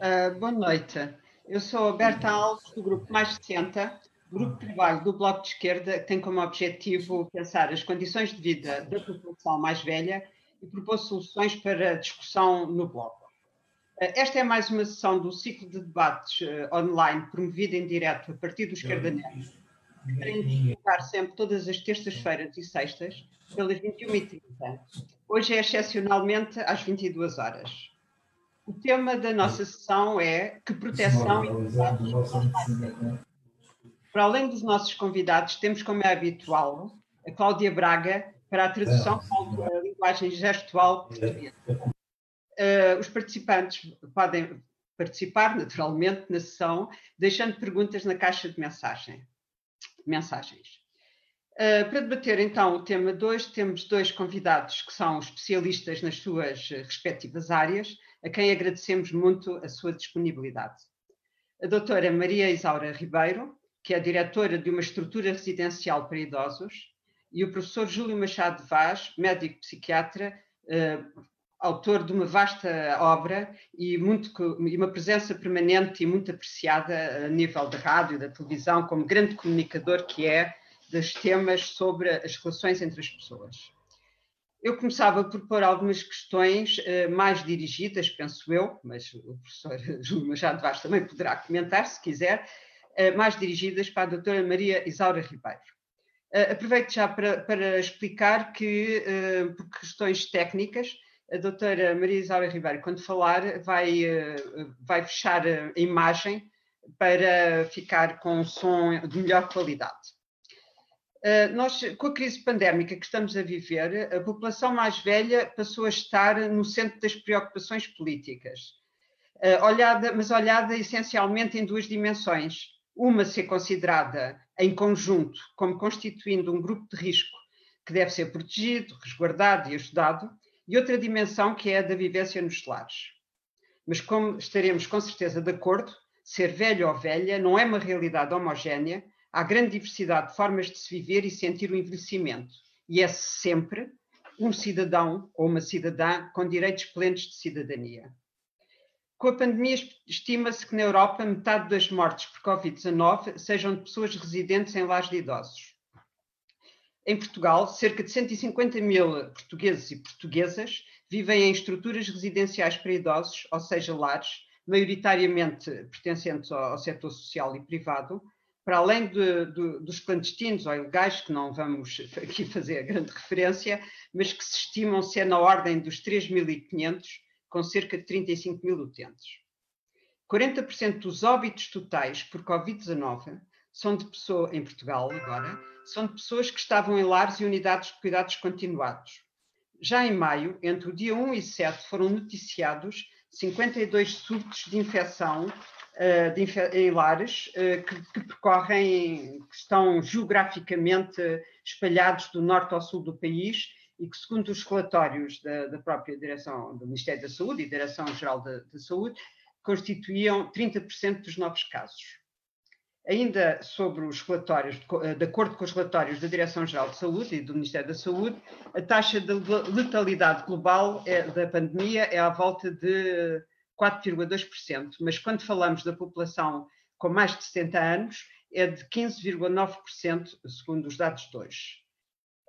Uh, 0.00 0.34
boa 0.38 0.50
noite. 0.50 0.98
Eu 1.46 1.60
sou 1.60 1.90
a 1.90 1.92
Berta 1.92 2.30
Alves, 2.30 2.70
do 2.70 2.82
Grupo 2.82 3.12
Mais 3.12 3.34
60, 3.34 4.00
grupo 4.32 4.58
de 4.58 4.64
trabalho 4.64 5.04
do 5.04 5.12
Bloco 5.12 5.42
de 5.42 5.48
Esquerda, 5.48 5.98
que 5.98 6.06
tem 6.06 6.18
como 6.18 6.40
objetivo 6.40 7.28
pensar 7.30 7.70
as 7.70 7.82
condições 7.82 8.30
de 8.30 8.40
vida 8.40 8.80
da 8.86 8.98
população 8.98 9.58
mais 9.58 9.82
velha 9.82 10.26
e 10.62 10.66
propor 10.66 10.96
soluções 10.96 11.54
para 11.54 11.96
discussão 11.96 12.64
no 12.64 12.88
Bloco. 12.88 13.26
Uh, 14.00 14.08
esta 14.16 14.38
é 14.38 14.42
mais 14.42 14.70
uma 14.70 14.86
sessão 14.86 15.18
do 15.18 15.30
ciclo 15.30 15.68
de 15.68 15.80
debates 15.80 16.40
uh, 16.48 16.74
online 16.74 17.26
promovido 17.30 17.76
em 17.76 17.86
direto 17.86 18.32
a 18.32 18.34
partir 18.34 18.68
do 18.68 18.72
Esquerda 18.72 19.10
Net, 19.10 19.50
que 20.06 20.18
tem 20.18 20.46
de 20.46 20.78
sempre 21.10 21.36
todas 21.36 21.68
as 21.68 21.76
terças-feiras 21.76 22.56
e 22.56 22.62
sextas, 22.62 23.22
pelas 23.54 23.78
21h30. 23.78 24.40
Hoje 25.28 25.54
é 25.54 25.60
excepcionalmente 25.60 26.58
às 26.60 26.80
22 26.84 27.38
horas. 27.38 27.90
O 28.70 28.72
tema 28.72 29.16
da 29.16 29.32
nossa 29.32 29.64
sessão 29.64 30.20
é 30.20 30.60
que 30.64 30.72
proteção 30.72 31.44
e 31.44 31.48
Para 34.12 34.22
além 34.22 34.48
dos 34.48 34.62
nossos 34.62 34.94
convidados, 34.94 35.56
temos, 35.56 35.82
como 35.82 36.04
é 36.04 36.12
habitual, 36.12 36.96
a 37.26 37.32
Cláudia 37.32 37.72
Braga 37.72 38.32
para 38.48 38.66
a 38.66 38.70
tradução 38.70 39.20
da 39.56 39.80
linguagem 39.80 40.30
gestual 40.30 41.08
portuguesa. 41.08 41.52
Uh, 41.68 43.00
os 43.00 43.08
participantes 43.08 43.92
podem 44.14 44.62
participar, 44.96 45.56
naturalmente, 45.56 46.26
na 46.30 46.38
sessão, 46.38 46.88
deixando 47.18 47.58
perguntas 47.58 48.04
na 48.04 48.14
caixa 48.14 48.48
de 48.48 48.60
mensagem, 48.60 49.26
mensagens. 50.06 50.78
Uh, 51.54 51.90
para 51.90 52.02
debater 52.02 52.38
então 52.38 52.76
o 52.76 52.84
tema 52.84 53.12
2, 53.12 53.46
temos 53.46 53.82
dois 53.88 54.12
convidados 54.12 54.82
que 54.82 54.92
são 54.92 55.18
especialistas 55.18 56.02
nas 56.02 56.18
suas 56.18 56.68
respectivas 56.68 57.50
áreas 57.50 57.98
a 58.24 58.28
quem 58.28 58.50
agradecemos 58.50 59.12
muito 59.12 59.56
a 59.56 59.68
sua 59.68 59.92
disponibilidade. 59.92 60.76
A 61.62 61.66
doutora 61.66 62.10
Maria 62.10 62.50
Isaura 62.50 62.92
Ribeiro, 62.92 63.56
que 63.82 63.94
é 63.94 64.00
diretora 64.00 64.58
de 64.58 64.70
uma 64.70 64.80
estrutura 64.80 65.32
residencial 65.32 66.08
para 66.08 66.18
idosos, 66.18 66.90
e 67.32 67.44
o 67.44 67.52
professor 67.52 67.86
Júlio 67.86 68.16
Machado 68.16 68.66
Vaz, 68.66 69.12
médico 69.16 69.60
psiquiatra, 69.60 70.38
eh, 70.68 70.98
autor 71.60 72.04
de 72.04 72.12
uma 72.12 72.24
vasta 72.24 72.96
obra 73.00 73.54
e, 73.76 73.98
muito, 73.98 74.30
e, 74.66 74.76
uma 74.76 74.90
presença 74.90 75.34
permanente 75.34 76.02
e 76.02 76.06
muito 76.06 76.30
apreciada 76.30 77.26
a 77.26 77.28
nível 77.28 77.68
da 77.68 77.78
rádio 77.78 78.16
e 78.16 78.18
da 78.18 78.28
televisão, 78.28 78.86
como 78.86 79.04
grande 79.04 79.34
comunicador 79.34 80.06
que 80.06 80.26
é 80.26 80.54
dos 80.90 81.12
temas 81.12 81.66
sobre 81.68 82.10
as 82.10 82.36
relações 82.36 82.82
entre 82.82 83.00
as 83.00 83.08
pessoas. 83.08 83.70
Eu 84.62 84.76
começava 84.76 85.24
por 85.24 85.48
pôr 85.48 85.62
algumas 85.62 86.02
questões 86.02 86.76
uh, 86.78 87.10
mais 87.10 87.42
dirigidas, 87.42 88.10
penso 88.10 88.52
eu, 88.52 88.78
mas 88.84 89.12
o 89.14 89.38
professor 89.38 89.78
Júlio 90.04 90.28
Machado 90.28 90.60
Vaz 90.60 90.82
também 90.82 91.04
poderá 91.06 91.36
comentar, 91.36 91.86
se 91.86 92.00
quiser, 92.02 92.46
uh, 92.98 93.16
mais 93.16 93.38
dirigidas 93.38 93.88
para 93.88 94.02
a 94.02 94.06
doutora 94.06 94.46
Maria 94.46 94.86
Isaura 94.86 95.22
Ribeiro. 95.22 95.60
Uh, 96.34 96.52
aproveito 96.52 96.92
já 96.92 97.08
para, 97.08 97.40
para 97.40 97.78
explicar 97.78 98.52
que, 98.52 99.02
por 99.56 99.80
questões 99.80 100.30
técnicas, 100.30 100.94
a 101.32 101.38
doutora 101.38 101.94
Maria 101.94 102.20
Isaura 102.20 102.48
Ribeiro, 102.48 102.82
quando 102.82 103.02
falar, 103.02 103.60
vai, 103.62 104.02
vai 104.80 105.02
fechar 105.04 105.46
a 105.46 105.72
imagem 105.76 106.50
para 106.98 107.64
ficar 107.70 108.20
com 108.20 108.40
um 108.40 108.44
som 108.44 109.00
de 109.06 109.18
melhor 109.18 109.48
qualidade. 109.48 110.19
Eh, 111.22 111.48
nós, 111.48 111.82
com 111.98 112.06
a 112.06 112.14
crise 112.14 112.42
pandémica 112.42 112.96
que 112.96 113.04
estamos 113.04 113.36
a 113.36 113.42
viver, 113.42 114.12
a 114.14 114.20
população 114.20 114.72
mais 114.72 115.00
velha 115.00 115.52
passou 115.54 115.84
a 115.84 115.90
estar 115.90 116.48
no 116.48 116.64
centro 116.64 116.98
das 116.98 117.14
preocupações 117.14 117.86
políticas, 117.86 118.60
uh, 119.36 119.64
olhada, 119.64 120.12
mas 120.14 120.30
olhada 120.30 120.74
essencialmente 120.74 121.58
em 121.58 121.66
duas 121.66 121.84
dimensões. 121.84 122.68
Uma 122.96 123.24
ser 123.24 123.44
considerada 123.44 124.40
em 124.58 124.74
conjunto 124.74 125.38
como 125.56 125.78
constituindo 125.78 126.52
um 126.52 126.60
grupo 126.60 126.86
de 126.90 126.96
risco 126.96 127.36
que 127.84 127.92
deve 127.92 128.10
ser 128.10 128.32
protegido, 128.32 128.96
resguardado 129.02 129.70
e 129.70 129.74
ajudado, 129.74 130.30
e 130.66 130.76
outra 130.76 130.96
dimensão 130.96 131.54
que 131.54 131.70
é 131.70 131.78
a 131.78 131.82
da 131.82 131.94
vivência 131.94 132.40
nos 132.40 132.64
lares. 132.66 133.12
Mas 133.86 134.00
como 134.00 134.38
estaremos 134.38 134.86
com 134.86 135.00
certeza 135.00 135.40
de 135.40 135.50
acordo, 135.50 135.92
ser 136.24 136.48
velho 136.48 136.88
ou 136.88 136.94
velha 136.94 137.38
não 137.38 137.58
é 137.58 137.64
uma 137.64 137.78
realidade 137.78 138.32
homogénea, 138.34 139.04
Há 139.32 139.42
grande 139.44 139.70
diversidade 139.70 140.30
de 140.30 140.36
formas 140.36 140.66
de 140.66 140.76
se 140.78 140.98
viver 140.98 141.24
e 141.24 141.30
sentir 141.30 141.70
o 141.70 141.76
envelhecimento, 141.76 142.52
e 142.88 143.00
é 143.00 143.06
sempre 143.06 143.92
um 144.40 144.52
cidadão 144.52 145.30
ou 145.34 145.46
uma 145.46 145.60
cidadã 145.60 146.28
com 146.34 146.48
direitos 146.48 146.86
plenos 146.86 147.20
de 147.20 147.36
cidadania. 147.36 148.12
Com 149.16 149.28
a 149.28 149.36
pandemia, 149.36 149.76
estima-se 150.06 150.66
que 150.66 150.74
na 150.74 150.82
Europa 150.82 151.24
metade 151.24 151.68
das 151.68 151.90
mortes 151.90 152.26
por 152.26 152.40
Covid-19 152.40 153.38
sejam 153.38 153.74
de 153.76 153.82
pessoas 153.82 154.16
residentes 154.16 154.74
em 154.74 154.84
lares 154.84 155.10
de 155.10 155.18
idosos. 155.18 155.76
Em 157.06 157.18
Portugal, 157.18 157.68
cerca 157.68 158.02
de 158.02 158.10
150 158.10 158.80
mil 158.80 159.12
portugueses 159.30 159.90
e 159.90 160.02
portuguesas 160.02 160.84
vivem 161.10 161.42
em 161.42 161.52
estruturas 161.52 162.08
residenciais 162.08 162.76
para 162.78 162.94
idosos, 162.94 163.46
ou 163.52 163.60
seja, 163.60 163.94
lares, 163.94 164.42
maioritariamente 164.66 165.70
pertencentes 165.90 166.50
ao 166.50 166.78
setor 166.78 167.10
social 167.10 167.54
e 167.54 167.60
privado, 167.60 168.22
para 168.70 168.78
além 168.78 169.08
de, 169.08 169.46
de, 169.46 169.80
dos 169.80 169.98
clandestinos 169.98 170.64
ou 170.64 170.72
ilegais, 170.72 171.22
que 171.22 171.32
não 171.32 171.52
vamos 171.52 172.00
aqui 172.16 172.44
fazer 172.44 172.84
grande 172.84 173.10
referência, 173.10 173.82
mas 174.14 174.32
que 174.32 174.44
se 174.44 174.58
estimam 174.58 175.02
ser 175.02 175.24
na 175.24 175.40
ordem 175.40 175.80
dos 175.80 176.00
3.500, 176.00 177.04
com 177.48 177.64
cerca 177.64 177.98
de 177.98 178.04
35 178.04 178.64
mil 178.64 178.76
utentes. 178.76 179.26
40% 180.32 181.00
dos 181.00 181.24
óbitos 181.24 181.68
totais 181.68 182.22
por 182.22 182.44
Covid-19 182.44 183.40
são 183.72 183.96
de 183.96 184.04
pessoas, 184.04 184.52
em 184.52 184.62
Portugal 184.62 185.10
agora, 185.10 185.60
são 185.84 186.06
de 186.06 186.12
pessoas 186.12 186.48
que 186.48 186.60
estavam 186.60 186.96
em 186.96 187.02
lares 187.02 187.40
e 187.40 187.44
unidades 187.44 187.92
de 187.92 188.00
cuidados 188.00 188.36
continuados. 188.36 189.24
Já 189.82 190.06
em 190.06 190.14
maio, 190.14 190.56
entre 190.62 190.90
o 190.90 190.94
dia 190.94 191.12
1 191.12 191.34
e 191.34 191.42
7, 191.42 191.88
foram 191.88 192.08
noticiados 192.08 193.04
52 193.32 194.14
surtos 194.14 194.66
de 194.68 194.78
infecção 194.78 195.48
de, 196.34 196.78
em 196.78 196.90
lares 196.90 197.48
uh, 197.48 197.82
que, 197.84 198.02
que, 198.12 198.20
percorrem, 198.26 199.38
que 199.50 199.54
estão 199.54 200.02
geograficamente 200.02 201.20
espalhados 201.64 202.30
do 202.32 202.40
norte 202.40 202.72
ao 202.72 202.80
sul 202.80 203.02
do 203.02 203.16
país 203.16 203.68
e 203.98 204.08
que, 204.08 204.16
segundo 204.16 204.48
os 204.48 204.64
relatórios 204.64 205.42
da, 205.42 205.66
da 205.66 205.78
própria 205.78 206.18
Direção 206.18 206.76
do 206.78 206.86
Ministério 206.86 207.20
da 207.20 207.28
Saúde 207.28 207.64
e 207.64 207.68
Direção-Geral 207.68 208.40
da, 208.40 208.60
da 208.72 208.78
Saúde, 208.78 209.20
constituíam 209.62 210.50
30% 210.50 211.22
dos 211.22 211.36
novos 211.36 211.64
casos. 211.64 212.18
Ainda 213.06 213.62
sobre 213.62 214.06
os 214.06 214.22
relatórios, 214.22 214.78
de 215.18 215.24
acordo 215.24 215.56
com 215.56 215.64
os 215.64 215.72
relatórios 215.72 216.20
da 216.20 216.28
Direção-Geral 216.28 216.90
de 216.90 216.96
Saúde 216.96 217.34
e 217.34 217.40
do 217.42 217.54
Ministério 217.54 217.88
da 217.88 217.94
Saúde, 217.94 218.36
a 218.74 218.80
taxa 218.80 219.20
de 219.20 219.32
letalidade 219.70 220.46
global 220.46 221.04
da 221.34 221.46
pandemia 221.46 222.04
é 222.04 222.18
à 222.18 222.30
volta 222.30 222.70
de 222.70 223.42
4,2%, 223.80 224.96
mas 225.00 225.18
quando 225.18 225.42
falamos 225.42 225.82
da 225.82 225.92
população 225.92 226.66
com 226.98 227.08
mais 227.08 227.36
de 227.36 227.44
70 227.44 227.80
anos, 227.80 228.26
é 228.52 228.66
de 228.66 228.84
15,9%, 228.88 230.28
segundo 230.46 230.86
os 230.86 230.96
dados 230.96 231.30
de 231.30 231.36
hoje. 231.36 231.80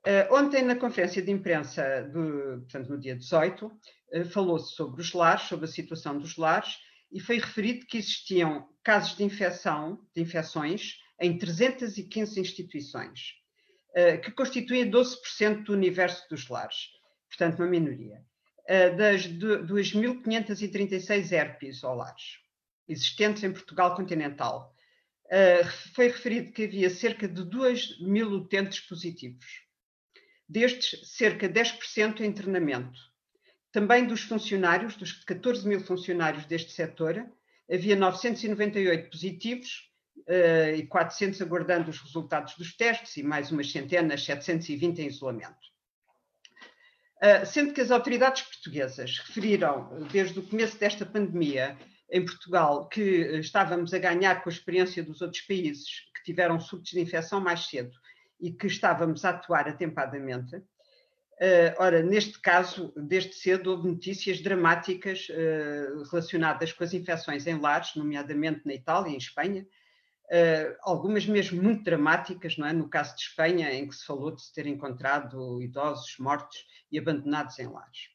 Uh, 0.06 0.34
ontem, 0.34 0.64
na 0.64 0.75
conferência 0.75 1.22
de 1.22 1.31
imprensa, 1.31 2.09
do, 2.12 2.62
portanto, 2.62 2.90
no 2.90 3.00
dia 3.00 3.16
18, 3.16 3.68
uh, 3.68 4.25
falou-se 4.25 4.74
sobre 4.74 5.00
os 5.00 5.14
lares, 5.14 5.44
sobre 5.44 5.66
a 5.66 5.72
situação 5.72 6.18
dos 6.18 6.38
lares, 6.38 6.78
e 7.12 7.19
foi 7.19 7.38
referido 7.38 7.86
que 7.86 7.98
existiam 7.98 8.68
casos 8.84 9.16
de 9.16 9.24
infecção, 9.24 10.03
de 10.16 10.22
infecções, 10.22 10.98
em 11.19 11.38
315 11.38 12.40
instituições, 12.40 13.36
uh, 13.92 14.19
que 14.22 14.31
constituem 14.31 14.90
12% 14.90 15.63
do 15.66 15.74
universo 15.74 16.28
dos 16.30 16.50
lares, 16.50 16.90
portanto, 17.30 17.59
uma 17.59 17.68
minoria. 17.68 18.25
Eh, 18.74 18.92
das 18.92 19.28
2.536 19.28 21.34
herpes 21.34 21.80
solares 21.80 22.40
existentes 22.88 23.44
em 23.44 23.51
Portugal 23.51 23.94
continental. 23.98 24.74
Eh, 25.30 25.66
foi 25.94 26.07
referido 26.07 26.54
que 26.54 26.63
havia 26.63 26.90
cerca 26.90 27.28
de 27.28 27.44
2 27.44 28.00
mil 28.00 28.30
utentes 28.30 28.80
positivos. 28.80 29.45
Destes, 30.48 31.18
cerca 31.18 31.50
de 31.50 31.54
10% 31.54 32.22
em 32.22 32.31
treinamento. 32.31 32.98
Também 33.74 34.07
dos 34.07 34.22
funcionários, 34.22 34.95
dos 34.95 35.22
14 35.25 35.68
mil 35.68 35.81
funcionários 35.81 36.45
deste 36.45 36.72
setor, 36.72 37.30
havia 37.69 37.98
998 37.98 39.10
positivos 39.10 39.92
uh, 40.30 40.75
e 40.78 40.88
400 40.88 41.42
aguardando 41.42 41.90
os 41.90 42.00
resultados 42.00 42.56
dos 42.56 42.74
testes 42.74 43.18
e 43.18 43.24
mais 43.24 43.51
umas 43.51 43.69
centenas, 43.69 44.24
720 44.24 45.00
em 45.00 45.07
isolamento. 45.07 45.72
Ah, 47.21 47.45
sendo 47.45 47.71
que 47.71 47.81
as 47.81 47.91
autoridades 47.91 48.41
portuguesas 48.41 49.19
referiram, 49.19 50.07
desde 50.12 50.39
o 50.39 50.44
começo 50.47 50.77
desta 50.79 51.06
pandemia, 51.06 51.77
em 52.09 52.25
Portugal, 52.25 52.89
que 52.89 53.01
estávamos 53.39 53.94
a 53.94 54.00
ganhar 54.00 54.41
com 54.44 54.50
a 54.50 54.51
experiência 54.51 55.03
dos 55.03 55.21
outros 55.21 55.41
países 55.41 55.88
que 56.15 56.23
tiveram 56.25 56.59
surtos 56.59 56.91
de 56.91 57.00
infecção 57.00 57.39
mais 57.39 57.68
cedo 57.68 57.91
e 58.39 58.51
que 58.51 58.65
estávamos 58.65 59.23
a 59.23 59.29
atuar 59.29 59.68
atempadamente, 59.68 60.62
Uh, 61.41 61.73
ora, 61.79 62.03
neste 62.03 62.39
caso, 62.39 62.94
desde 62.95 63.33
cedo 63.33 63.71
houve 63.71 63.88
notícias 63.88 64.39
dramáticas 64.41 65.27
uh, 65.27 66.03
relacionadas 66.12 66.71
com 66.71 66.83
as 66.83 66.94
infecções 66.94 67.47
em 67.47 67.59
lares, 67.59 67.95
nomeadamente 67.95 68.62
na 68.63 68.75
Itália 68.75 69.09
e 69.09 69.15
em 69.15 69.18
Espanha, 69.18 69.65
uh, 70.31 70.78
algumas 70.81 71.25
mesmo 71.25 71.62
muito 71.62 71.83
dramáticas, 71.83 72.57
não 72.57 72.68
é? 72.68 72.74
No 72.74 72.89
caso 72.89 73.16
de 73.16 73.22
Espanha, 73.22 73.74
em 73.74 73.88
que 73.88 73.95
se 73.95 74.06
falou 74.06 74.31
de 74.31 74.42
se 74.42 74.54
ter 74.54 74.66
encontrado 74.66 75.62
idosos 75.62 76.18
mortos 76.18 76.66
e 76.92 76.98
abandonados 76.98 77.60
em 77.60 77.68
lares. 77.68 78.10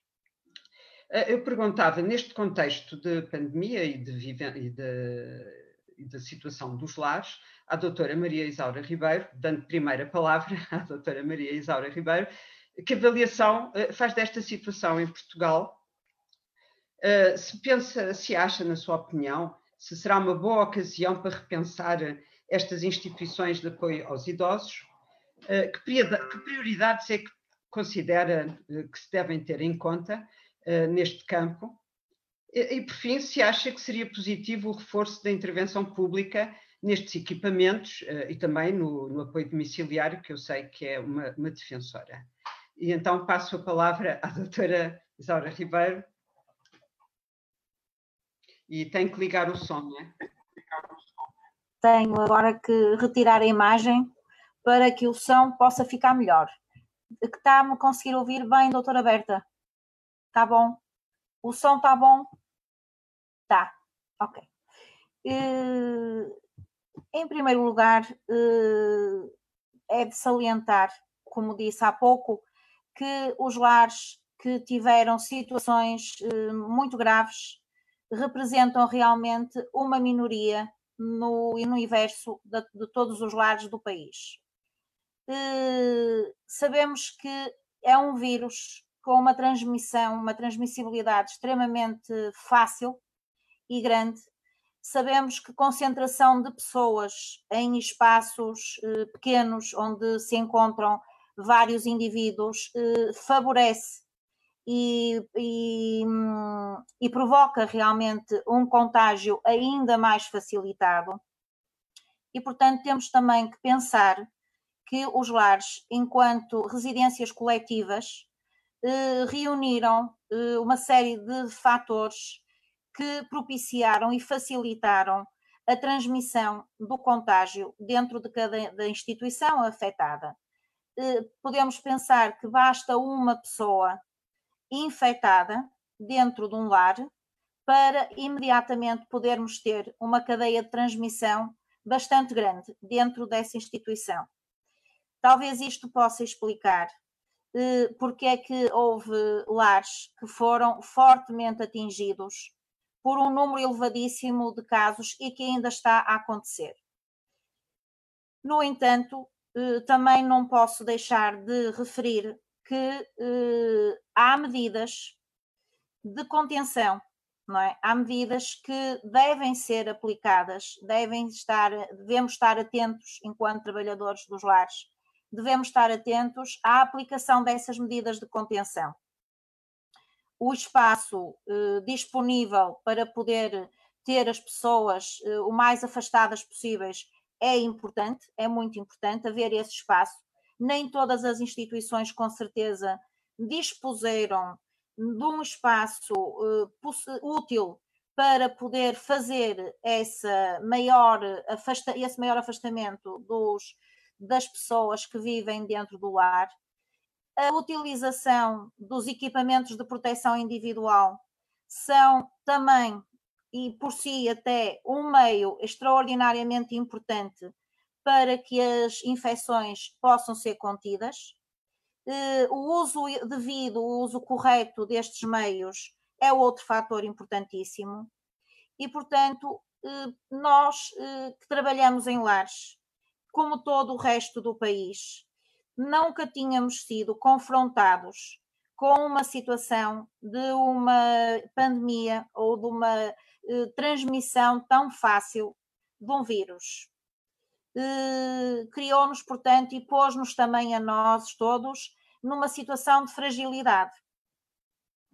eu 1.28 1.42
perguntava, 1.44 2.02
neste 2.02 2.34
contexto 2.34 3.00
de 3.00 3.22
pandemia 3.22 3.84
e 3.84 3.98
de, 3.98 4.30
e 4.30 4.32
de, 4.70 5.66
e 5.98 6.04
de 6.04 6.20
situação 6.20 6.76
dos 6.76 6.96
lares, 6.96 7.38
à 7.66 7.76
doutora 7.76 8.16
Maria 8.16 8.46
Isaura 8.46 8.80
Ribeiro, 8.80 9.26
dando 9.34 9.66
primeira 9.66 10.06
palavra 10.06 10.56
à 10.70 10.78
doutora 10.78 11.22
Maria 11.22 11.52
Isaura 11.52 11.88
Ribeiro, 11.88 12.28
que 12.84 12.94
avaliação 12.94 13.72
uh, 13.72 13.92
faz 13.92 14.12
desta 14.14 14.40
situação 14.40 15.00
em 15.00 15.06
Portugal? 15.06 15.82
Uh, 16.98 17.36
se 17.36 17.60
pensa, 17.60 18.12
se 18.14 18.36
acha, 18.36 18.64
na 18.64 18.76
sua 18.76 18.96
opinião, 18.96 19.56
se 19.78 19.96
será 19.96 20.18
uma 20.18 20.34
boa 20.34 20.64
ocasião 20.64 21.20
para 21.20 21.36
repensar 21.36 21.98
estas 22.50 22.82
instituições 22.82 23.60
de 23.60 23.68
apoio 23.68 24.06
aos 24.06 24.26
idosos? 24.26 24.86
Uh, 25.44 25.70
que, 25.72 26.38
prioridades 26.44 27.10
é 27.10 27.18
que 27.18 27.30
considera 27.70 28.58
que 28.68 28.98
se 28.98 29.10
devem 29.12 29.42
ter 29.44 29.60
em 29.60 29.76
conta 29.76 30.26
neste 30.90 31.24
campo? 31.26 31.78
E, 32.52 32.80
por 32.80 32.94
fim, 32.94 33.20
se 33.20 33.42
acha 33.42 33.70
que 33.70 33.80
seria 33.80 34.10
positivo 34.10 34.70
o 34.70 34.72
reforço 34.72 35.22
da 35.22 35.30
intervenção 35.30 35.84
pública 35.84 36.52
nestes 36.82 37.16
equipamentos 37.16 38.02
e 38.30 38.34
também 38.34 38.72
no, 38.72 39.08
no, 39.08 39.20
apoio 39.20 39.50
domiciliário, 39.50 40.22
que 40.22 40.32
eu 40.32 40.38
sei 40.38 40.64
que 40.64 40.86
é 40.86 40.98
uma, 40.98 41.34
uma 41.36 41.50
defensora. 41.50 42.24
E 42.76 42.92
então 42.92 43.24
passo 43.26 43.56
a 43.56 43.62
palavra 43.62 44.20
à 44.22 44.28
doutora 44.28 45.00
Isaura 45.18 45.50
Ribeiro. 45.50 46.04
E 48.68 48.84
tem 48.86 49.08
que 49.08 49.18
ligar 49.18 49.48
o 49.48 49.56
som, 49.56 49.80
não 49.82 50.00
é? 50.00 50.12
Tenho 51.80 52.20
agora 52.20 52.58
que 52.58 52.96
retirar 52.96 53.40
a 53.40 53.46
imagem 53.46 54.10
para 54.64 54.90
que 54.90 55.06
o 55.06 55.14
som 55.14 55.52
possa 55.52 55.84
ficar 55.84 56.14
melhor. 56.14 56.48
Está-me 57.22 57.74
a 57.74 57.76
conseguir 57.76 58.16
ouvir 58.16 58.48
bem, 58.48 58.70
doutora 58.70 59.02
Berta? 59.02 59.44
Está 60.28 60.44
bom? 60.44 60.76
O 61.42 61.52
som 61.52 61.76
está 61.76 61.94
bom? 61.94 62.24
Está, 63.42 63.72
ok. 64.20 64.42
Uh, 65.24 66.36
em 67.12 67.28
primeiro 67.28 67.62
lugar, 67.62 68.02
uh, 68.28 69.36
é 69.88 70.04
de 70.04 70.16
salientar, 70.16 70.92
como 71.24 71.56
disse 71.56 71.84
há 71.84 71.92
pouco, 71.92 72.42
que 72.96 73.34
os 73.38 73.56
lares 73.56 74.20
que 74.38 74.60
tiveram 74.60 75.18
situações 75.18 76.16
eh, 76.22 76.52
muito 76.52 76.96
graves 76.96 77.60
representam 78.12 78.86
realmente 78.86 79.58
uma 79.74 79.98
minoria 79.98 80.68
no, 80.98 81.54
universo 81.54 82.40
de, 82.44 82.60
de 82.74 82.86
todos 82.92 83.20
os 83.20 83.32
lares 83.32 83.68
do 83.68 83.78
país. 83.78 84.38
Eh, 85.28 86.32
sabemos 86.46 87.10
que 87.10 87.54
é 87.84 87.98
um 87.98 88.14
vírus 88.14 88.84
com 89.02 89.14
uma 89.14 89.34
transmissão, 89.34 90.16
uma 90.16 90.34
transmissibilidade 90.34 91.32
extremamente 91.32 92.12
fácil 92.48 92.98
e 93.68 93.80
grande. 93.82 94.20
Sabemos 94.80 95.40
que 95.40 95.52
concentração 95.52 96.40
de 96.40 96.52
pessoas 96.52 97.12
em 97.52 97.76
espaços 97.76 98.80
eh, 98.84 99.06
pequenos 99.06 99.74
onde 99.74 100.20
se 100.20 100.36
encontram 100.36 101.00
vários 101.36 101.86
indivíduos 101.86 102.70
eh, 102.74 103.12
favorece 103.12 104.05
e, 104.66 105.24
e, 105.36 106.04
hum, 106.04 106.76
e, 107.00 107.08
provoca 107.08 107.64
realmente 107.64 108.42
um 108.48 108.66
contágio 108.66 109.40
ainda 109.44 109.96
mais 109.96 110.26
facilitado. 110.26 111.20
E, 112.34 112.40
portanto, 112.40 112.82
temos 112.82 113.10
também 113.10 113.48
que 113.48 113.58
pensar 113.62 114.16
que 114.86 115.06
os 115.06 115.28
lares, 115.28 115.84
enquanto 115.90 116.66
residências 116.66 117.32
coletivas, 117.32 118.26
eh, 118.84 119.24
reuniram 119.28 120.14
eh, 120.30 120.58
uma 120.58 120.76
série 120.76 121.16
de 121.16 121.48
fatores 121.50 122.40
que 122.94 123.22
propiciaram 123.30 124.12
e 124.12 124.20
facilitaram 124.20 125.26
a 125.66 125.76
transmissão 125.76 126.64
do 126.78 126.98
contágio 126.98 127.74
dentro 127.80 128.20
de 128.20 128.30
cada 128.30 128.70
da 128.72 128.88
instituição 128.88 129.62
afetada. 129.62 130.36
Eh, 130.98 131.22
podemos 131.42 131.78
pensar 131.80 132.38
que 132.38 132.48
basta 132.48 132.96
uma 132.96 133.36
pessoa 133.36 134.00
infectada 134.70 135.68
dentro 135.98 136.48
de 136.48 136.54
um 136.54 136.68
lar 136.68 136.96
para 137.64 138.08
imediatamente 138.16 139.06
podermos 139.08 139.60
ter 139.60 139.94
uma 140.00 140.20
cadeia 140.20 140.62
de 140.62 140.70
transmissão 140.70 141.54
bastante 141.84 142.34
grande 142.34 142.76
dentro 142.80 143.26
dessa 143.26 143.56
instituição. 143.56 144.26
Talvez 145.20 145.60
isto 145.60 145.90
possa 145.90 146.22
explicar 146.22 146.88
eh, 147.54 147.88
porque 147.98 148.26
é 148.26 148.36
que 148.36 148.70
houve 148.72 149.10
lares 149.48 150.12
que 150.18 150.26
foram 150.26 150.82
fortemente 150.82 151.62
atingidos 151.62 152.52
por 153.02 153.18
um 153.18 153.30
número 153.30 153.60
elevadíssimo 153.60 154.54
de 154.54 154.64
casos 154.64 155.16
e 155.20 155.30
que 155.30 155.42
ainda 155.42 155.68
está 155.68 156.00
a 156.00 156.16
acontecer. 156.16 156.74
No 158.44 158.62
entanto, 158.62 159.28
eh, 159.56 159.80
também 159.80 160.22
não 160.22 160.46
posso 160.46 160.84
deixar 160.84 161.36
de 161.42 161.70
referir 161.70 162.38
que 162.66 162.74
eh, 162.74 164.00
há 164.14 164.36
medidas 164.36 165.16
de 166.04 166.24
contenção, 166.24 167.00
não 167.46 167.60
é? 167.60 167.76
Há 167.82 167.94
medidas 167.94 168.54
que 168.54 169.00
devem 169.04 169.54
ser 169.54 169.88
aplicadas, 169.88 170.74
devem 170.82 171.26
estar, 171.28 171.70
devemos 171.94 172.32
estar 172.32 172.58
atentos 172.58 173.20
enquanto 173.24 173.62
trabalhadores 173.62 174.26
dos 174.26 174.42
lares, 174.42 174.90
devemos 175.32 175.68
estar 175.68 175.90
atentos 175.90 176.58
à 176.64 176.80
aplicação 176.80 177.44
dessas 177.44 177.78
medidas 177.78 178.18
de 178.18 178.26
contenção. 178.26 178.94
O 180.38 180.52
espaço 180.52 181.34
eh, 181.48 181.80
disponível 181.86 182.76
para 182.84 183.06
poder 183.06 183.70
ter 184.04 184.28
as 184.28 184.38
pessoas 184.38 185.18
eh, 185.24 185.40
o 185.40 185.50
mais 185.50 185.82
afastadas 185.82 186.42
possíveis 186.42 187.06
é 187.40 187.56
importante, 187.56 188.30
é 188.36 188.48
muito 188.48 188.78
importante 188.78 189.28
haver 189.28 189.52
esse 189.52 189.70
espaço. 189.70 190.16
Nem 190.58 190.90
todas 190.90 191.24
as 191.24 191.40
instituições, 191.40 192.12
com 192.12 192.28
certeza, 192.30 192.98
dispuseram 193.38 194.58
de 194.96 195.24
um 195.24 195.42
espaço 195.42 196.14
uh, 196.14 196.70
útil 197.22 197.78
para 198.14 198.48
poder 198.48 198.94
fazer 198.94 199.76
essa 199.82 200.60
maior 200.64 201.20
afasta 201.46 201.96
esse 201.96 202.18
maior 202.18 202.38
afastamento 202.38 203.18
dos, 203.18 203.76
das 204.18 204.48
pessoas 204.48 205.04
que 205.04 205.18
vivem 205.18 205.66
dentro 205.66 205.98
do 205.98 206.12
lar. 206.12 206.48
A 207.38 207.50
utilização 207.50 208.72
dos 208.78 209.06
equipamentos 209.06 209.76
de 209.76 209.84
proteção 209.84 210.34
individual 210.34 211.20
são 211.68 212.26
também 212.42 213.02
e 213.52 213.72
por 213.72 213.92
si 213.92 214.28
até 214.28 214.80
um 214.84 215.10
meio 215.10 215.58
extraordinariamente 215.60 216.74
importante 216.74 217.50
para 218.06 218.38
que 218.38 218.60
as 218.60 219.02
infecções 219.02 219.92
possam 220.00 220.32
ser 220.32 220.54
contidas. 220.54 221.34
Eh, 222.06 222.46
o 222.48 222.80
uso 222.80 223.02
devido, 223.28 223.82
o 223.82 224.04
uso 224.04 224.20
correto 224.20 224.86
destes 224.86 225.28
meios 225.28 225.92
é 226.20 226.32
outro 226.32 226.64
fator 226.64 227.02
importantíssimo. 227.02 228.08
E, 228.78 228.86
portanto, 228.86 229.60
eh, 229.84 230.06
nós 230.30 230.90
eh, 230.96 231.32
que 231.40 231.48
trabalhamos 231.48 232.06
em 232.06 232.20
lares, 232.20 232.78
como 233.32 233.58
todo 233.64 233.92
o 233.94 233.96
resto 233.96 234.40
do 234.40 234.54
país, 234.54 235.26
nunca 235.76 236.28
tínhamos 236.28 236.86
sido 236.86 237.12
confrontados 237.12 238.40
com 238.76 239.04
uma 239.04 239.24
situação 239.24 240.06
de 240.22 240.52
uma 240.52 241.42
pandemia 241.56 242.24
ou 242.32 242.56
de 242.56 242.66
uma 242.66 243.14
transmissão 243.74 244.60
tão 244.68 244.92
fácil 244.92 245.56
de 246.00 246.12
um 246.12 246.22
vírus. 246.22 246.88
Eh, 247.76 248.66
criou-nos, 248.72 249.22
portanto, 249.22 249.74
e 249.74 249.80
pôs-nos 249.80 250.34
também 250.34 250.74
a 250.74 250.80
nós 250.80 251.34
todos 251.34 251.94
numa 252.22 252.48
situação 252.48 253.04
de 253.04 253.12
fragilidade. 253.12 253.92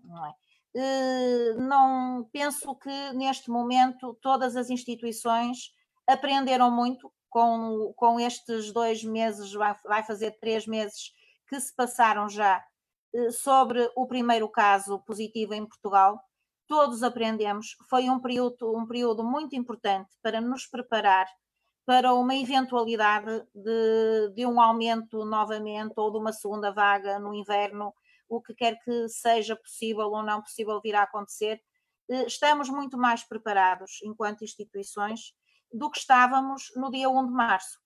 Não, 0.05 0.27
é? 0.27 0.35
Eh, 0.77 1.55
não 1.55 2.29
penso 2.33 2.75
que 2.77 3.13
neste 3.13 3.51
momento 3.51 4.17
todas 4.23 4.57
as 4.57 4.71
instituições 4.71 5.75
aprenderam 6.07 6.71
muito 6.71 7.13
com, 7.29 7.93
com 7.97 8.21
estes 8.21 8.73
dois 8.73 9.03
meses, 9.03 9.53
vai, 9.53 9.75
vai 9.85 10.03
fazer 10.03 10.33
três 10.39 10.67
meses 10.67 11.13
que 11.49 11.59
se 11.61 11.75
passaram 11.75 12.29
já 12.29 12.65
sobre 13.31 13.91
o 13.95 14.07
primeiro 14.07 14.49
caso 14.49 14.99
positivo 15.01 15.53
em 15.53 15.67
Portugal 15.67 16.19
todos 16.73 17.03
aprendemos. 17.03 17.77
Foi 17.91 18.09
um 18.09 18.19
período, 18.19 18.75
um 18.75 18.87
período 18.87 19.23
muito 19.23 19.55
importante 19.55 20.11
para 20.23 20.41
nos 20.41 20.67
preparar 20.67 21.27
para 21.85 22.15
uma 22.15 22.35
eventualidade 22.35 23.45
de, 23.55 24.33
de 24.35 24.47
um 24.47 24.61
aumento 24.61 25.25
novamente 25.25 25.95
ou 25.97 26.11
de 26.11 26.19
uma 26.19 26.33
segunda 26.33 26.73
vaga 26.73 27.19
no 27.19 27.35
inverno 27.35 27.93
o 28.29 28.41
que 28.41 28.55
quer 28.55 28.79
que 28.83 29.09
seja 29.09 29.55
possível 29.55 30.11
ou 30.11 30.23
não 30.23 30.41
possível 30.41 30.81
vir 30.81 30.95
a 30.95 31.03
acontecer, 31.03 31.63
eh, 32.09 32.25
estamos 32.25 32.71
muito 32.71 32.97
mais 32.97 33.23
preparados 33.23 34.01
enquanto 34.03 34.45
instituições 34.45 35.35
do 35.73 35.91
que 35.91 35.99
estávamos 35.99 36.73
no 36.75 36.91
dia 36.91 37.11
1 37.11 37.27
de 37.27 37.33
março. 37.33 37.79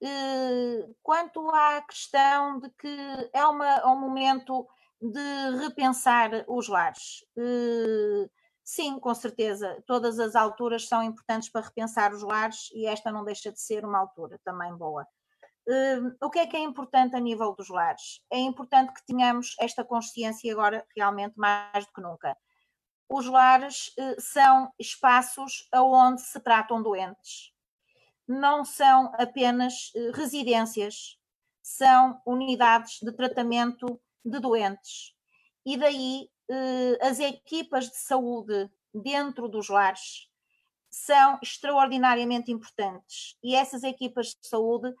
Eh, 0.00 0.88
quanto 1.02 1.48
à 1.50 1.82
questão 1.82 2.60
de 2.60 2.70
que 2.70 3.30
é, 3.32 3.44
uma, 3.46 3.66
é 3.66 3.86
um 3.86 3.98
momento 3.98 4.66
de 5.00 5.56
repensar 5.58 6.44
os 6.48 6.68
lares. 6.68 7.24
Eh, 7.36 8.30
sim, 8.64 8.98
com 8.98 9.14
certeza, 9.14 9.82
todas 9.86 10.18
as 10.18 10.34
alturas 10.34 10.86
são 10.86 11.02
importantes 11.02 11.48
para 11.48 11.66
repensar 11.66 12.12
os 12.12 12.22
lares 12.22 12.70
e 12.74 12.86
esta 12.86 13.10
não 13.10 13.24
deixa 13.24 13.52
de 13.52 13.60
ser 13.60 13.84
uma 13.84 13.98
altura 13.98 14.40
também 14.44 14.74
boa. 14.76 15.06
Uh, 15.68 16.16
o 16.20 16.28
que 16.28 16.40
é 16.40 16.46
que 16.46 16.56
é 16.56 16.60
importante 16.60 17.14
a 17.14 17.20
nível 17.20 17.54
dos 17.54 17.68
lares? 17.68 18.20
É 18.32 18.38
importante 18.38 18.92
que 18.92 19.06
tenhamos 19.06 19.54
esta 19.60 19.84
consciência 19.84 20.52
agora 20.52 20.84
realmente 20.96 21.34
mais 21.36 21.86
do 21.86 21.92
que 21.92 22.00
nunca. 22.00 22.36
Os 23.08 23.26
lares 23.26 23.88
uh, 23.98 24.20
são 24.20 24.72
espaços 24.78 25.68
onde 25.72 26.20
se 26.20 26.40
tratam 26.40 26.82
doentes. 26.82 27.52
Não 28.26 28.64
são 28.64 29.12
apenas 29.16 29.92
uh, 29.94 30.10
residências, 30.12 31.16
são 31.62 32.20
unidades 32.26 32.98
de 33.00 33.12
tratamento 33.12 34.00
de 34.24 34.40
doentes. 34.40 35.14
E 35.64 35.76
daí 35.76 36.28
as 37.00 37.18
equipas 37.18 37.88
de 37.88 37.96
saúde 37.96 38.70
dentro 38.92 39.48
dos 39.48 39.68
lares 39.68 40.28
são 40.90 41.38
extraordinariamente 41.42 42.52
importantes 42.52 43.36
e 43.42 43.54
essas 43.54 43.82
equipas 43.82 44.28
de 44.28 44.46
saúde 44.46 44.92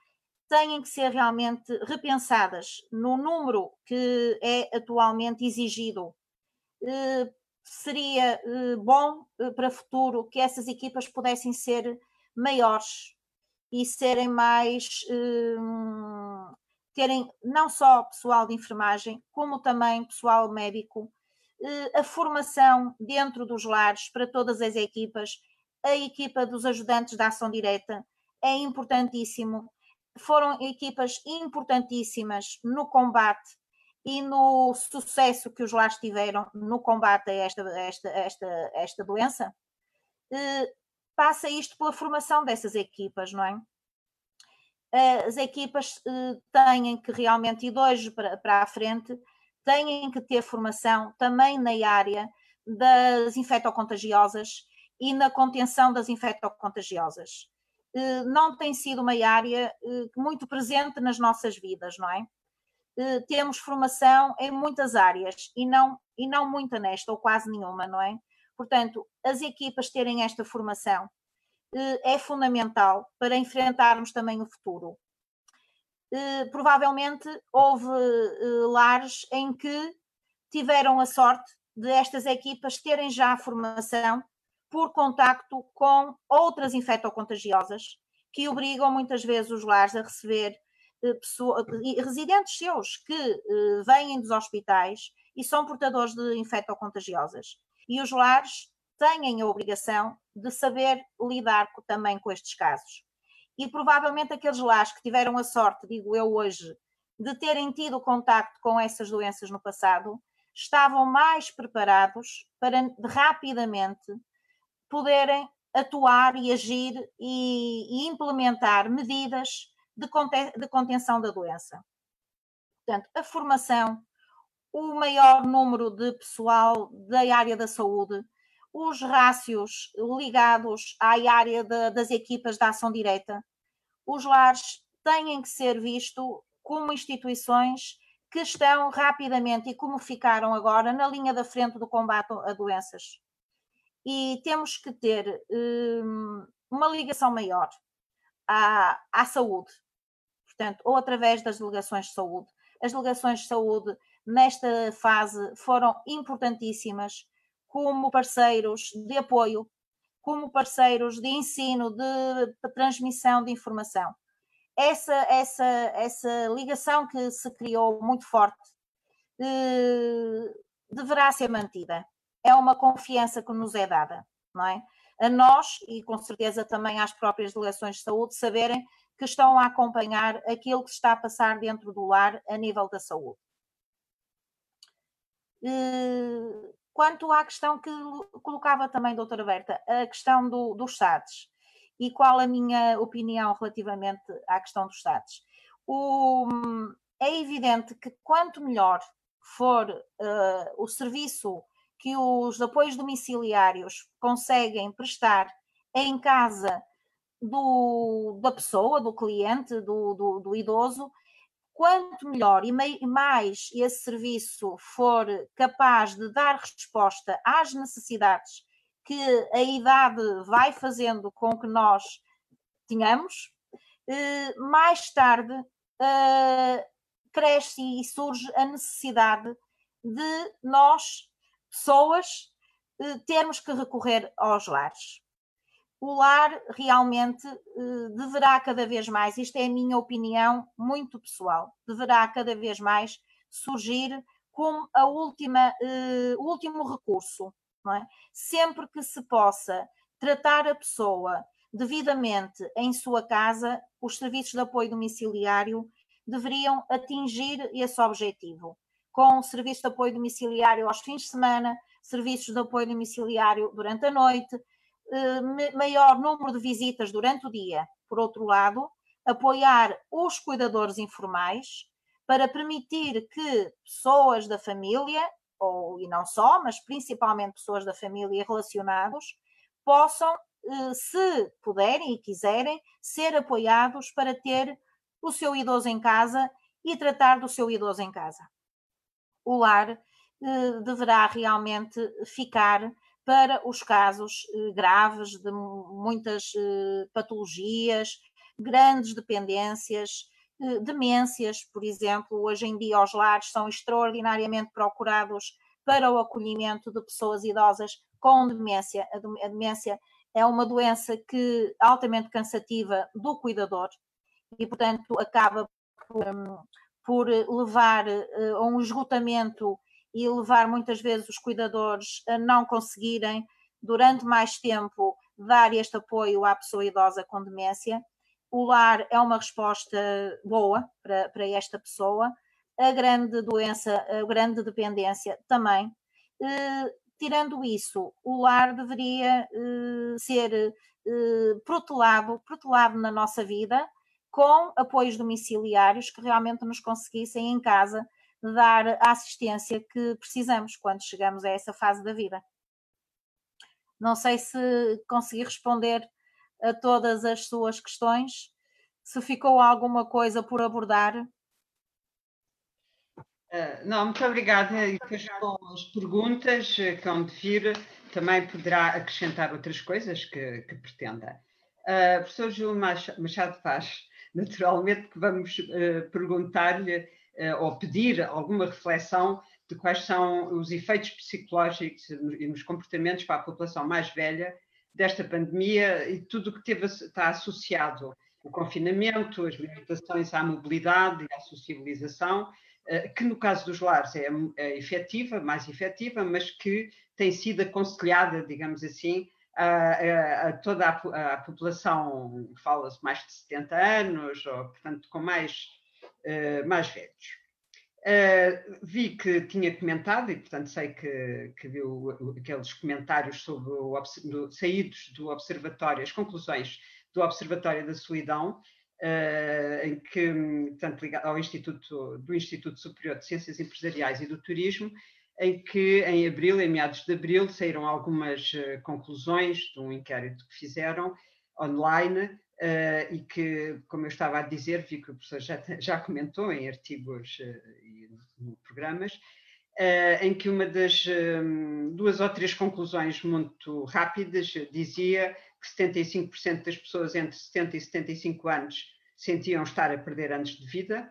têm 0.48 0.80
que 0.80 0.88
ser 0.88 1.10
realmente 1.10 1.72
repensadas 1.84 2.82
no 2.90 3.16
número 3.16 3.72
que 3.84 4.38
é 4.42 4.76
atualmente 4.76 5.44
exigido. 5.44 6.14
Eh, 6.82 7.32
seria 7.64 8.40
eh, 8.44 8.76
bom 8.76 9.24
para 9.54 9.68
o 9.68 9.70
futuro 9.70 10.28
que 10.28 10.40
essas 10.40 10.66
equipas 10.68 11.08
pudessem 11.08 11.52
ser 11.52 11.98
maiores 12.34 13.14
e 13.70 13.84
serem 13.86 14.28
mais 14.28 15.04
terem 16.94 17.28
não 17.42 17.68
só 17.68 18.02
pessoal 18.04 18.46
de 18.46 18.54
enfermagem, 18.54 19.22
como 19.32 19.60
também 19.60 20.04
pessoal 20.04 20.50
médico, 20.52 21.10
eh, 21.10 21.21
a 21.94 22.02
formação 22.02 22.94
dentro 22.98 23.46
dos 23.46 23.64
lares 23.64 24.08
para 24.08 24.26
todas 24.26 24.60
as 24.60 24.74
equipas, 24.74 25.40
a 25.82 25.96
equipa 25.96 26.46
dos 26.46 26.64
ajudantes 26.64 27.16
da 27.16 27.28
ação 27.28 27.50
direta 27.50 28.04
é 28.42 28.54
importantíssimo. 28.56 29.70
Foram 30.18 30.60
equipas 30.60 31.20
importantíssimas 31.26 32.58
no 32.62 32.86
combate 32.86 33.56
e 34.04 34.20
no 34.20 34.74
sucesso 34.74 35.50
que 35.50 35.62
os 35.62 35.72
lares 35.72 35.96
tiveram 35.96 36.50
no 36.52 36.80
combate 36.80 37.30
a 37.30 37.34
esta, 37.34 37.62
esta, 37.78 38.08
esta, 38.08 38.70
esta 38.74 39.04
doença. 39.04 39.54
Eh, 40.32 40.72
passa 41.14 41.48
isto 41.48 41.76
pela 41.78 41.92
formação 41.92 42.44
dessas 42.44 42.74
equipas, 42.74 43.32
não 43.32 43.44
é? 43.44 43.60
as 45.26 45.38
equipas 45.38 46.02
eh, 46.06 46.38
têm 46.52 47.00
que 47.00 47.12
realmente, 47.12 47.66
e 47.66 47.70
de 47.70 47.78
hoje 47.78 48.10
para, 48.10 48.36
para 48.36 48.62
a 48.62 48.66
frente, 48.66 49.18
têm 49.64 50.10
que 50.10 50.20
ter 50.20 50.42
formação 50.42 51.12
também 51.18 51.58
na 51.58 51.70
área 51.88 52.28
das 52.66 53.36
infectocontagiosas 53.36 54.66
e 55.00 55.12
na 55.12 55.30
contenção 55.30 55.92
das 55.92 56.08
infectocontagiosas. 56.08 57.48
Eh, 57.94 58.24
não 58.24 58.56
tem 58.56 58.72
sido 58.72 59.02
uma 59.02 59.12
área 59.12 59.74
eh, 59.84 60.10
muito 60.16 60.46
presente 60.46 61.00
nas 61.00 61.18
nossas 61.18 61.56
vidas, 61.56 61.96
não 61.98 62.10
é? 62.10 62.26
Temos 63.26 63.56
formação 63.56 64.34
em 64.38 64.50
muitas 64.50 64.94
áreas 64.94 65.50
e 65.56 65.64
não, 65.64 65.98
e 66.18 66.28
não 66.28 66.50
muita 66.50 66.78
nesta, 66.78 67.10
ou 67.10 67.16
quase 67.16 67.50
nenhuma, 67.50 67.86
não 67.86 68.00
é? 68.02 68.18
Portanto, 68.54 69.08
as 69.24 69.40
equipas 69.40 69.88
terem 69.88 70.22
esta 70.22 70.44
formação 70.44 71.08
é 72.04 72.18
fundamental 72.18 73.08
para 73.18 73.34
enfrentarmos 73.34 74.12
também 74.12 74.42
o 74.42 74.46
futuro. 74.46 74.98
Eh, 76.14 76.44
provavelmente 76.50 77.26
houve 77.50 77.86
eh, 77.86 78.66
lares 78.66 79.26
em 79.32 79.50
que 79.50 79.96
tiveram 80.50 81.00
a 81.00 81.06
sorte 81.06 81.50
de 81.74 81.88
estas 81.88 82.26
equipas 82.26 82.76
terem 82.76 83.08
já 83.08 83.32
a 83.32 83.38
formação 83.38 84.22
por 84.68 84.92
contacto 84.92 85.64
com 85.72 86.14
outras 86.28 86.74
infectocontagiosas 86.74 87.96
que 88.30 88.46
obrigam 88.46 88.90
muitas 88.90 89.24
vezes 89.24 89.50
os 89.50 89.64
lares 89.64 89.96
a 89.96 90.02
receber 90.02 90.54
eh, 91.02 92.02
residentes 92.02 92.58
seus 92.58 92.98
que 92.98 93.42
vêm 93.86 94.20
dos 94.20 94.30
hospitais 94.30 95.12
e 95.34 95.42
são 95.42 95.64
portadores 95.64 96.14
de 96.14 96.36
infectocontagiosas. 96.36 97.56
E 97.88 98.02
os 98.02 98.10
lares 98.10 98.70
têm 98.98 99.40
a 99.40 99.46
obrigação 99.46 100.14
de 100.36 100.50
saber 100.50 101.02
lidar 101.18 101.68
também 101.86 102.18
com 102.18 102.30
estes 102.30 102.54
casos. 102.54 103.02
E 103.58 103.68
provavelmente 103.68 104.32
aqueles 104.32 104.58
lares 104.58 104.92
que 104.92 105.02
tiveram 105.02 105.36
a 105.36 105.44
sorte, 105.44 105.86
digo 105.86 106.16
eu 106.16 106.32
hoje, 106.32 106.76
de 107.18 107.34
terem 107.38 107.70
tido 107.72 108.00
contacto 108.00 108.58
com 108.60 108.80
essas 108.80 109.10
doenças 109.10 109.50
no 109.50 109.60
passado, 109.60 110.20
estavam 110.54 111.06
mais 111.06 111.50
preparados 111.50 112.46
para 112.58 112.78
rapidamente 113.04 114.12
poderem 114.88 115.48
atuar 115.74 116.36
e 116.36 116.52
agir 116.52 116.94
e, 117.18 118.04
e 118.04 118.08
implementar 118.08 118.90
medidas 118.90 119.72
de, 119.96 120.06
de 120.58 120.68
contenção 120.68 121.20
da 121.20 121.30
doença. 121.30 121.82
Portanto, 122.84 123.08
a 123.14 123.22
formação, 123.22 124.02
o 124.72 124.94
maior 124.94 125.46
número 125.46 125.90
de 125.90 126.12
pessoal 126.12 126.90
da 127.08 127.20
área 127.34 127.56
da 127.56 127.66
saúde, 127.66 128.22
os 128.72 129.02
rácios 129.02 129.92
ligados 130.16 130.96
à 131.00 131.10
área 131.30 131.62
de, 131.62 131.90
das 131.90 132.10
equipas 132.10 132.56
da 132.56 132.70
ação 132.70 132.90
direta, 132.90 133.44
os 134.06 134.24
lares 134.24 134.82
têm 135.04 135.42
que 135.42 135.48
ser 135.48 135.80
vistos 135.80 136.24
como 136.62 136.92
instituições 136.92 137.98
que 138.30 138.40
estão 138.40 138.88
rapidamente 138.90 139.68
e 139.68 139.74
como 139.74 139.98
ficaram 139.98 140.54
agora 140.54 140.92
na 140.92 141.06
linha 141.06 141.34
da 141.34 141.44
frente 141.44 141.78
do 141.78 141.86
combate 141.86 142.32
a 142.32 142.54
doenças. 142.54 143.20
E 144.06 144.40
temos 144.42 144.78
que 144.78 144.90
ter 144.90 145.44
um, 145.50 146.46
uma 146.70 146.88
ligação 146.88 147.30
maior 147.30 147.68
à, 148.48 148.98
à 149.12 149.26
saúde, 149.26 149.70
portanto, 150.46 150.80
ou 150.84 150.96
através 150.96 151.42
das 151.42 151.58
delegações 151.58 152.06
de 152.06 152.14
saúde. 152.14 152.48
As 152.82 152.92
delegações 152.92 153.40
de 153.40 153.46
saúde, 153.46 153.94
nesta 154.26 154.90
fase, 154.92 155.54
foram 155.56 155.94
importantíssimas 156.06 157.26
como 157.72 158.10
parceiros 158.10 158.90
de 158.94 159.16
apoio, 159.16 159.66
como 160.20 160.50
parceiros 160.50 161.18
de 161.18 161.28
ensino, 161.28 161.90
de 161.90 162.70
transmissão 162.74 163.42
de 163.42 163.50
informação. 163.50 164.14
Essa, 164.76 165.14
essa, 165.14 165.64
essa 165.64 166.48
ligação 166.48 167.08
que 167.08 167.30
se 167.30 167.50
criou 167.52 168.02
muito 168.02 168.26
forte 168.28 168.60
eh, 169.40 170.54
deverá 170.90 171.32
ser 171.32 171.48
mantida. 171.48 172.04
É 172.44 172.54
uma 172.54 172.76
confiança 172.76 173.42
que 173.42 173.52
nos 173.54 173.74
é 173.74 173.86
dada, 173.86 174.26
não 174.54 174.66
é? 174.66 174.82
A 175.18 175.30
nós 175.30 175.78
e 175.88 176.02
com 176.02 176.18
certeza 176.18 176.66
também 176.66 177.00
às 177.00 177.12
próprias 177.12 177.54
delegações 177.54 177.96
de 177.96 178.02
saúde 178.02 178.34
saberem 178.34 178.84
que 179.18 179.24
estão 179.24 179.58
a 179.58 179.66
acompanhar 179.66 180.36
aquilo 180.46 180.84
que 180.84 180.90
está 180.90 181.12
a 181.12 181.16
passar 181.16 181.58
dentro 181.58 181.90
do 181.90 182.06
lar 182.06 182.42
a 182.46 182.56
nível 182.58 182.86
da 182.90 182.98
saúde. 182.98 183.38
Eh, 185.64 186.81
Quanto 186.92 187.32
à 187.32 187.44
questão 187.44 187.78
que 187.78 187.90
colocava 188.42 188.88
também, 188.88 189.14
doutora 189.14 189.44
Berta, 189.44 189.80
a 189.88 190.06
questão 190.06 190.48
do, 190.48 190.74
dos 190.74 190.96
SADs 190.96 191.48
e 191.98 192.10
qual 192.10 192.38
a 192.38 192.46
minha 192.46 192.98
opinião 193.00 193.56
relativamente 193.58 194.22
à 194.48 194.60
questão 194.60 194.86
dos 194.86 195.00
SADs. 195.00 195.42
O, 195.86 196.48
é 197.20 197.40
evidente 197.40 197.94
que 197.94 198.10
quanto 198.22 198.60
melhor 198.60 199.00
for 199.56 199.90
uh, 199.90 200.82
o 200.82 200.86
serviço 200.86 201.62
que 201.98 202.16
os 202.16 202.60
apoios 202.60 202.96
domiciliários 202.96 204.08
conseguem 204.18 204.90
prestar 204.90 205.48
em 205.94 206.18
casa 206.18 206.82
do, 207.40 208.38
da 208.40 208.50
pessoa, 208.50 209.00
do 209.00 209.12
cliente, 209.12 209.80
do, 209.80 210.14
do, 210.14 210.40
do 210.40 210.56
idoso, 210.56 211.10
quanto 211.74 212.28
melhor 212.28 212.64
e 212.64 212.72
mais 213.06 213.70
esse 213.74 214.02
serviço 214.02 214.76
for 214.78 215.26
capaz 215.54 216.14
de 216.14 216.32
dar 216.32 216.56
resposta 216.56 217.40
às 217.44 217.72
necessidades 217.72 218.64
que 219.04 219.20
a 219.52 219.62
idade 219.62 220.22
vai 220.46 220.72
fazendo 220.72 221.30
com 221.32 221.58
que 221.58 221.66
nós 221.66 222.04
tenhamos, 222.86 223.52
eh, 224.08 224.54
mais 224.56 225.10
tarde 225.12 225.52
eh, 226.00 226.86
cresce 227.32 227.82
e 228.00 228.04
surge 228.04 228.46
a 228.54 228.64
necessidade 228.66 229.56
de 230.04 230.52
nós, 230.62 231.28
pessoas, 231.70 232.52
eh, 233.00 233.18
termos 233.26 233.60
que 233.60 233.72
recorrer 233.72 234.32
aos 234.36 234.66
lares 234.66 235.21
o 236.02 236.14
lar 236.14 236.50
realmente 236.70 237.46
eh, 237.46 238.08
deverá 238.16 238.58
cada 238.58 238.84
vez 238.84 239.08
mais, 239.08 239.38
isto 239.38 239.54
é 239.54 239.66
a 239.66 239.70
minha 239.70 239.96
opinião 239.96 240.66
muito 240.76 241.16
pessoal, 241.16 241.72
deverá 241.86 242.26
cada 242.26 242.56
vez 242.56 242.80
mais 242.80 243.20
surgir 243.48 244.20
como 244.50 244.88
a 244.92 245.06
última, 245.06 245.72
o 246.38 246.50
último 246.50 246.82
recurso. 246.82 247.54
É? 247.88 248.02
Sempre 248.32 248.88
que 248.88 249.02
se 249.02 249.22
possa 249.22 249.88
tratar 250.18 250.66
a 250.66 250.74
pessoa 250.74 251.44
devidamente 251.72 252.68
em 252.76 252.92
sua 252.92 253.22
casa, 253.22 253.80
os 254.00 254.18
serviços 254.18 254.52
de 254.52 254.60
apoio 254.60 254.90
domiciliário 254.90 255.88
deveriam 256.26 256.84
atingir 256.90 257.70
esse 257.72 258.00
objetivo, 258.00 258.76
com 259.12 259.42
serviço 259.42 259.82
de 259.82 259.88
apoio 259.88 260.14
domiciliário 260.14 260.88
aos 260.88 261.00
fins 261.00 261.22
de 261.22 261.28
semana, 261.28 261.76
serviços 262.02 262.52
de 262.52 262.60
apoio 262.60 262.88
domiciliário 262.88 263.70
durante 263.74 264.06
a 264.06 264.10
noite, 264.10 264.54
eh, 264.54 264.60
maior 265.74 266.18
número 266.18 266.52
de 266.52 266.58
visitas 266.58 267.12
durante 267.12 267.46
o 267.46 267.50
dia. 267.50 267.86
Por 268.08 268.18
outro 268.18 268.44
lado, 268.44 268.90
apoiar 269.24 269.96
os 270.10 270.38
cuidadores 270.38 270.98
informais 270.98 271.86
para 272.26 272.48
permitir 272.48 273.28
que 273.28 273.72
pessoas 273.84 274.48
da 274.48 274.58
família, 274.58 275.22
ou 275.58 276.00
e 276.00 276.08
não 276.08 276.24
só, 276.24 276.62
mas 276.62 276.80
principalmente 276.84 277.54
pessoas 277.54 277.84
da 277.84 277.94
família 277.94 278.44
relacionados, 278.48 279.36
possam 279.84 280.34
eh, 280.64 280.94
se 280.94 281.52
puderem 281.62 282.14
e 282.14 282.18
quiserem, 282.18 282.80
ser 283.00 283.34
apoiados 283.36 284.10
para 284.12 284.34
ter 284.34 284.78
o 285.20 285.32
seu 285.32 285.54
idoso 285.56 285.88
em 285.88 286.00
casa 286.00 286.50
e 286.84 286.96
tratar 286.96 287.40
do 287.40 287.48
seu 287.48 287.70
idoso 287.70 288.00
em 288.02 288.10
casa. 288.10 288.48
O 289.44 289.56
lar 289.58 289.90
eh, 289.90 290.80
deverá 290.84 291.26
realmente 291.26 292.00
ficar 292.26 292.92
para 293.24 293.60
os 293.66 293.82
casos 293.82 294.46
eh, 294.54 294.72
graves 294.72 295.30
de 295.38 295.50
muitas 295.50 296.52
patologias, 297.12 298.18
grandes 298.58 299.14
dependências, 299.14 300.26
demências, 300.82 301.64
por 301.72 301.84
exemplo. 301.84 302.42
Hoje 302.42 302.66
em 302.66 302.78
dia, 302.78 303.02
os 303.02 303.12
lares 303.12 303.50
são 303.50 303.68
extraordinariamente 303.68 304.70
procurados 304.72 305.56
para 305.84 306.10
o 306.10 306.18
acolhimento 306.18 306.92
de 306.92 307.02
pessoas 307.02 307.42
idosas 307.44 307.92
com 308.20 308.46
demência. 308.46 309.06
A 309.12 309.48
demência 309.48 309.98
é 310.34 310.46
uma 310.46 310.64
doença 310.64 311.16
que 311.28 311.74
altamente 311.80 312.30
cansativa 312.30 313.08
do 313.14 313.38
cuidador 313.38 313.88
e, 314.58 314.66
portanto, 314.66 315.18
acaba 315.18 315.68
por, 316.08 316.26
hum, 316.28 316.58
por 317.04 317.28
levar 317.28 318.06
a 318.08 318.62
um 318.62 318.80
esgotamento 318.80 319.78
e 320.14 320.28
levar 320.28 320.68
muitas 320.68 321.00
vezes 321.00 321.28
os 321.28 321.38
cuidadores 321.38 322.22
a 322.28 322.38
não 322.38 322.64
conseguirem, 322.64 323.46
durante 323.82 324.24
mais 324.24 324.58
tempo, 324.58 325.16
dar 325.36 325.72
este 325.74 325.96
apoio 325.96 326.44
à 326.44 326.54
pessoa 326.54 326.84
idosa 326.84 327.24
com 327.24 327.42
demência. 327.42 328.00
O 328.50 328.64
lar 328.64 329.06
é 329.10 329.18
uma 329.18 329.36
resposta 329.36 329.98
boa 330.44 330.88
para, 331.02 331.28
para 331.30 331.48
esta 331.48 331.78
pessoa. 331.78 332.30
A 332.78 332.92
grande 332.92 333.42
doença, 333.42 334.06
a 334.08 334.24
grande 334.24 334.62
dependência 334.62 335.38
também. 335.48 335.86
Uh, 336.40 336.90
tirando 337.18 337.64
isso, 337.64 338.12
o 338.22 338.42
lar 338.42 338.74
deveria 338.74 339.48
uh, 339.52 340.18
ser 340.18 340.74
uh, 341.06 341.60
protelado, 341.64 342.40
protelado 342.46 342.98
na 342.98 343.10
nossa 343.10 343.44
vida, 343.44 343.88
com 344.30 344.72
apoios 344.76 345.16
domiciliários 345.16 346.10
que 346.10 346.20
realmente 346.20 346.64
nos 346.64 346.80
conseguissem 346.80 347.52
em 347.52 347.60
casa 347.60 348.06
dar 348.42 348.98
a 349.00 349.10
assistência 349.12 349.80
que 349.80 350.16
precisamos 350.16 350.76
quando 350.76 351.02
chegamos 351.02 351.44
a 351.44 351.50
essa 351.50 351.72
fase 351.72 352.02
da 352.02 352.12
vida. 352.12 352.42
Não 354.00 354.16
sei 354.16 354.38
se 354.38 354.58
consegui 355.08 355.44
responder 355.44 356.02
a 356.62 356.74
todas 356.74 357.24
as 357.24 357.46
suas 357.46 357.80
questões. 357.80 358.52
Se 359.04 359.20
ficou 359.20 359.60
alguma 359.60 360.04
coisa 360.08 360.42
por 360.42 360.60
abordar, 360.60 361.14
Uh, 363.52 363.86
não, 363.86 364.06
muito 364.06 364.24
obrigada. 364.24 364.86
E 364.88 364.98
com 364.98 365.14
as 365.74 365.84
perguntas 365.92 366.74
que 366.74 366.98
vão 367.04 367.22
de 367.22 367.34
vir, 367.34 367.76
também 368.10 368.46
poderá 368.46 368.88
acrescentar 368.88 369.52
outras 369.52 369.78
coisas 369.78 370.24
que, 370.24 370.62
que 370.62 370.74
pretenda. 370.76 371.38
Uh, 371.82 372.20
professor 372.20 372.50
Júlio 372.50 372.80
Machado 373.18 373.60
Paz, 373.62 374.08
naturalmente 374.34 375.08
que 375.08 375.18
vamos 375.18 375.58
uh, 375.58 376.10
perguntar-lhe 376.10 377.06
ou 377.60 377.76
pedir 377.78 378.22
alguma 378.22 378.66
reflexão 378.66 379.40
de 379.68 379.74
quais 379.74 380.04
são 380.04 380.52
os 380.58 380.70
efeitos 380.70 381.10
psicológicos 381.10 382.10
e 382.10 382.46
nos 382.46 382.62
comportamentos 382.62 383.24
para 383.24 383.36
a 383.36 383.42
população 383.42 383.86
mais 383.86 384.10
velha 384.10 384.54
desta 384.94 385.24
pandemia 385.24 386.08
e 386.08 386.20
tudo 386.20 386.50
o 386.50 386.52
que 386.52 386.62
teve, 386.62 386.84
está 386.84 387.28
associado, 387.28 388.14
o 388.42 388.50
confinamento, 388.50 389.46
as 389.46 389.54
limitações 389.54 390.34
à 390.34 390.42
mobilidade 390.42 391.24
e 391.24 391.34
à 391.34 391.40
socialização, 391.40 392.52
eh, 392.86 393.08
que 393.08 393.24
no 393.24 393.36
caso 393.36 393.66
dos 393.66 393.80
lares 393.80 394.14
é, 394.16 394.26
é 394.56 394.76
efetiva, 394.76 395.40
mais 395.40 395.68
efetiva, 395.68 396.24
mas 396.24 396.50
que 396.50 396.90
tem 397.16 397.30
sido 397.30 397.62
aconselhada, 397.62 398.44
digamos 398.44 398.82
assim, 398.82 399.28
a, 399.56 399.64
a, 399.64 400.48
a 400.48 400.52
toda 400.54 400.86
a, 400.86 401.34
a 401.34 401.36
população, 401.38 402.48
fala-se 402.62 403.02
mais 403.02 403.18
de 403.20 403.32
70 403.32 403.76
anos, 403.76 404.46
ou 404.46 404.64
portanto 404.68 405.08
com 405.10 405.20
mais, 405.20 405.68
uh, 406.26 406.66
mais 406.66 406.88
velhos. 406.88 407.42
Uh, 408.04 408.78
vi 408.82 409.10
que 409.10 409.42
tinha 409.42 409.74
comentado, 409.76 410.32
e 410.32 410.36
portanto 410.36 410.68
sei 410.68 410.88
que, 410.88 411.52
que 411.56 411.68
viu 411.68 412.10
aqueles 412.36 412.72
comentários 412.72 413.42
sobre 413.42 413.70
o, 413.70 413.96
do, 414.24 414.50
saídos 414.50 415.12
do 415.16 415.28
Observatório, 415.28 416.02
as 416.02 416.10
conclusões 416.10 416.80
do 417.14 417.22
Observatório 417.22 417.86
da 417.86 417.94
Solidão, 417.94 418.60
uh, 419.02 419.86
em 419.86 420.00
que, 420.00 420.32
portanto, 420.70 421.02
ligado 421.02 421.26
ao 421.26 421.38
Instituto, 421.38 422.18
do 422.18 422.34
Instituto 422.34 422.80
Superior 422.80 423.18
de 423.18 423.26
Ciências 423.26 423.60
Empresariais 423.60 424.20
e 424.20 424.26
do 424.26 424.40
Turismo, 424.42 424.90
em 425.40 425.62
que 425.62 426.02
em 426.02 426.26
abril, 426.26 426.60
em 426.60 426.68
meados 426.68 427.04
de 427.04 427.12
abril, 427.14 427.48
saíram 427.48 427.86
algumas 427.86 428.52
conclusões 428.82 429.58
de 429.74 429.80
um 429.80 429.90
inquérito 429.90 430.46
que 430.48 430.56
fizeram 430.56 431.14
online 431.60 432.38
uh, 432.62 433.14
e 433.14 433.18
que, 433.20 433.80
como 433.88 434.04
eu 434.04 434.08
estava 434.08 434.38
a 434.38 434.42
dizer, 434.42 434.86
vi 434.88 435.02
que 435.02 435.10
o 435.10 435.14
professor 435.14 435.40
já, 435.40 435.62
já 435.80 436.00
comentou 436.00 436.52
em 436.52 436.68
artigos 436.68 437.38
e 437.82 438.08
em 438.40 438.56
programas, 438.64 439.20
em 440.20 440.34
que 440.34 440.50
uma 440.50 440.66
das 440.66 441.06
um, 441.06 441.94
duas 441.96 442.20
ou 442.20 442.28
três 442.28 442.52
conclusões 442.52 443.22
muito 443.22 443.84
rápidas 443.84 444.52
dizia 444.70 445.34
que 445.62 445.82
75% 445.82 446.64
das 446.64 446.76
pessoas 446.76 447.14
entre 447.14 447.36
70 447.36 447.76
e 447.76 447.80
75 447.80 448.48
anos 448.48 448.84
sentiam 449.16 449.62
estar 449.62 449.90
a 449.92 449.98
perder 449.98 450.32
anos 450.32 450.50
de 450.50 450.66
vida, 450.66 451.08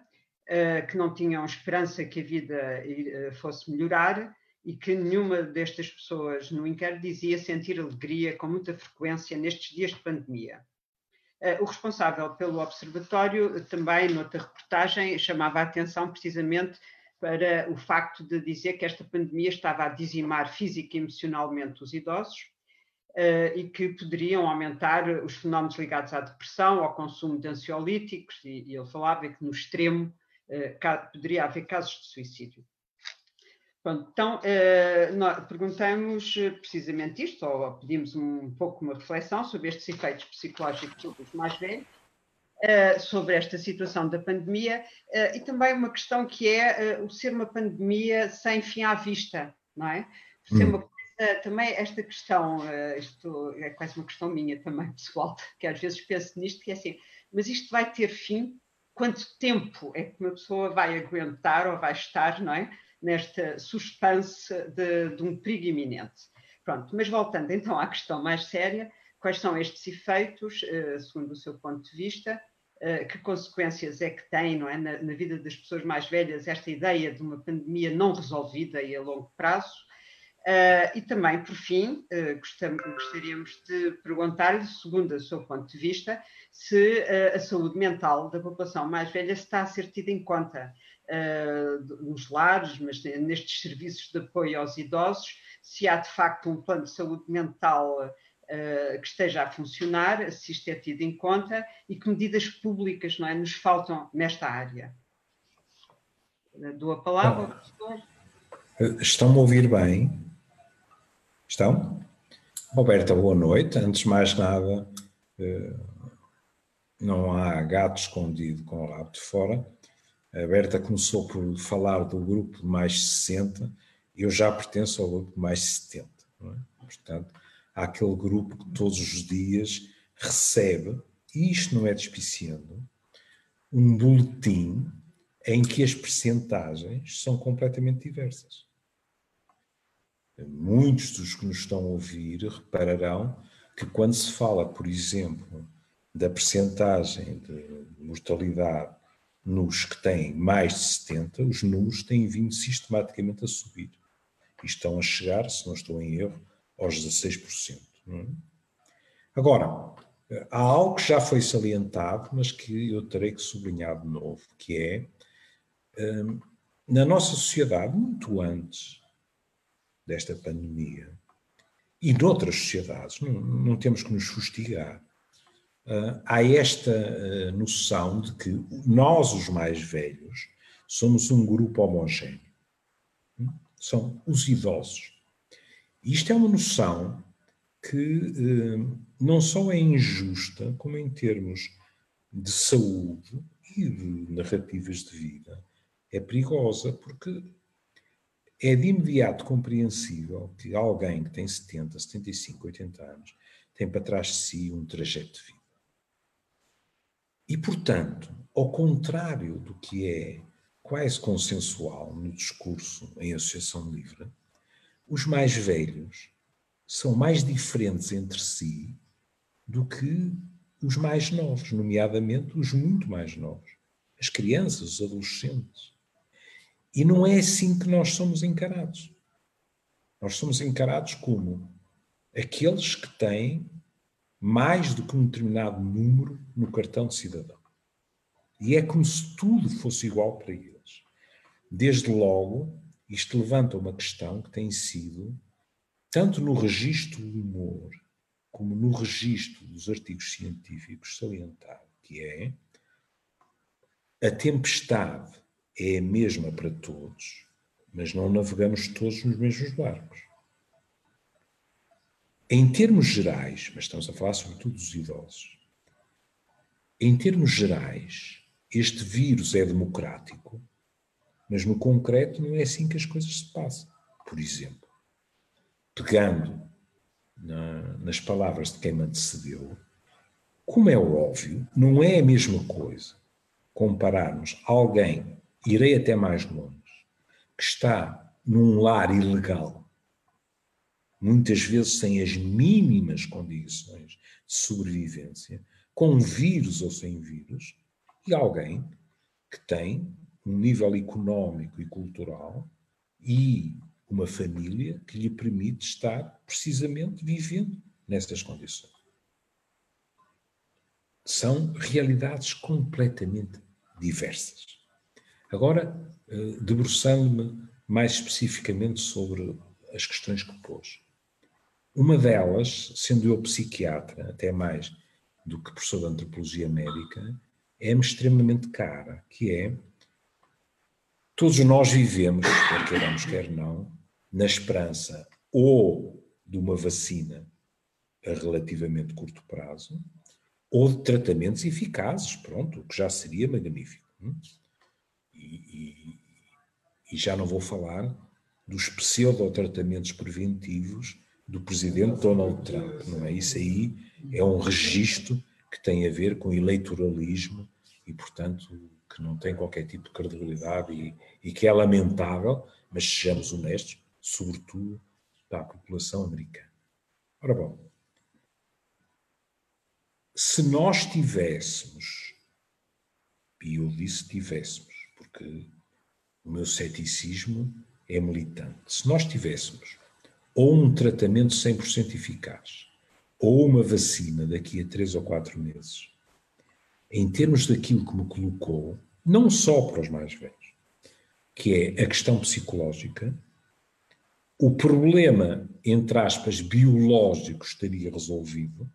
uh, 0.50 0.86
que 0.88 0.98
não 0.98 1.14
tinham 1.14 1.46
esperança 1.46 2.04
que 2.04 2.20
a 2.20 2.24
vida 2.24 2.84
uh, 2.84 3.34
fosse 3.36 3.72
melhorar 3.72 4.36
e 4.64 4.76
que 4.76 4.94
nenhuma 4.94 5.42
destas 5.42 5.90
pessoas 5.90 6.52
no 6.52 6.68
inquérito 6.68 7.02
dizia 7.02 7.40
sentir 7.40 7.80
alegria 7.80 8.36
com 8.38 8.48
muita 8.48 8.78
frequência 8.78 9.38
nestes 9.38 9.74
dias 9.74 9.92
de 9.92 10.00
pandemia. 10.02 10.62
Uh, 11.42 11.64
o 11.64 11.66
responsável 11.66 12.30
pelo 12.36 12.60
observatório 12.60 13.66
também, 13.66 14.10
noutra 14.10 14.42
reportagem, 14.42 15.18
chamava 15.18 15.60
a 15.60 15.64
atenção 15.64 16.12
precisamente 16.12 16.80
para 17.20 17.70
o 17.70 17.76
facto 17.76 18.24
de 18.24 18.40
dizer 18.40 18.74
que 18.74 18.86
esta 18.86 19.04
pandemia 19.04 19.50
estava 19.50 19.86
a 19.86 19.90
dizimar 19.90 20.54
física 20.54 20.98
e 20.98 21.00
emocionalmente 21.00 21.84
os 21.84 21.94
idosos, 21.94 22.52
uh, 23.12 23.58
e 23.58 23.70
que 23.70 23.90
poderiam 23.90 24.48
aumentar 24.48 25.08
os 25.24 25.36
fenómenos 25.38 25.78
ligados 25.78 26.14
à 26.14 26.22
depressão, 26.22 26.84
ao 26.84 26.96
consumo 26.96 27.40
de 27.40 27.48
ansiolíticos, 27.48 28.44
e, 28.44 28.76
ele 28.76 28.86
falava 28.86 29.28
que 29.28 29.44
no 29.44 29.52
extremo 29.52 30.14
uh, 30.50 31.12
poderia 31.12 31.46
haver 31.46 31.66
casos 31.66 32.02
de 32.02 32.08
suicídio. 32.08 32.66
Pronto, 33.84 34.10
então, 34.12 34.36
uh, 34.38 35.16
nós 35.16 35.48
perguntamos 35.48 36.36
precisamente 36.60 37.24
isto, 37.24 37.46
ou 37.46 37.80
pedimos 37.80 38.16
um 38.16 38.54
pouco 38.56 38.86
uma 38.86 38.94
reflexão 38.94 39.44
sobre 39.44 39.70
estes 39.70 39.90
efeitos 39.90 40.26
psicológicos 40.26 41.16
dos 41.16 41.34
mais 41.34 41.58
velhos, 41.58 41.86
Uh, 42.64 43.00
sobre 43.00 43.34
esta 43.34 43.58
situação 43.58 44.08
da 44.08 44.20
pandemia 44.20 44.86
uh, 45.08 45.36
e 45.36 45.40
também 45.40 45.74
uma 45.74 45.90
questão 45.90 46.28
que 46.28 46.48
é 46.48 47.00
uh, 47.00 47.06
o 47.06 47.10
ser 47.10 47.34
uma 47.34 47.48
pandemia 47.48 48.30
sem 48.30 48.62
fim 48.62 48.84
à 48.84 48.94
vista, 48.94 49.52
não 49.76 49.88
é? 49.88 50.08
Ser 50.46 50.66
hum. 50.66 50.76
uma 50.76 50.92
Uh, 51.22 51.40
também 51.44 51.72
esta 51.76 52.02
questão, 52.02 52.58
uh, 52.58 52.98
isto 52.98 53.54
é 53.58 53.70
quase 53.70 53.96
uma 53.96 54.08
questão 54.08 54.28
minha 54.28 54.60
também, 54.60 54.92
pessoal, 54.94 55.36
que 55.60 55.68
às 55.68 55.80
vezes 55.80 56.02
penso 56.02 56.40
nisto, 56.40 56.64
que 56.64 56.72
é 56.72 56.74
assim, 56.74 56.98
mas 57.32 57.48
isto 57.48 57.70
vai 57.70 57.92
ter 57.92 58.08
fim? 58.08 58.60
Quanto 58.96 59.38
tempo 59.38 59.92
é 59.96 60.06
que 60.06 60.20
uma 60.20 60.32
pessoa 60.32 60.72
vai 60.72 60.98
aguentar 60.98 61.68
ou 61.68 61.80
vai 61.80 61.92
estar, 61.92 62.42
não 62.42 62.54
é? 62.54 62.76
Nesta 63.02 63.58
suspense 63.58 64.54
de, 64.70 65.16
de 65.16 65.24
um 65.24 65.36
perigo 65.36 65.66
iminente. 65.66 66.30
Pronto, 66.64 66.96
mas 66.96 67.10
voltando 67.10 67.52
então 67.52 67.80
à 67.80 67.88
questão 67.88 68.22
mais 68.22 68.46
séria, 68.46 68.92
quais 69.20 69.40
são 69.40 69.58
estes 69.58 69.88
efeitos, 69.88 70.62
uh, 70.64 71.00
segundo 71.00 71.32
o 71.32 71.36
seu 71.36 71.58
ponto 71.58 71.90
de 71.90 71.98
vista, 71.98 72.42
que 73.12 73.20
consequências 73.20 74.02
é 74.02 74.10
que 74.10 74.28
tem 74.32 74.58
não 74.58 74.68
é, 74.68 74.76
na, 74.76 75.04
na, 75.04 75.14
vida 75.14 75.38
das 75.38 75.56
pessoas 75.56 75.84
mais 75.84 76.10
velhas 76.10 76.48
esta 76.48 76.72
ideia 76.72 77.14
de 77.14 77.22
uma 77.22 77.40
pandemia 77.40 77.96
não 77.96 78.12
resolvida 78.12 78.82
e 78.82 78.96
a 78.96 79.02
longo 79.04 79.32
prazo, 79.38 79.72
Uh, 80.42 80.98
e 80.98 81.02
também, 81.02 81.44
por 81.44 81.54
fim, 81.54 82.04
gostaríamos 82.40 83.62
de 83.68 83.92
perguntar-lhe, 84.04 84.66
segundo 84.66 85.14
o 85.14 85.20
seu 85.20 85.46
ponto 85.46 85.68
de 85.68 85.78
vista, 85.78 86.20
se 86.52 87.04
a 87.36 87.40
saúde 87.40 87.78
mental 87.78 88.32
da 88.32 88.40
população 88.40 88.90
mais 88.90 89.12
velha 89.12 89.34
está 89.34 89.62
a 89.62 89.68
ser 89.68 89.92
tida 89.92 90.10
em 90.10 90.24
conta 90.24 90.74
nos 92.02 92.30
lares, 92.30 92.80
mas 92.80 93.04
nestes 93.04 93.62
serviços 93.62 94.10
de 94.12 94.20
apoio 94.20 94.60
aos 94.60 94.78
idosos, 94.78 95.40
se 95.62 95.88
há 95.88 95.98
de 95.98 96.10
facto 96.10 96.50
um 96.50 96.62
plano 96.62 96.84
de 96.84 96.92
saúde 96.92 97.24
mental 97.28 97.98
uh, 98.06 99.02
que 99.02 99.08
esteja 99.08 99.44
a 99.44 99.52
funcionar, 99.52 100.32
se 100.32 100.52
isto 100.52 100.68
é 100.70 100.76
tido 100.76 101.02
em 101.02 101.16
conta 101.16 101.66
e 101.88 101.96
que 101.96 102.10
medidas 102.10 102.48
públicas 102.48 103.20
não 103.20 103.28
é, 103.28 103.34
nos 103.34 103.54
faltam 103.54 104.10
nesta 104.14 104.48
área. 104.48 104.94
Dou 106.78 106.92
a 106.92 107.02
palavra 107.02 107.48
professor. 107.48 108.02
Estão-me 109.00 109.38
a 109.38 109.42
ouvir 109.42 109.68
bem? 109.70 110.20
Estão? 111.48 112.04
Roberta, 112.74 113.16
boa 113.16 113.36
noite. 113.36 113.78
Antes 113.78 114.02
de 114.02 114.10
mais 114.10 114.34
nada, 114.34 114.88
eh, 115.40 115.76
não 117.00 117.32
há 117.32 117.62
gato 117.62 117.98
escondido 117.98 118.64
com 118.64 118.84
o 118.84 118.92
rabo 118.92 119.12
de 119.12 119.20
fora. 119.20 119.66
A 120.34 120.48
Berta 120.48 120.80
começou 120.80 121.28
por 121.28 121.58
falar 121.58 122.06
do 122.06 122.18
grupo 122.20 122.60
de 122.60 122.66
mais 122.66 123.04
60, 123.04 123.72
eu 124.16 124.30
já 124.30 124.50
pertenço 124.50 125.02
ao 125.02 125.10
grupo 125.10 125.34
de 125.34 125.40
mais 125.40 125.60
70. 125.60 126.08
É? 126.08 126.56
Portanto, 126.80 127.34
há 127.76 127.84
aquele 127.84 128.16
grupo 128.16 128.58
que 128.58 128.72
todos 128.72 128.98
os 128.98 129.24
dias 129.26 129.90
recebe, 130.16 131.02
e 131.36 131.52
isto 131.52 131.76
não 131.76 131.86
é 131.86 131.94
despiciando, 131.94 132.82
um 133.72 133.98
boletim 133.98 134.90
em 135.46 135.62
que 135.62 135.84
as 135.84 135.94
percentagens 135.94 137.22
são 137.22 137.38
completamente 137.38 138.04
diversas. 138.04 138.66
Muitos 140.48 141.12
dos 141.12 141.36
que 141.36 141.46
nos 141.46 141.58
estão 141.58 141.80
a 141.80 141.88
ouvir 141.88 142.48
repararão 142.48 143.38
que 143.76 143.86
quando 143.86 144.14
se 144.14 144.32
fala, 144.32 144.68
por 144.68 144.88
exemplo, 144.88 145.68
da 146.16 146.30
percentagem 146.30 147.40
de 147.40 147.86
mortalidade 148.00 148.96
nos 149.44 149.86
que 149.86 150.02
têm 150.02 150.34
mais 150.34 150.74
de 150.74 150.80
70, 150.80 151.44
os 151.44 151.64
números 151.64 152.04
têm 152.04 152.28
vindo 152.28 152.54
sistematicamente 152.54 153.44
a 153.44 153.48
subir. 153.48 153.92
E 154.64 154.68
estão 154.68 155.00
a 155.00 155.02
chegar, 155.02 155.50
se 155.50 155.66
não 155.66 155.74
estou 155.74 156.02
em 156.02 156.20
erro, 156.20 156.40
aos 156.78 156.96
16%. 156.96 157.82
É? 158.08 158.26
Agora, 159.36 159.96
há 160.50 160.60
algo 160.60 160.96
que 160.96 161.08
já 161.08 161.20
foi 161.20 161.42
salientado, 161.42 162.30
mas 162.34 162.52
que 162.52 162.92
eu 162.92 163.08
terei 163.08 163.32
que 163.32 163.42
sublinhar 163.42 164.00
de 164.00 164.08
novo, 164.08 164.42
que 164.58 164.78
é, 164.78 165.10
hum, 165.98 166.40
na 166.88 167.06
nossa 167.06 167.36
sociedade, 167.36 167.96
muito 167.96 168.42
antes 168.42 169.02
desta 170.06 170.36
pandemia, 170.36 171.18
e 172.02 172.14
noutras 172.14 172.56
sociedades, 172.56 173.20
não, 173.22 173.32
não 173.32 173.78
temos 173.78 174.04
que 174.04 174.12
nos 174.12 174.26
fustigar, 174.26 175.02
uh, 175.86 176.22
há 176.26 176.44
esta 176.44 176.92
uh, 176.92 177.58
noção 177.58 178.22
de 178.22 178.34
que 178.34 178.50
nós, 178.86 179.34
os 179.34 179.50
mais 179.50 179.82
velhos, 179.82 180.50
somos 180.88 181.32
um 181.32 181.46
grupo 181.46 181.82
homogéneo. 181.84 182.40
Hum? 183.40 183.50
São 183.80 184.22
os 184.26 184.48
idosos. 184.48 185.14
Isto 186.04 186.32
é 186.32 186.36
uma 186.36 186.50
noção 186.50 187.24
que 187.90 187.98
uh, 187.98 189.00
não 189.20 189.42
só 189.42 189.72
é 189.72 189.80
injusta, 189.80 190.74
como 190.78 190.98
em 190.98 191.10
termos 191.10 191.70
de 192.32 192.52
saúde 192.52 193.44
e 193.76 193.90
de 193.90 194.32
narrativas 194.32 195.04
de 195.04 195.18
vida, 195.18 195.64
é 196.12 196.20
perigosa, 196.20 196.92
porque 196.94 197.44
é 198.62 198.76
de 198.76 198.88
imediato 198.90 199.44
compreensível 199.44 200.54
que 200.58 200.76
alguém 200.76 201.24
que 201.24 201.32
tem 201.32 201.48
70, 201.48 201.98
75, 201.98 202.68
80 202.68 203.04
anos 203.04 203.36
tem 203.76 203.90
para 203.90 204.02
trás 204.02 204.28
de 204.28 204.34
si 204.34 204.72
um 204.72 204.86
trajeto 204.86 205.34
de 205.34 205.46
vida. 205.46 205.61
E, 207.52 207.58
portanto, 207.58 208.34
ao 208.56 208.72
contrário 208.72 209.60
do 209.60 209.74
que 209.76 210.08
é 210.08 210.42
quase 210.82 211.20
consensual 211.20 212.16
no 212.16 212.32
discurso 212.32 213.14
em 213.20 213.34
associação 213.34 213.92
livre, 213.92 214.32
os 215.06 215.26
mais 215.26 215.54
velhos 215.54 216.30
são 216.88 217.14
mais 217.14 217.44
diferentes 217.44 218.14
entre 218.14 218.40
si 218.40 218.98
do 219.68 219.86
que 219.86 220.32
os 220.82 220.96
mais 220.96 221.30
novos, 221.30 221.74
nomeadamente 221.74 222.58
os 222.58 222.72
muito 222.72 223.10
mais 223.10 223.36
novos, 223.36 223.70
as 224.18 224.30
crianças, 224.30 224.94
os 224.94 225.02
adolescentes. 225.02 225.94
E 226.96 227.04
não 227.04 227.28
é 227.28 227.38
assim 227.38 227.78
que 227.78 227.90
nós 227.90 228.14
somos 228.14 228.44
encarados. 228.44 229.14
Nós 230.22 230.38
somos 230.38 230.62
encarados 230.62 231.16
como 231.16 231.70
aqueles 232.34 232.96
que 232.96 233.10
têm 233.20 233.70
mais 234.42 234.96
do 234.96 235.06
que 235.06 235.16
um 235.16 235.28
determinado 235.28 235.80
número 235.80 236.44
no 236.56 236.72
cartão 236.72 237.06
de 237.06 237.14
cidadão. 237.14 237.60
E 238.60 238.76
é 238.76 238.82
como 238.82 239.06
se 239.06 239.36
tudo 239.36 239.70
fosse 239.70 240.08
igual 240.08 240.40
para 240.40 240.52
eles. 240.52 241.04
Desde 241.70 242.12
logo, 242.12 242.82
isto 243.08 243.38
levanta 243.38 243.78
uma 243.78 243.94
questão 243.94 244.42
que 244.42 244.50
tem 244.50 244.72
sido, 244.72 245.40
tanto 246.10 246.42
no 246.42 246.54
registro 246.54 247.24
do 247.24 247.40
humor, 247.40 247.92
como 248.52 248.76
no 248.76 248.92
registro 248.92 249.66
dos 249.68 249.88
artigos 249.88 250.34
científicos, 250.34 251.18
salientado, 251.18 251.88
que 252.02 252.20
é 252.20 252.54
a 254.24 254.32
tempestade 254.32 255.32
é 255.78 255.98
a 255.98 256.02
mesma 256.02 256.52
para 256.52 256.70
todos, 256.70 257.48
mas 257.94 258.14
não 258.14 258.30
navegamos 258.30 258.88
todos 258.88 259.24
nos 259.24 259.38
mesmos 259.38 259.72
barcos. 259.74 260.31
Em 262.54 262.70
termos 262.70 263.06
gerais, 263.06 263.72
mas 263.74 263.86
estamos 263.86 264.10
a 264.10 264.14
falar 264.14 264.34
sobretudo 264.34 264.74
dos 264.74 264.94
idosos, 264.94 265.58
em 267.00 267.18
termos 267.18 267.50
gerais, 267.50 268.44
este 268.70 269.06
vírus 269.06 269.56
é 269.56 269.66
democrático, 269.66 270.62
mas 271.50 271.64
no 271.64 271.80
concreto 271.80 272.42
não 272.42 272.54
é 272.54 272.64
assim 272.64 272.90
que 272.90 272.98
as 272.98 273.06
coisas 273.06 273.40
se 273.40 273.54
passam. 273.54 273.90
Por 274.28 274.38
exemplo, 274.38 274.90
pegando 275.96 276.62
na, 277.38 277.98
nas 278.00 278.20
palavras 278.20 278.74
de 278.74 278.80
quem 278.80 278.92
me 278.92 279.04
antecedeu, 279.04 279.78
como 280.66 280.90
é 280.90 280.98
óbvio, 280.98 281.66
não 281.74 282.04
é 282.04 282.20
a 282.20 282.26
mesma 282.26 282.62
coisa 282.66 283.16
compararmos 283.74 284.62
alguém, 284.66 285.38
irei 285.66 285.96
até 285.96 286.18
mais 286.18 286.44
longe, 286.52 286.76
que 287.58 287.64
está 287.64 288.36
num 288.46 288.82
lar 288.82 289.10
ilegal 289.16 289.81
muitas 291.22 291.62
vezes 291.62 292.00
sem 292.00 292.22
as 292.22 292.36
mínimas 292.36 293.26
condições 293.26 294.14
de 294.14 294.20
sobrevivência, 294.48 295.64
com 295.94 296.20
vírus 296.20 296.82
ou 296.82 296.90
sem 296.90 297.20
vírus, 297.20 297.76
e 298.28 298.34
alguém 298.34 298.84
que 299.52 299.60
tem 299.68 300.18
um 300.46 300.58
nível 300.58 300.96
económico 300.96 301.80
e 301.80 301.86
cultural 301.86 302.68
e 303.20 303.76
uma 304.10 304.26
família 304.26 305.00
que 305.08 305.18
lhe 305.18 305.30
permite 305.30 305.86
estar 305.86 306.24
precisamente 306.46 307.24
vivendo 307.24 307.82
nessas 308.08 308.42
condições. 308.42 308.92
São 311.26 311.72
realidades 311.74 312.54
completamente 312.54 313.62
diversas. 314.00 314.66
Agora, 315.52 316.16
eh, 316.28 316.58
debruçando-me 316.62 317.70
mais 317.88 318.14
especificamente 318.14 319.00
sobre 319.00 319.58
as 319.94 320.06
questões 320.06 320.44
que 320.44 320.54
pôs. 320.62 321.01
Uma 321.94 322.18
delas, 322.18 322.94
sendo 322.96 323.28
eu 323.28 323.42
psiquiatra, 323.42 324.30
até 324.30 324.52
mais 324.52 324.96
do 325.46 325.62
que 325.62 325.72
professor 325.72 326.00
de 326.00 326.06
antropologia 326.06 326.70
médica, 326.70 327.40
é-me 327.80 328.02
extremamente 328.02 328.70
cara, 328.70 329.26
que 329.30 329.52
é 329.52 329.78
todos 331.36 331.60
nós 331.60 331.92
vivemos, 331.92 332.46
quer 332.70 332.88
queiramos, 332.88 333.26
quer 333.26 333.52
não, 333.52 333.92
na 334.32 334.46
esperança 334.46 335.28
ou 335.52 336.24
de 336.46 336.58
uma 336.58 336.76
vacina 336.76 337.46
a 338.26 338.34
relativamente 338.34 339.14
curto 339.14 339.44
prazo, 339.44 340.00
ou 340.70 340.88
de 340.88 341.04
tratamentos 341.04 341.66
eficazes, 341.66 342.36
pronto, 342.36 342.80
o 342.80 342.84
que 342.86 342.96
já 342.96 343.10
seria 343.10 343.48
magnífico. 343.48 344.08
Hum? 344.22 344.36
E, 345.34 345.56
e, 345.56 346.20
e 347.12 347.18
já 347.18 347.36
não 347.36 347.46
vou 347.46 347.60
falar 347.60 348.16
dos 348.66 348.88
pseudo-tratamentos 348.90 350.14
preventivos 350.14 351.21
do 351.48 351.62
presidente 351.62 352.22
Donald 352.22 352.64
Trump, 352.64 353.04
não 353.08 353.26
é? 353.26 353.32
Isso 353.32 353.58
aí 353.58 353.96
é 354.32 354.44
um 354.44 354.58
registro 354.58 355.42
que 355.72 355.82
tem 355.82 356.08
a 356.08 356.12
ver 356.12 356.38
com 356.38 356.54
eleitoralismo 356.54 357.68
e, 358.06 358.14
portanto, 358.14 358.80
que 359.10 359.22
não 359.22 359.38
tem 359.38 359.56
qualquer 359.56 359.86
tipo 359.86 360.06
de 360.06 360.12
credibilidade 360.12 360.94
e, 360.94 361.16
e 361.44 361.52
que 361.52 361.68
é 361.68 361.74
lamentável, 361.74 362.68
mas 362.90 363.04
sejamos 363.04 363.52
honestos, 363.54 363.98
sobretudo 364.20 365.02
para 365.50 365.62
a 365.62 365.66
população 365.66 366.24
americana. 366.24 366.72
Ora 367.42 367.54
bom, 367.54 367.92
se 370.36 370.64
nós 370.64 371.06
tivéssemos, 371.06 372.34
e 373.62 373.76
eu 373.76 373.88
disse 373.90 374.28
tivéssemos, 374.28 374.94
porque 375.18 375.68
o 376.44 376.52
meu 376.52 376.66
ceticismo 376.66 377.74
é 378.08 378.20
militante, 378.20 378.80
se 378.88 379.08
nós 379.08 379.26
tivéssemos 379.26 380.01
ou 380.54 380.74
um 380.74 380.94
tratamento 380.94 381.54
100% 381.54 382.14
eficaz, 382.16 382.88
ou 383.40 383.66
uma 383.66 383.82
vacina 383.82 384.46
daqui 384.46 384.82
a 384.82 384.88
três 384.88 385.16
ou 385.16 385.24
quatro 385.24 385.60
meses, 385.60 386.10
em 387.10 387.30
termos 387.30 387.68
daquilo 387.68 388.06
que 388.06 388.16
me 388.16 388.26
colocou, 388.28 388.98
não 389.26 389.50
só 389.50 389.88
para 389.88 390.02
os 390.02 390.10
mais 390.10 390.34
velhos, 390.34 390.74
que 391.56 391.74
é 391.74 392.04
a 392.04 392.08
questão 392.08 392.40
psicológica, 392.40 393.38
o 394.60 394.76
problema, 394.76 395.68
entre 395.84 396.18
aspas, 396.20 396.62
biológico 396.62 397.66
estaria 397.66 398.12
resolvido, 398.12 398.90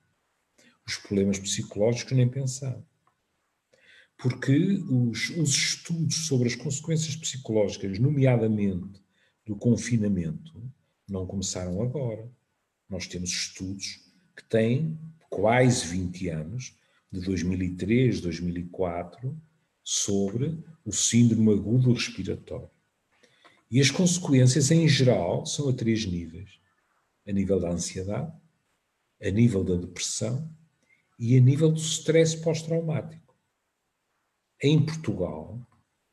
os 0.86 0.96
problemas 0.96 1.38
psicológicos 1.38 2.12
nem 2.12 2.28
pensar. 2.28 2.80
Porque 4.16 4.56
os, 4.88 5.30
os 5.30 5.50
estudos 5.50 6.26
sobre 6.26 6.48
as 6.48 6.54
consequências 6.54 7.16
psicológicas, 7.16 7.98
nomeadamente 7.98 9.02
do 9.44 9.56
confinamento, 9.56 10.62
não 11.08 11.26
começaram 11.26 11.80
agora. 11.82 12.28
Nós 12.88 13.06
temos 13.06 13.30
estudos 13.30 14.00
que 14.36 14.44
têm 14.44 14.98
quase 15.28 15.86
20 15.86 16.28
anos, 16.28 16.74
de 17.10 17.20
2003, 17.20 18.20
2004, 18.20 19.36
sobre 19.82 20.62
o 20.84 20.92
síndrome 20.92 21.52
agudo 21.52 21.92
respiratório. 21.92 22.70
E 23.70 23.80
as 23.80 23.90
consequências, 23.90 24.70
em 24.70 24.86
geral, 24.88 25.46
são 25.46 25.68
a 25.68 25.72
três 25.72 26.04
níveis: 26.04 26.58
a 27.26 27.32
nível 27.32 27.60
da 27.60 27.70
ansiedade, 27.70 28.32
a 29.20 29.30
nível 29.30 29.64
da 29.64 29.76
depressão 29.76 30.48
e 31.18 31.36
a 31.36 31.40
nível 31.40 31.70
do 31.70 31.78
stress 31.78 32.36
pós-traumático. 32.36 33.34
Em 34.62 34.84
Portugal, 34.84 35.60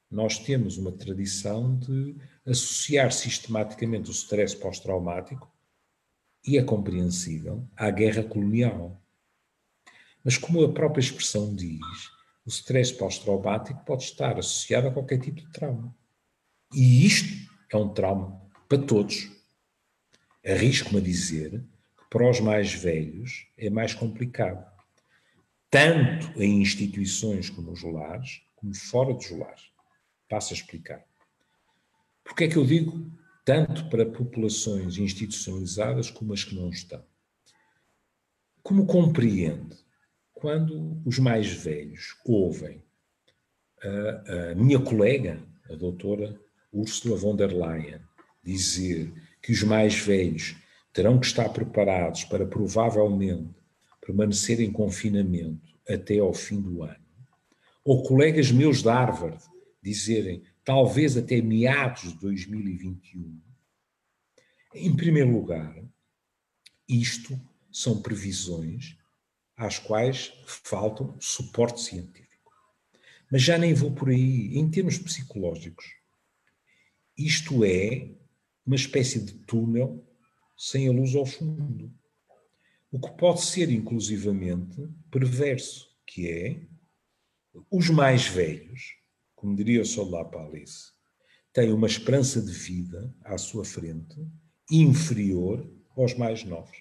nós 0.10 0.38
temos 0.38 0.78
uma 0.78 0.92
tradição 0.92 1.78
de 1.78 2.16
associar 2.46 3.12
sistematicamente 3.12 4.10
o 4.10 4.14
stress 4.14 4.56
pós-traumático, 4.56 5.52
e 6.46 6.58
é 6.58 6.64
compreensível, 6.64 7.68
à 7.76 7.90
guerra 7.90 8.24
colonial. 8.24 9.02
Mas, 10.24 10.38
como 10.38 10.64
a 10.64 10.74
própria 10.74 11.02
expressão 11.02 11.56
diz, 11.56 11.82
o 12.46 12.50
stress 12.50 12.94
pós-traumático 12.94 13.84
pode 13.86 14.04
estar 14.04 14.38
associado 14.38 14.88
a 14.88 14.92
qualquer 14.92 15.20
tipo 15.20 15.40
de 15.40 15.52
trauma. 15.52 15.96
E 16.74 17.06
isto 17.06 17.50
é 17.72 17.78
um 17.78 17.94
trauma 17.94 18.42
para 18.68 18.78
todos. 18.78 19.32
Arrisco-me 20.46 21.00
a 21.00 21.04
dizer 21.04 21.64
que 21.98 22.06
para 22.10 22.30
os 22.30 22.40
mais 22.42 22.74
velhos 22.74 23.48
é 23.58 23.70
mais 23.70 23.94
complicado. 23.94 24.70
Tanto 25.70 26.42
em 26.42 26.62
instituições 26.62 27.50
como 27.50 27.72
os 27.72 27.82
lares, 27.84 28.42
como 28.56 28.76
fora 28.76 29.14
dos 29.14 29.30
lares. 29.32 29.72
Passo 30.28 30.54
a 30.54 30.58
explicar. 30.58 31.06
Porque 32.34 32.46
é 32.46 32.48
que 32.48 32.58
eu 32.58 32.66
digo 32.66 33.12
tanto 33.46 33.88
para 33.90 34.08
populações 34.08 34.98
institucionalizadas 34.98 36.10
como 36.10 36.34
as 36.34 36.44
que 36.44 36.56
não 36.56 36.72
estão? 36.72 37.06
Como 38.64 38.88
compreende 38.88 39.78
quando 40.34 41.00
os 41.06 41.20
mais 41.20 41.48
velhos 41.48 42.18
ouvem 42.26 42.84
a, 43.84 44.50
a 44.50 44.56
minha 44.56 44.80
colega, 44.80 45.40
a 45.70 45.76
doutora 45.76 46.36
Ursula 46.74 47.16
von 47.16 47.36
der 47.36 47.52
Leyen, 47.52 48.02
dizer 48.44 49.14
que 49.40 49.52
os 49.52 49.62
mais 49.62 49.94
velhos 49.94 50.56
terão 50.92 51.20
que 51.20 51.28
estar 51.28 51.50
preparados 51.50 52.24
para 52.24 52.48
provavelmente 52.48 53.54
permanecer 54.04 54.60
em 54.60 54.72
confinamento 54.72 55.78
até 55.88 56.18
ao 56.18 56.34
fim 56.34 56.60
do 56.60 56.82
ano, 56.82 57.06
ou 57.86 58.02
colegas 58.02 58.52
meus 58.52 58.82
de 58.82 58.90
Harvard 58.90 59.38
dizerem 59.84 60.42
talvez 60.64 61.18
até 61.18 61.42
meados 61.42 62.14
de 62.14 62.20
2021, 62.20 63.42
em 64.76 64.96
primeiro 64.96 65.32
lugar, 65.32 65.76
isto 66.88 67.40
são 67.72 68.02
previsões 68.02 68.98
às 69.56 69.78
quais 69.78 70.34
faltam 70.46 71.16
suporte 71.20 71.82
científico. 71.82 72.52
Mas 73.32 73.42
já 73.42 73.58
nem 73.58 73.74
vou 73.74 73.92
por 73.92 74.10
aí. 74.10 74.58
Em 74.58 74.70
termos 74.70 74.98
psicológicos, 74.98 75.86
isto 77.18 77.64
é 77.64 78.10
uma 78.66 78.76
espécie 78.76 79.20
de 79.20 79.34
túnel 79.34 80.04
sem 80.58 80.88
a 80.88 80.92
luz 80.92 81.16
ao 81.16 81.26
fundo. 81.26 81.94
O 82.92 83.00
que 83.00 83.12
pode 83.18 83.42
ser, 83.42 83.70
inclusivamente, 83.70 84.88
perverso, 85.12 85.96
que 86.06 86.30
é 86.30 86.60
os 87.70 87.90
mais 87.90 88.28
velhos, 88.28 88.96
como 89.44 89.58
diria 89.58 89.82
o 89.82 89.86
Solar 89.86 90.24
Palice, 90.30 90.94
têm 91.52 91.74
uma 91.74 91.86
esperança 91.86 92.42
de 92.42 92.50
vida 92.50 93.14
à 93.26 93.38
sua 93.38 93.66
frente 93.66 94.26
inferior 94.72 95.70
aos 95.98 96.14
mais 96.14 96.46
novos. 96.46 96.78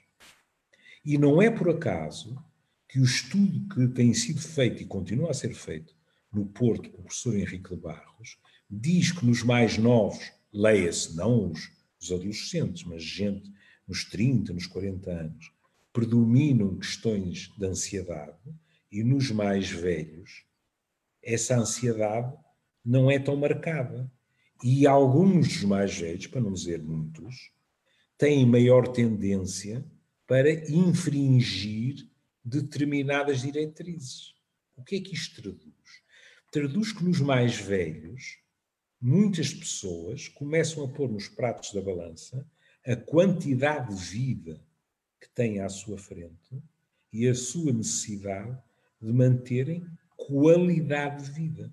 E 1.04 1.18
não 1.18 1.42
é 1.42 1.50
por 1.50 1.68
acaso 1.68 2.40
que 2.88 3.00
o 3.00 3.04
estudo 3.04 3.66
que 3.74 3.88
tem 3.88 4.14
sido 4.14 4.40
feito 4.40 4.80
e 4.80 4.86
continua 4.86 5.32
a 5.32 5.34
ser 5.34 5.52
feito 5.54 5.92
no 6.32 6.46
Porto 6.46 6.88
pelo 6.88 7.02
professor 7.02 7.36
Henrique 7.36 7.70
de 7.70 7.82
Barros 7.82 8.38
diz 8.70 9.10
que 9.10 9.26
nos 9.26 9.42
mais 9.42 9.76
novos, 9.76 10.22
leia-se, 10.52 11.16
não 11.16 11.50
os, 11.50 11.68
os 12.00 12.12
adolescentes, 12.12 12.84
mas 12.84 13.02
gente 13.02 13.52
nos 13.88 14.04
30, 14.04 14.52
nos 14.52 14.68
40 14.68 15.10
anos, 15.10 15.52
predominam 15.92 16.78
questões 16.78 17.52
de 17.58 17.66
ansiedade 17.66 18.54
e 18.88 19.02
nos 19.02 19.32
mais 19.32 19.68
velhos 19.68 20.44
essa 21.20 21.56
ansiedade 21.56 22.32
não 22.84 23.10
é 23.10 23.18
tão 23.18 23.36
marcada. 23.36 24.10
E 24.62 24.86
alguns 24.86 25.48
dos 25.48 25.64
mais 25.64 25.98
velhos, 25.98 26.26
para 26.26 26.40
não 26.40 26.52
dizer 26.52 26.82
muitos, 26.82 27.52
têm 28.16 28.46
maior 28.46 28.86
tendência 28.88 29.84
para 30.26 30.50
infringir 30.70 32.08
determinadas 32.44 33.42
diretrizes. 33.42 34.34
O 34.76 34.84
que 34.84 34.96
é 34.96 35.00
que 35.00 35.14
isto 35.14 35.42
traduz? 35.42 36.02
Traduz 36.50 36.92
que 36.92 37.04
nos 37.04 37.20
mais 37.20 37.56
velhos, 37.56 38.38
muitas 39.00 39.52
pessoas 39.52 40.28
começam 40.28 40.84
a 40.84 40.88
pôr 40.88 41.10
nos 41.10 41.28
pratos 41.28 41.72
da 41.72 41.80
balança 41.80 42.46
a 42.84 42.96
quantidade 42.96 43.94
de 43.94 44.02
vida 44.02 44.60
que 45.20 45.28
têm 45.30 45.60
à 45.60 45.68
sua 45.68 45.98
frente 45.98 46.62
e 47.12 47.28
a 47.28 47.34
sua 47.34 47.72
necessidade 47.72 48.56
de 49.00 49.12
manterem 49.12 49.86
qualidade 50.16 51.24
de 51.24 51.30
vida. 51.30 51.72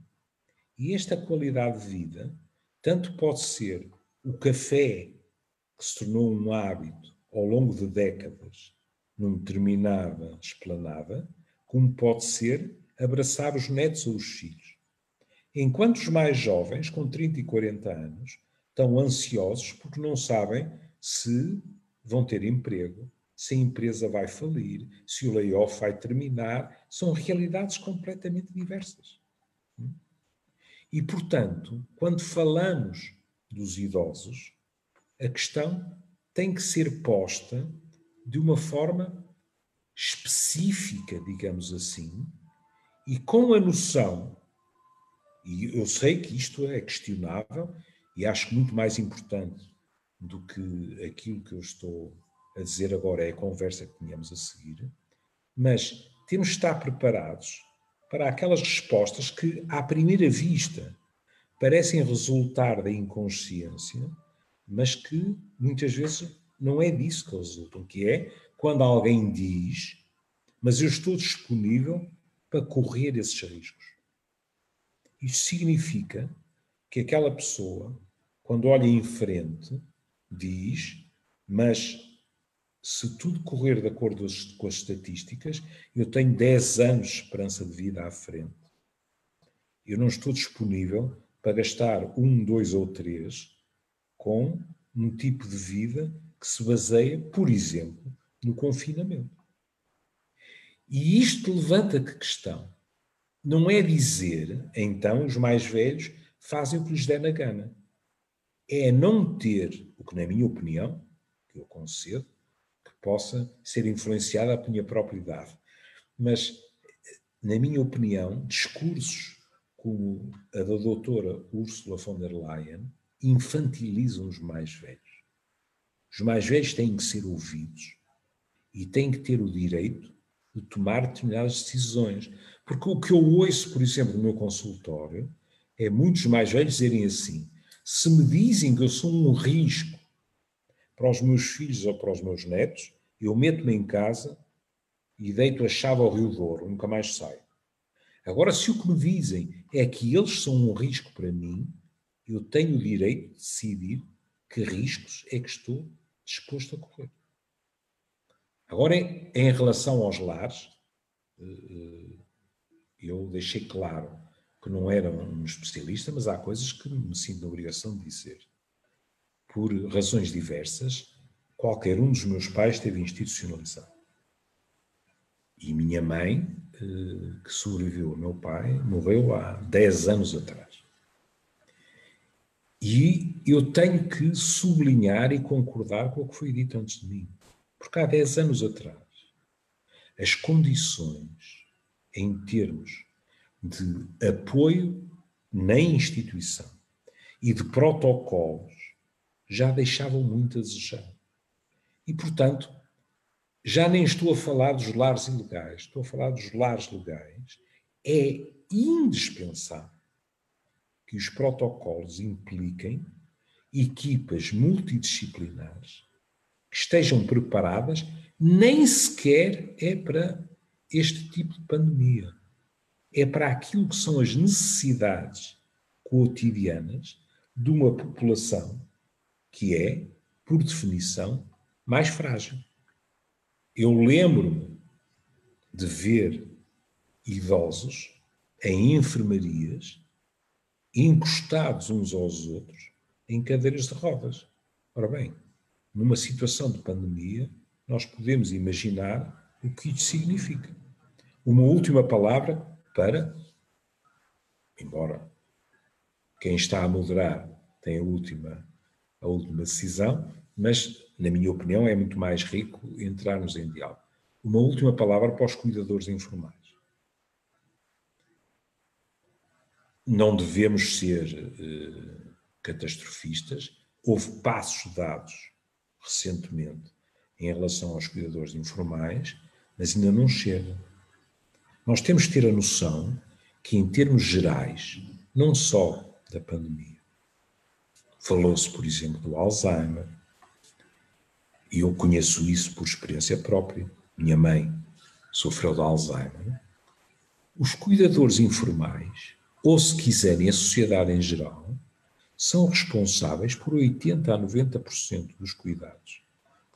E 0.80 0.96
esta 0.96 1.18
qualidade 1.18 1.82
de 1.82 1.88
vida 1.88 2.34
tanto 2.82 3.18
pode 3.18 3.42
ser 3.42 3.92
o 4.24 4.32
café 4.32 5.12
que 5.78 5.84
se 5.84 6.00
tornou 6.00 6.34
um 6.34 6.54
hábito 6.54 7.14
ao 7.34 7.44
longo 7.44 7.76
de 7.76 7.86
décadas 7.86 8.74
numa 9.18 9.38
determinada 9.38 10.40
esplanada, 10.42 11.28
como 11.66 11.94
pode 11.94 12.24
ser 12.24 12.80
abraçar 12.98 13.58
os 13.58 13.68
netos 13.68 14.08
ou 14.08 14.16
os 14.16 14.24
filhos. 14.24 14.78
Enquanto 15.54 15.98
os 15.98 16.08
mais 16.08 16.38
jovens, 16.38 16.90
com 16.90 17.10
30 17.10 17.42
e 17.42 17.44
40 17.44 17.92
anos, 17.92 18.40
estão 18.70 18.98
ansiosos 18.98 19.74
porque 19.74 20.00
não 20.00 20.16
sabem 20.16 20.72
se 21.02 21.62
vão 22.06 22.26
ter 22.26 22.42
emprego, 22.42 23.12
se 23.36 23.54
a 23.54 23.58
empresa 23.58 24.08
vai 24.08 24.30
falir, 24.30 24.88
se 25.06 25.28
o 25.28 25.34
layoff 25.34 25.78
vai 25.82 25.98
terminar, 25.98 26.86
são 26.90 27.12
realidades 27.12 27.78
completamente 27.78 28.54
diversas. 28.54 29.20
E, 30.92 31.02
portanto, 31.02 31.86
quando 31.96 32.22
falamos 32.22 33.14
dos 33.52 33.78
idosos, 33.78 34.54
a 35.22 35.28
questão 35.28 35.98
tem 36.34 36.54
que 36.54 36.62
ser 36.62 37.02
posta 37.02 37.70
de 38.26 38.40
uma 38.40 38.58
forma 38.58 39.26
específica, 39.96 41.20
digamos 41.26 41.74
assim, 41.74 42.26
e 43.08 43.20
com 43.20 43.54
a 43.54 43.60
noção, 43.60 44.40
e 45.46 45.78
eu 45.78 45.86
sei 45.86 46.22
que 46.22 46.36
isto 46.36 46.66
é 46.68 46.80
questionável 46.80 47.76
e 48.16 48.26
acho 48.26 48.54
muito 48.54 48.74
mais 48.74 48.98
importante 49.00 49.76
do 50.20 50.46
que 50.46 51.04
aquilo 51.04 51.44
que 51.44 51.54
eu 51.54 51.60
estou 51.60 52.16
a 52.56 52.62
dizer 52.62 52.94
agora 52.94 53.26
é 53.26 53.32
a 53.32 53.36
conversa 53.36 53.86
que 53.86 53.98
tínhamos 53.98 54.32
a 54.32 54.36
seguir, 54.36 54.92
mas 55.56 56.10
temos 56.28 56.48
de 56.50 56.54
estar 56.54 56.76
preparados 56.76 57.62
para 58.10 58.28
aquelas 58.28 58.62
respostas 58.62 59.30
que, 59.30 59.64
à 59.70 59.84
primeira 59.84 60.30
vista, 60.30 60.96
parecem 61.60 62.02
resultar 62.02 62.82
da 62.82 62.92
inconsciência, 62.92 64.10
mas 64.68 64.96
que 64.96 65.36
muitas 65.60 65.94
vezes 65.94 66.36
não 66.60 66.82
é 66.82 66.90
disso 66.90 67.30
que 67.30 67.36
resultam, 67.36 67.86
que 67.86 68.10
é 68.10 68.34
quando 68.58 68.84
alguém 68.84 69.32
diz, 69.32 70.04
mas 70.62 70.82
eu 70.82 70.88
estou 70.88 71.16
disponível 71.16 72.10
para 72.50 72.66
correr 72.66 73.16
esses 73.18 73.40
riscos. 73.42 73.86
Isso 75.22 75.44
significa 75.44 76.30
que 76.90 77.02
aquela 77.02 77.30
pessoa, 77.30 77.98
quando 78.42 78.68
olha 78.68 78.88
em 78.88 79.04
frente, 79.04 79.80
diz, 80.32 81.06
mas 81.48 82.09
se 82.92 83.18
tudo 83.18 83.40
correr 83.44 83.80
de 83.80 83.88
acordo 83.88 84.26
com 84.58 84.66
as 84.66 84.74
estatísticas, 84.74 85.62
eu 85.96 86.10
tenho 86.10 86.36
10 86.36 86.80
anos 86.80 87.08
de 87.08 87.14
esperança 87.22 87.64
de 87.64 87.72
vida 87.72 88.04
à 88.04 88.10
frente. 88.10 88.56
Eu 89.86 90.00
não 90.00 90.08
estou 90.08 90.34
disponível 90.34 91.16
para 91.40 91.54
gastar 91.54 92.20
um, 92.20 92.44
dois 92.44 92.74
ou 92.74 92.88
três 92.88 93.56
com 94.18 94.60
um 94.96 95.16
tipo 95.16 95.48
de 95.48 95.56
vida 95.56 96.12
que 96.42 96.48
se 96.48 96.64
baseia, 96.64 97.20
por 97.20 97.48
exemplo, 97.48 98.12
no 98.44 98.56
confinamento. 98.56 99.38
E 100.88 101.20
isto 101.22 101.54
levanta 101.54 102.04
que 102.04 102.18
questão? 102.18 102.74
Não 103.44 103.70
é 103.70 103.84
dizer, 103.84 104.68
então, 104.76 105.28
os 105.28 105.38
mais 105.38 105.64
velhos 105.64 106.12
fazem 106.40 106.80
o 106.80 106.84
que 106.84 106.94
lhes 106.94 107.06
der 107.06 107.22
na 107.22 107.30
gana. 107.30 107.72
é 108.68 108.92
não 108.92 109.38
ter, 109.38 109.94
o 109.96 110.04
que 110.04 110.16
na 110.16 110.26
minha 110.26 110.48
opinião, 110.48 111.08
que 111.50 111.60
eu 111.60 111.66
concedo, 111.66 112.26
possa 113.02 113.52
ser 113.64 113.86
influenciada 113.86 114.58
pela 114.58 114.70
minha 114.70 114.84
própria 114.84 115.18
idade. 115.18 115.58
Mas, 116.18 116.54
na 117.42 117.58
minha 117.60 117.82
opinião, 117.82 118.46
discursos 118.46 119.38
como 119.76 120.32
a 120.54 120.60
da 120.60 120.78
doutora 120.78 121.46
Ursula 121.54 121.98
von 121.98 122.20
der 122.20 122.34
Leyen 122.34 122.92
infantilizam 123.22 124.28
os 124.28 124.40
mais 124.40 124.74
velhos. 124.74 125.10
Os 126.12 126.20
mais 126.20 126.46
velhos 126.46 126.74
têm 126.74 126.96
que 126.96 127.04
ser 127.04 127.26
ouvidos 127.26 127.96
e 128.74 128.86
têm 128.86 129.12
que 129.12 129.20
ter 129.20 129.42
o 129.42 129.52
direito 129.52 130.14
de 130.54 130.62
tomar 130.64 131.08
determinadas 131.08 131.64
decisões. 131.64 132.30
Porque 132.66 132.90
o 132.90 133.00
que 133.00 133.12
eu 133.12 133.24
ouço, 133.24 133.72
por 133.72 133.82
exemplo, 133.82 134.14
no 134.14 134.24
meu 134.24 134.34
consultório, 134.34 135.34
é 135.78 135.90
muitos 135.90 136.26
mais 136.26 136.52
velhos 136.52 136.74
dizerem 136.74 137.06
assim: 137.06 137.50
se 137.86 138.10
me 138.10 138.26
dizem 138.26 138.76
que 138.76 138.84
eu 138.84 138.90
sou 138.90 139.12
um 139.12 139.34
risco 139.34 139.99
para 141.00 141.10
os 141.10 141.22
meus 141.22 141.52
filhos 141.52 141.86
ou 141.86 141.98
para 141.98 142.12
os 142.12 142.22
meus 142.22 142.44
netos, 142.44 142.94
eu 143.22 143.34
meto-me 143.34 143.74
em 143.74 143.88
casa 143.88 144.38
e 145.18 145.32
deito 145.32 145.64
a 145.64 145.70
chave 145.70 146.02
ao 146.02 146.14
Rio 146.14 146.28
Douro, 146.28 146.70
nunca 146.70 146.88
mais 146.88 147.16
saio. 147.16 147.40
Agora, 148.26 148.52
se 148.52 148.70
o 148.70 148.82
que 148.82 148.86
me 148.86 149.00
dizem 149.00 149.64
é 149.74 149.86
que 149.86 150.14
eles 150.14 150.42
são 150.42 150.54
um 150.54 150.74
risco 150.74 151.14
para 151.14 151.32
mim, 151.32 151.74
eu 152.28 152.44
tenho 152.44 152.76
o 152.76 152.80
direito 152.80 153.30
de 153.30 153.36
decidir 153.36 154.06
que 154.50 154.62
riscos 154.62 155.26
é 155.32 155.40
que 155.40 155.48
estou 155.48 155.90
disposto 156.26 156.76
a 156.76 156.80
correr. 156.80 157.10
Agora, 158.68 158.96
em 158.98 159.52
relação 159.54 160.04
aos 160.04 160.20
lares, 160.20 160.70
eh, 161.40 161.46
eh, 161.46 162.16
eu 163.00 163.26
deixei 163.28 163.66
claro 163.66 164.20
que 164.62 164.70
não 164.70 164.92
era 164.92 165.10
um 165.10 165.46
especialista, 165.46 166.12
mas 166.12 166.28
há 166.28 166.38
coisas 166.38 166.74
que 166.74 166.90
me 166.90 167.16
sinto 167.16 167.40
na 167.40 167.48
obrigação 167.48 167.98
de 167.98 168.04
dizer. 168.04 168.49
Por 169.50 169.74
razões 169.92 170.32
diversas, 170.32 171.14
qualquer 171.58 172.00
um 172.00 172.12
dos 172.12 172.24
meus 172.24 172.48
pais 172.48 172.80
teve 172.80 173.02
institucionalizado. 173.02 173.92
E 175.58 175.74
minha 175.74 176.02
mãe, 176.02 176.48
eh, 176.76 177.42
que 177.44 177.52
sobreviveu 177.52 178.12
ao 178.12 178.18
meu 178.18 178.34
pai, 178.34 178.72
morreu 178.80 179.36
há 179.36 179.54
10 179.54 180.08
anos 180.08 180.36
atrás. 180.36 180.70
E 182.82 183.42
eu 183.46 183.74
tenho 183.74 184.08
que 184.08 184.34
sublinhar 184.34 185.34
e 185.34 185.40
concordar 185.40 186.12
com 186.14 186.22
o 186.22 186.28
que 186.30 186.36
foi 186.36 186.54
dito 186.54 186.78
antes 186.78 187.02
de 187.02 187.08
mim. 187.08 187.28
Porque 187.78 188.00
há 188.00 188.06
10 188.06 188.38
anos 188.38 188.64
atrás, 188.64 188.98
as 190.18 190.34
condições 190.36 191.66
em 192.16 192.38
termos 192.46 193.06
de 193.62 194.08
apoio 194.26 195.10
na 195.52 195.80
instituição 195.80 196.70
e 197.42 197.54
de 197.54 197.64
protocolos 197.66 198.74
já 199.50 199.72
deixavam 199.72 200.24
muito 200.24 200.60
a 200.60 200.62
desejar. 200.62 201.12
E, 202.06 202.14
portanto, 202.14 202.70
já 203.66 203.90
nem 203.90 204.04
estou 204.04 204.34
a 204.34 204.36
falar 204.36 204.74
dos 204.74 204.94
lares 204.94 205.28
ilegais, 205.28 205.82
estou 205.82 206.02
a 206.02 206.06
falar 206.06 206.32
dos 206.32 206.54
lares 206.54 206.92
legais. 206.92 207.58
É 208.06 208.48
indispensável 208.72 209.90
que 211.08 211.18
os 211.18 211.30
protocolos 211.30 212.20
impliquem 212.20 213.06
equipas 213.74 214.52
multidisciplinares 214.52 216.08
que 216.72 216.78
estejam 216.78 217.26
preparadas, 217.26 218.06
nem 218.40 218.86
sequer 218.86 219.76
é 219.80 219.96
para 219.96 220.48
este 220.92 221.30
tipo 221.30 221.54
de 221.54 221.62
pandemia. 221.62 222.32
É 223.12 223.26
para 223.26 223.52
aquilo 223.52 223.90
que 223.90 223.96
são 223.96 224.20
as 224.20 224.36
necessidades 224.36 225.58
cotidianas 226.04 227.20
de 227.56 227.72
uma 227.72 227.96
população 227.96 228.80
que 229.52 229.76
é, 229.76 230.08
por 230.46 230.64
definição, 230.64 231.48
mais 231.86 232.08
frágil. 232.08 232.58
Eu 233.76 233.94
lembro-me 233.94 234.80
de 235.74 235.86
ver 235.86 236.48
idosos 237.26 238.14
em 238.64 238.96
enfermarias 238.96 240.04
encostados 240.94 241.90
uns 241.90 242.14
aos 242.14 242.46
outros 242.48 242.92
em 243.28 243.44
cadeiras 243.44 243.88
de 243.88 243.94
rodas. 243.94 244.48
Ora 244.96 245.08
bem, 245.08 245.34
numa 245.94 246.16
situação 246.16 246.72
de 246.72 246.80
pandemia, 246.80 247.50
nós 247.88 248.06
podemos 248.06 248.52
imaginar 248.52 249.58
o 249.64 249.70
que 249.70 249.90
isto 249.90 250.02
significa. 250.02 250.76
Uma 251.46 251.64
última 251.64 252.08
palavra 252.08 252.56
para, 252.96 253.36
embora 254.80 255.32
quem 256.42 256.56
está 256.56 256.84
a 256.84 256.88
moderar 256.88 257.50
tenha 257.82 258.02
a 258.02 258.04
última, 258.04 258.68
a 259.22 259.28
última 259.28 259.64
decisão, 259.64 260.34
mas, 260.56 261.04
na 261.18 261.30
minha 261.30 261.52
opinião, 261.52 261.88
é 261.88 261.96
muito 261.96 262.18
mais 262.18 262.44
rico 262.44 262.80
entrarmos 262.98 263.56
em 263.56 263.70
diálogo. 263.72 264.02
Uma 264.44 264.60
última 264.60 264.96
palavra 264.96 265.32
para 265.32 265.46
os 265.46 265.56
cuidadores 265.56 266.08
informais. 266.08 266.56
Não 270.06 270.36
devemos 270.36 270.98
ser 270.98 271.54
eh, 271.60 272.20
catastrofistas. 272.64 273.78
Houve 274.04 274.42
passos 274.42 274.94
dados 274.94 275.34
recentemente 276.02 276.92
em 277.40 277.54
relação 277.54 277.94
aos 277.94 278.08
cuidadores 278.08 278.56
informais, 278.56 279.38
mas 279.78 279.96
ainda 279.96 280.12
não 280.12 280.28
chega. 280.28 280.78
Nós 281.86 282.02
temos 282.02 282.28
que 282.28 282.34
ter 282.34 282.48
a 282.48 282.52
noção 282.52 283.20
que, 283.64 283.78
em 283.78 283.88
termos 283.88 284.24
gerais, 284.24 285.02
não 285.34 285.56
só 285.56 286.06
da 286.32 286.40
pandemia, 286.40 286.99
falou-se, 288.20 288.70
por 288.70 288.86
exemplo, 288.86 289.20
do 289.20 289.36
Alzheimer, 289.36 290.08
e 291.72 291.80
eu 291.80 291.94
conheço 291.96 292.50
isso 292.50 292.74
por 292.76 292.86
experiência 292.86 293.38
própria. 293.38 293.90
Minha 294.18 294.38
mãe 294.38 294.74
sofreu 295.32 295.74
de 295.74 295.82
Alzheimer. 295.82 296.60
Os 297.58 297.76
cuidadores 297.76 298.40
informais, 298.40 299.34
ou 299.64 299.78
se 299.78 299.96
quiserem 299.96 300.50
a 300.50 300.54
sociedade 300.54 301.12
em 301.12 301.22
geral, 301.22 301.78
são 302.36 302.68
responsáveis 302.68 303.54
por 303.54 303.74
80 303.74 304.34
a 304.34 304.38
90% 304.40 305.36
dos 305.38 305.54
cuidados 305.54 306.24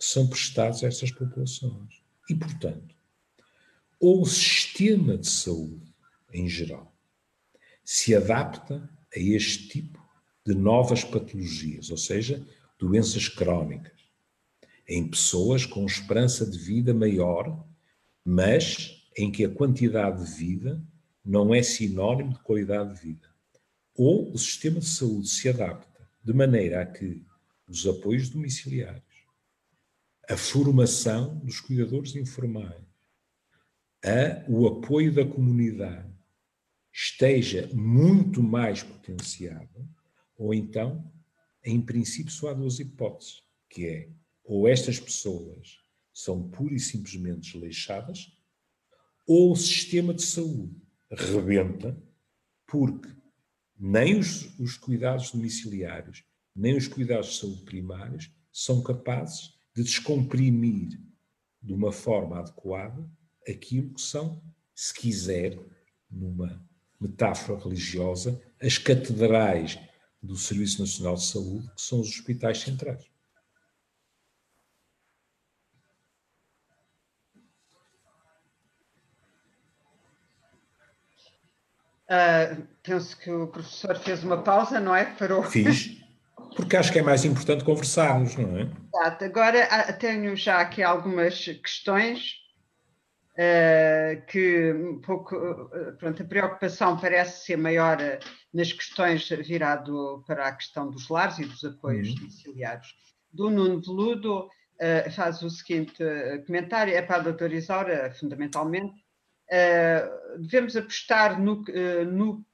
que 0.04 0.10
são 0.10 0.28
prestados 0.28 0.84
a 0.84 0.88
estas 0.88 1.12
populações. 1.12 2.04
E, 2.30 2.36
portanto, 2.36 2.94
ou 4.00 4.22
o 4.22 4.26
sistema 4.26 5.18
de 5.18 5.28
saúde 5.28 5.94
em 6.34 6.48
geral 6.50 6.94
se 7.86 8.14
adapta 8.14 8.90
a 9.16 9.20
este 9.20 9.70
tipo 9.70 10.03
de 10.46 10.54
novas 10.54 11.04
patologias, 11.04 11.90
ou 11.90 11.98
seja, 11.98 12.46
doenças 12.78 13.28
crónicas, 13.28 13.94
em 14.88 15.08
pessoas 15.08 15.66
com 15.66 15.86
esperança 15.86 16.46
de 16.46 16.58
vida 16.58 16.94
maior, 16.94 17.66
mas 18.26 19.08
em 19.18 19.32
que 19.32 19.46
a 19.46 19.50
quantidade 19.50 20.24
de 20.24 20.32
vida 20.32 20.84
não 21.24 21.54
é 21.54 21.64
sinónimo 21.64 22.34
de 22.34 22.40
qualidade 22.40 22.94
de 22.94 23.02
vida. 23.02 23.30
Ou 23.96 24.32
o 24.34 24.38
sistema 24.38 24.80
de 24.80 24.88
saúde 24.88 25.30
se 25.30 25.48
adapta 25.48 26.10
de 26.24 26.34
maneira 26.34 26.82
a 26.82 26.86
que 26.86 27.24
os 27.68 27.88
apoios 27.88 28.30
domiciliários, 28.30 29.04
a 30.30 30.36
formação 30.36 31.38
dos 31.40 31.60
cuidadores 31.60 32.16
informais, 32.16 32.84
a, 34.04 34.44
o 34.50 34.68
apoio 34.68 35.14
da 35.14 35.26
comunidade 35.26 36.12
esteja 36.92 37.70
muito 37.74 38.44
mais 38.44 38.84
potenciado, 38.84 39.88
ou 40.38 40.54
então, 40.54 41.12
em 41.64 41.82
princípio, 41.82 42.32
só 42.32 42.50
há 42.50 42.54
duas 42.54 42.80
hipóteses, 42.80 43.42
que 43.70 43.88
é 43.88 44.10
ou 44.44 44.68
estas 44.68 45.00
pessoas 45.00 45.78
são 46.14 46.50
pura 46.50 46.74
e 46.74 46.80
simplesmente 46.80 47.54
desleixadas, 47.54 48.38
ou 49.26 49.54
o 49.54 49.56
sistema 49.56 50.14
de 50.14 50.22
saúde 50.22 50.76
rebenta 51.10 51.98
porque 52.68 53.10
nem 53.80 54.20
os, 54.20 54.58
os 54.60 54.78
cuidados 54.78 55.32
domiciliários, 55.32 56.24
nem 56.56 56.78
os 56.78 56.88
cuidados 56.88 57.34
de 57.34 57.40
saúde 57.40 57.64
primários 57.64 58.32
são 58.52 58.84
capazes 58.84 59.54
de 59.76 59.84
descomprimir 59.84 61.00
de 61.62 61.74
uma 61.74 61.92
forma 61.92 62.40
adequada 62.40 63.10
aquilo 63.48 63.94
que 63.94 64.02
são, 64.02 64.42
se 64.76 64.94
quiser, 64.94 65.58
numa 66.10 66.64
metáfora 67.00 67.60
religiosa, 67.60 68.42
as 68.62 68.78
catedrais 68.78 69.80
do 70.24 70.38
Serviço 70.38 70.80
Nacional 70.82 71.16
de 71.16 71.26
Saúde, 71.26 71.70
que 71.76 71.82
são 71.82 72.00
os 72.00 72.08
hospitais 72.08 72.60
centrais. 72.62 73.12
Uh, 82.10 82.68
penso 82.84 83.18
que 83.18 83.32
o 83.32 83.48
professor 83.48 83.98
fez 83.98 84.24
uma 84.24 84.42
pausa, 84.42 84.80
não 84.80 84.96
é? 84.96 85.06
Parou. 85.06 85.44
Fiz, 85.44 85.98
porque 86.56 86.78
acho 86.78 86.92
que 86.92 87.00
é 87.00 87.02
mais 87.02 87.26
importante 87.26 87.64
conversarmos, 87.64 88.36
não 88.36 88.58
é? 88.58 88.70
Exato. 88.94 89.26
Agora 89.26 89.94
tenho 89.94 90.36
já 90.36 90.62
aqui 90.62 90.84
algumas 90.84 91.44
questões. 91.44 92.43
Uh, 93.38 94.26
que 94.28 94.74
um 94.74 95.00
pouco, 95.02 95.36
pronto, 96.00 96.22
a 96.22 96.26
preocupação 96.26 97.00
parece 97.00 97.46
ser 97.46 97.58
maior 97.58 97.98
nas 98.54 98.72
questões 98.72 99.28
virado 99.30 100.24
para 100.28 100.48
a 100.48 100.56
questão 100.56 100.90
dos 100.90 101.10
lares 101.10 101.40
e 101.40 101.46
dos 101.46 101.64
apoios 101.64 102.10
uhum. 102.10 102.16
domiciliários. 102.16 102.88
Do 103.32 103.50
Nuno 103.50 103.82
Veludo 103.82 104.48
faz 105.16 105.42
o 105.42 105.50
seguinte 105.50 106.04
comentário, 106.46 106.94
é 106.94 107.02
para 107.02 107.16
a 107.18 107.24
doutora 107.24 107.56
Isaura, 107.56 108.12
fundamentalmente, 108.20 108.94
devemos 110.40 110.76
apostar 110.76 111.42
no, 111.42 111.64
no 112.06 112.46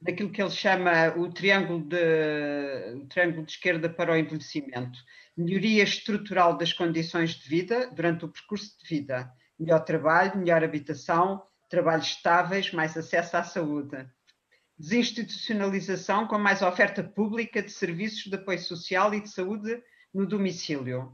naquilo 0.00 0.30
que 0.30 0.42
ele 0.42 0.50
chama 0.50 1.14
o 1.16 1.30
triângulo 1.30 1.82
de, 1.82 2.94
o 2.96 3.06
triângulo 3.06 3.44
de 3.44 3.52
esquerda 3.52 3.88
para 3.88 4.12
o 4.12 4.16
envelhecimento. 4.16 4.98
Melhoria 5.36 5.82
estrutural 5.82 6.56
das 6.56 6.72
condições 6.72 7.30
de 7.30 7.48
vida 7.48 7.90
durante 7.92 8.24
o 8.24 8.28
percurso 8.28 8.76
de 8.78 8.88
vida. 8.88 9.30
Melhor 9.58 9.80
trabalho, 9.80 10.38
melhor 10.38 10.62
habitação, 10.62 11.42
trabalhos 11.68 12.06
estáveis, 12.06 12.72
mais 12.72 12.96
acesso 12.96 13.36
à 13.36 13.42
saúde. 13.42 14.06
Desinstitucionalização 14.78 16.26
com 16.26 16.38
mais 16.38 16.60
oferta 16.60 17.02
pública 17.02 17.62
de 17.62 17.70
serviços 17.70 18.24
de 18.24 18.34
apoio 18.34 18.58
social 18.58 19.14
e 19.14 19.20
de 19.20 19.30
saúde 19.30 19.82
no 20.12 20.26
domicílio. 20.26 21.12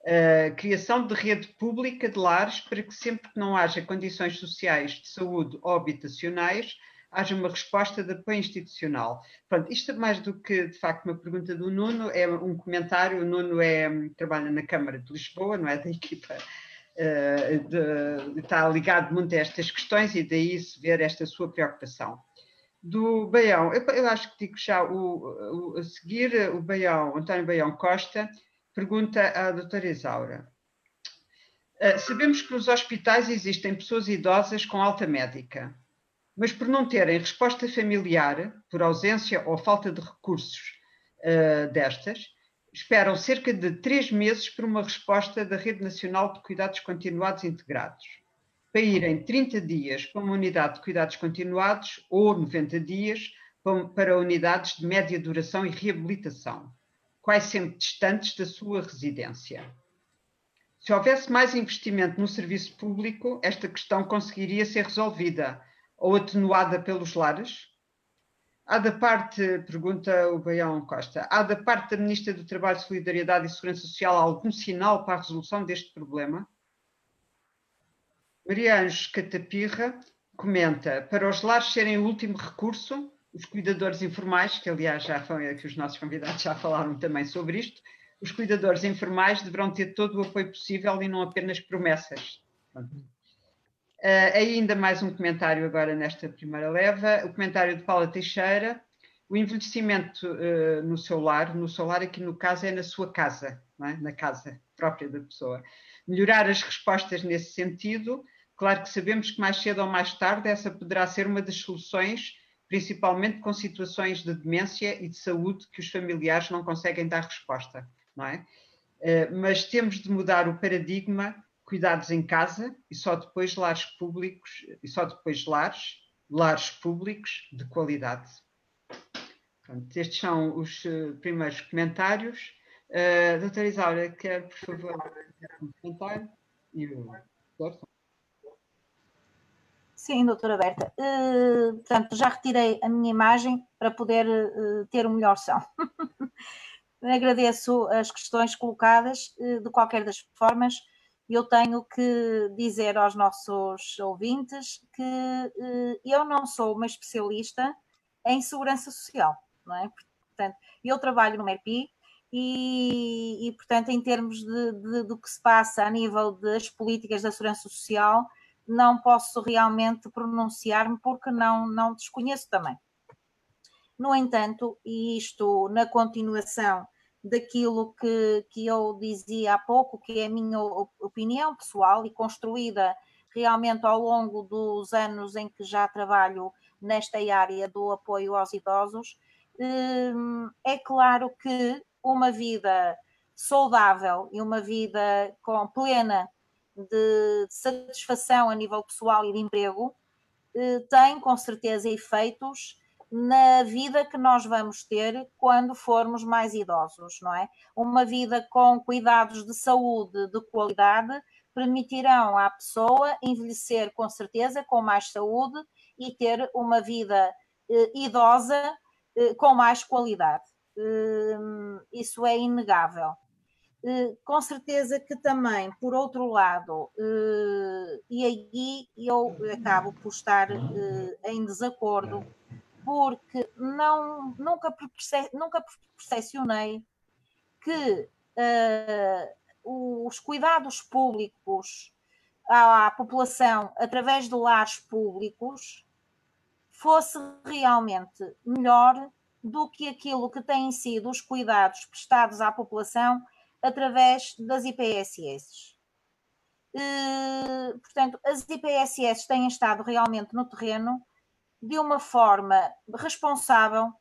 Uh, 0.00 0.56
criação 0.56 1.06
de 1.06 1.14
rede 1.14 1.46
pública 1.48 2.08
de 2.08 2.18
lares 2.18 2.60
para 2.60 2.82
que 2.82 2.92
sempre 2.92 3.30
que 3.30 3.38
não 3.38 3.56
haja 3.56 3.80
condições 3.82 4.36
sociais 4.38 4.92
de 4.92 5.08
saúde 5.08 5.58
ou 5.62 5.76
habitacionais, 5.76 6.76
haja 7.12 7.34
uma 7.34 7.50
resposta 7.50 8.02
de 8.02 8.12
apoio 8.12 8.38
institucional. 8.38 9.20
Pronto, 9.48 9.70
isto 9.70 9.90
é 9.90 9.94
mais 9.94 10.18
do 10.18 10.32
que, 10.40 10.68
de 10.68 10.78
facto, 10.78 11.04
uma 11.04 11.16
pergunta 11.16 11.54
do 11.54 11.70
Nuno, 11.70 12.10
é 12.10 12.26
um 12.26 12.56
comentário. 12.56 13.20
O 13.20 13.24
Nuno 13.24 13.60
é, 13.60 14.08
trabalha 14.16 14.50
na 14.50 14.66
Câmara 14.66 14.98
de 14.98 15.12
Lisboa, 15.12 15.58
não 15.58 15.68
é 15.68 15.76
da 15.76 15.90
equipa, 15.90 16.34
uh, 16.34 17.68
de, 17.68 18.40
está 18.40 18.66
ligado 18.68 19.12
muito 19.12 19.34
a 19.34 19.38
estas 19.38 19.70
questões 19.70 20.14
e 20.14 20.22
daí 20.22 20.58
se 20.58 20.80
ver 20.80 21.00
esta 21.02 21.26
sua 21.26 21.52
preocupação. 21.52 22.18
Do 22.82 23.28
Baião, 23.28 23.72
eu, 23.72 23.82
eu 23.82 24.08
acho 24.08 24.32
que 24.32 24.46
digo 24.46 24.58
já 24.58 24.82
o, 24.82 25.74
o, 25.74 25.78
a 25.78 25.84
seguir, 25.84 26.50
o 26.50 26.60
Baião, 26.62 27.16
António 27.16 27.46
Baião 27.46 27.76
Costa, 27.76 28.28
pergunta 28.74 29.20
à 29.20 29.52
doutora 29.52 29.86
Isaura. 29.86 30.48
Uh, 31.80 31.98
sabemos 31.98 32.40
que 32.40 32.52
nos 32.52 32.68
hospitais 32.68 33.28
existem 33.28 33.74
pessoas 33.74 34.08
idosas 34.08 34.64
com 34.64 34.80
alta 34.80 35.06
médica 35.06 35.76
mas 36.36 36.52
por 36.52 36.66
não 36.66 36.88
terem 36.88 37.18
resposta 37.18 37.68
familiar, 37.68 38.54
por 38.70 38.82
ausência 38.82 39.46
ou 39.46 39.58
falta 39.58 39.92
de 39.92 40.00
recursos 40.00 40.72
uh, 41.20 41.72
destas, 41.72 42.26
esperam 42.72 43.14
cerca 43.16 43.52
de 43.52 43.72
três 43.72 44.10
meses 44.10 44.48
por 44.48 44.64
uma 44.64 44.82
resposta 44.82 45.44
da 45.44 45.56
Rede 45.56 45.82
Nacional 45.82 46.32
de 46.32 46.42
Cuidados 46.42 46.80
Continuados 46.80 47.44
Integrados, 47.44 48.04
para 48.72 48.80
irem 48.80 49.22
30 49.22 49.60
dias 49.60 50.06
para 50.06 50.22
uma 50.22 50.32
unidade 50.32 50.76
de 50.76 50.80
cuidados 50.80 51.16
continuados 51.16 52.04
ou 52.08 52.36
90 52.38 52.80
dias 52.80 53.30
para 53.94 54.18
unidades 54.18 54.76
de 54.78 54.86
média 54.86 55.20
duração 55.20 55.66
e 55.66 55.68
reabilitação, 55.70 56.72
quais 57.20 57.44
sempre 57.44 57.76
distantes 57.76 58.34
da 58.34 58.46
sua 58.46 58.80
residência. 58.80 59.70
Se 60.80 60.92
houvesse 60.92 61.30
mais 61.30 61.54
investimento 61.54 62.20
no 62.20 62.26
serviço 62.26 62.76
público, 62.76 63.40
esta 63.44 63.68
questão 63.68 64.02
conseguiria 64.02 64.64
ser 64.64 64.86
resolvida 64.86 65.62
ou 66.02 66.16
atenuada 66.16 66.82
pelos 66.82 67.14
lares? 67.14 67.68
Há 68.66 68.78
da 68.78 68.90
parte, 68.90 69.60
pergunta 69.60 70.28
o 70.30 70.38
Baião 70.40 70.84
Costa, 70.84 71.28
há 71.30 71.44
da 71.44 71.54
parte 71.54 71.90
da 71.90 72.02
Ministra 72.02 72.34
do 72.34 72.44
Trabalho, 72.44 72.80
Solidariedade 72.80 73.46
e 73.46 73.48
Segurança 73.48 73.82
Social 73.82 74.16
algum 74.16 74.50
sinal 74.50 75.04
para 75.04 75.14
a 75.14 75.18
resolução 75.18 75.64
deste 75.64 75.94
problema? 75.94 76.48
Maria 78.46 78.80
Anjos 78.80 79.06
Catapirra 79.06 80.00
comenta, 80.36 81.02
para 81.02 81.28
os 81.28 81.42
lares 81.42 81.72
serem 81.72 81.98
o 81.98 82.04
último 82.04 82.36
recurso, 82.36 83.12
os 83.32 83.44
cuidadores 83.44 84.02
informais, 84.02 84.58
que 84.58 84.68
aliás 84.68 85.04
já 85.04 85.22
foi 85.22 85.54
que 85.54 85.68
os 85.68 85.76
nossos 85.76 85.98
convidados 85.98 86.42
já 86.42 86.54
falaram 86.56 86.98
também 86.98 87.24
sobre 87.24 87.60
isto, 87.60 87.80
os 88.20 88.32
cuidadores 88.32 88.82
informais 88.82 89.40
deverão 89.40 89.72
ter 89.72 89.94
todo 89.94 90.18
o 90.18 90.22
apoio 90.22 90.48
possível 90.48 91.00
e 91.00 91.06
não 91.06 91.22
apenas 91.22 91.60
promessas. 91.60 92.42
Uh, 94.02 94.34
ainda 94.34 94.74
mais 94.74 95.00
um 95.00 95.14
comentário 95.14 95.64
agora 95.64 95.94
nesta 95.94 96.28
primeira 96.28 96.68
leva, 96.68 97.24
o 97.24 97.32
comentário 97.32 97.76
de 97.76 97.84
Paula 97.84 98.08
Teixeira, 98.08 98.82
o 99.28 99.36
envelhecimento 99.36 100.26
uh, 100.26 100.82
no 100.82 100.98
seu 100.98 101.20
lar, 101.20 101.54
no 101.54 101.68
seu 101.68 101.86
lar 101.86 102.02
aqui 102.02 102.20
no 102.20 102.34
caso 102.34 102.66
é 102.66 102.72
na 102.72 102.82
sua 102.82 103.12
casa, 103.12 103.62
é? 103.80 103.96
na 103.98 104.10
casa 104.10 104.60
própria 104.76 105.08
da 105.08 105.20
pessoa. 105.20 105.62
Melhorar 106.04 106.50
as 106.50 106.62
respostas 106.62 107.22
nesse 107.22 107.52
sentido, 107.52 108.24
claro 108.56 108.82
que 108.82 108.88
sabemos 108.88 109.30
que 109.30 109.40
mais 109.40 109.58
cedo 109.58 109.80
ou 109.80 109.86
mais 109.86 110.14
tarde 110.14 110.48
essa 110.48 110.68
poderá 110.68 111.06
ser 111.06 111.28
uma 111.28 111.40
das 111.40 111.58
soluções, 111.58 112.32
principalmente 112.68 113.38
com 113.38 113.52
situações 113.52 114.24
de 114.24 114.34
demência 114.34 115.00
e 115.00 115.08
de 115.08 115.16
saúde 115.16 115.68
que 115.72 115.78
os 115.78 115.88
familiares 115.88 116.50
não 116.50 116.64
conseguem 116.64 117.06
dar 117.06 117.22
resposta, 117.22 117.88
não 118.16 118.26
é? 118.26 118.44
Uh, 119.00 119.36
mas 119.36 119.64
temos 119.64 120.00
de 120.00 120.10
mudar 120.10 120.48
o 120.48 120.58
paradigma 120.58 121.36
cuidados 121.72 122.10
em 122.10 122.22
casa 122.22 122.76
e 122.90 122.94
só 122.94 123.16
depois 123.16 123.56
lares 123.56 123.86
públicos 123.98 124.50
e 124.82 124.86
só 124.86 125.06
depois 125.06 125.46
lares, 125.46 126.02
lares 126.30 126.68
públicos 126.68 127.48
de 127.50 127.64
qualidade. 127.64 128.30
Pronto, 129.62 129.96
estes 129.96 130.18
são 130.18 130.58
os 130.58 130.84
uh, 130.84 131.16
primeiros 131.22 131.62
comentários. 131.62 132.52
Uh, 132.90 133.40
doutora 133.40 133.68
Isaura, 133.68 134.10
quer, 134.10 134.50
por 134.50 134.58
favor, 134.58 135.12
um 135.62 135.70
comentário? 135.80 136.28
E 136.74 136.86
o? 136.88 137.10
Sim, 139.96 140.26
doutora 140.26 140.58
Berta. 140.58 140.92
Uh, 140.98 141.72
portanto, 141.76 142.14
já 142.14 142.28
retirei 142.28 142.78
a 142.82 142.88
minha 142.88 143.10
imagem 143.10 143.66
para 143.78 143.90
poder 143.90 144.26
uh, 144.26 144.86
ter 144.88 145.06
o 145.06 145.08
um 145.08 145.14
melhor 145.14 145.38
som. 145.38 145.58
Agradeço 147.02 147.86
as 147.88 148.10
questões 148.10 148.54
colocadas, 148.54 149.34
uh, 149.38 149.62
de 149.62 149.70
qualquer 149.70 150.04
das 150.04 150.18
formas 150.34 150.74
eu 151.28 151.44
tenho 151.44 151.84
que 151.84 152.50
dizer 152.56 152.96
aos 152.98 153.14
nossos 153.14 153.98
ouvintes 153.98 154.80
que 154.94 155.02
eh, 155.02 156.00
eu 156.04 156.24
não 156.24 156.46
sou 156.46 156.74
uma 156.74 156.86
especialista 156.86 157.74
em 158.26 158.40
segurança 158.42 158.90
social, 158.90 159.34
não 159.64 159.76
é? 159.76 159.90
Portanto, 160.28 160.56
eu 160.84 160.98
trabalho 160.98 161.38
no 161.38 161.44
MERPI 161.44 161.88
e, 162.32 163.48
e 163.48 163.52
portanto, 163.52 163.90
em 163.90 164.02
termos 164.02 164.38
de, 164.38 164.72
de, 164.72 165.02
do 165.04 165.18
que 165.18 165.28
se 165.28 165.40
passa 165.40 165.84
a 165.84 165.90
nível 165.90 166.32
das 166.32 166.68
políticas 166.68 167.22
da 167.22 167.30
segurança 167.30 167.68
social, 167.68 168.26
não 168.66 168.98
posso 168.98 169.42
realmente 169.42 170.08
pronunciar-me 170.10 170.98
porque 171.00 171.30
não, 171.30 171.66
não 171.66 171.94
desconheço 171.94 172.48
também. 172.48 172.76
No 173.98 174.14
entanto, 174.14 174.78
e 174.84 175.16
isto 175.18 175.68
na 175.68 175.86
continuação 175.86 176.86
daquilo 177.22 177.94
que, 177.94 178.46
que 178.50 178.66
eu 178.66 178.98
dizia 178.98 179.54
há 179.54 179.58
pouco, 179.58 179.98
que 179.98 180.20
é 180.20 180.26
a 180.26 180.30
minha 180.30 180.60
opinião 181.00 181.54
pessoal 181.54 182.04
e 182.04 182.10
construída 182.10 182.94
realmente 183.34 183.86
ao 183.86 184.00
longo 184.00 184.42
dos 184.42 184.92
anos 184.92 185.36
em 185.36 185.48
que 185.48 185.64
já 185.64 185.86
trabalho 185.88 186.52
nesta 186.80 187.18
área 187.18 187.68
do 187.68 187.92
apoio 187.92 188.34
aos 188.34 188.52
idosos, 188.52 189.16
hum, 189.58 190.50
é 190.66 190.76
claro 190.78 191.30
que 191.40 191.82
uma 192.02 192.30
vida 192.30 192.98
saudável 193.34 194.28
e 194.32 194.42
uma 194.42 194.60
vida 194.60 195.34
com 195.42 195.66
plena 195.68 196.28
de 196.76 197.46
satisfação 197.48 198.50
a 198.50 198.54
nível 198.54 198.82
pessoal 198.82 199.24
e 199.24 199.32
de 199.32 199.38
emprego 199.38 199.94
eh, 200.54 200.80
tem 200.90 201.20
com 201.20 201.36
certeza 201.36 201.88
efeitos 201.88 202.78
na 203.12 203.62
vida 203.62 204.06
que 204.06 204.16
nós 204.16 204.46
vamos 204.46 204.84
ter 204.84 205.28
quando 205.36 205.74
formos 205.74 206.24
mais 206.24 206.54
idosos, 206.54 207.18
não 207.20 207.34
é? 207.34 207.46
Uma 207.76 208.06
vida 208.06 208.46
com 208.50 208.80
cuidados 208.80 209.44
de 209.44 209.54
saúde 209.54 210.28
de 210.28 210.40
qualidade 210.50 211.22
permitirão 211.54 212.38
à 212.38 212.48
pessoa 212.48 213.14
envelhecer 213.22 213.92
com 213.92 214.08
certeza 214.08 214.64
com 214.64 214.80
mais 214.80 215.12
saúde 215.12 215.62
e 215.98 216.16
ter 216.16 216.50
uma 216.54 216.80
vida 216.80 217.30
eh, 217.70 217.92
idosa 217.94 218.74
eh, 219.14 219.34
com 219.34 219.54
mais 219.54 219.84
qualidade. 219.84 220.44
Eh, 220.78 221.38
isso 221.92 222.24
é 222.24 222.38
inegável. 222.38 223.12
Eh, 223.84 224.16
com 224.24 224.40
certeza 224.40 224.98
que 225.00 225.16
também, 225.16 225.70
por 225.80 225.92
outro 225.92 226.26
lado, 226.26 226.88
eh, 226.98 228.00
e 228.08 228.24
aí 228.24 228.88
eu 228.96 229.36
acabo 229.52 229.92
por 229.92 230.10
estar 230.10 230.50
eh, 230.50 231.18
em 231.24 231.44
desacordo 231.44 232.24
porque 232.84 233.50
não, 233.56 234.34
nunca, 234.38 234.74
nunca 235.32 235.64
percepcionei 235.96 236.84
que 237.60 238.08
uh, 238.36 240.06
os 240.06 240.18
cuidados 240.18 240.82
públicos 240.82 241.94
à, 242.48 242.86
à, 242.86 242.90
população 242.90 243.72
através 243.76 244.28
de 244.28 244.34
lares 244.34 244.80
públicos 244.80 245.84
fosse 246.70 247.18
realmente 247.44 248.24
melhor 248.44 249.10
do 249.42 249.68
que 249.70 249.88
aquilo 249.88 250.30
que 250.30 250.42
têm 250.42 250.70
sido 250.72 251.10
os 251.10 251.20
cuidados 251.20 251.84
prestados 251.86 252.40
à 252.40 252.50
população 252.50 253.22
através 253.60 254.34
das 254.38 254.64
IPSS. 254.64 255.76
Uh, 256.74 257.78
portanto, 257.78 258.18
as 258.24 258.48
IPSS 258.48 259.26
têm 259.28 259.46
estado 259.46 259.82
realmente 259.82 260.34
no 260.34 260.44
terreno 260.44 261.04
de 261.62 261.78
uma 261.78 262.00
forma 262.00 262.60
responsável 262.96 263.92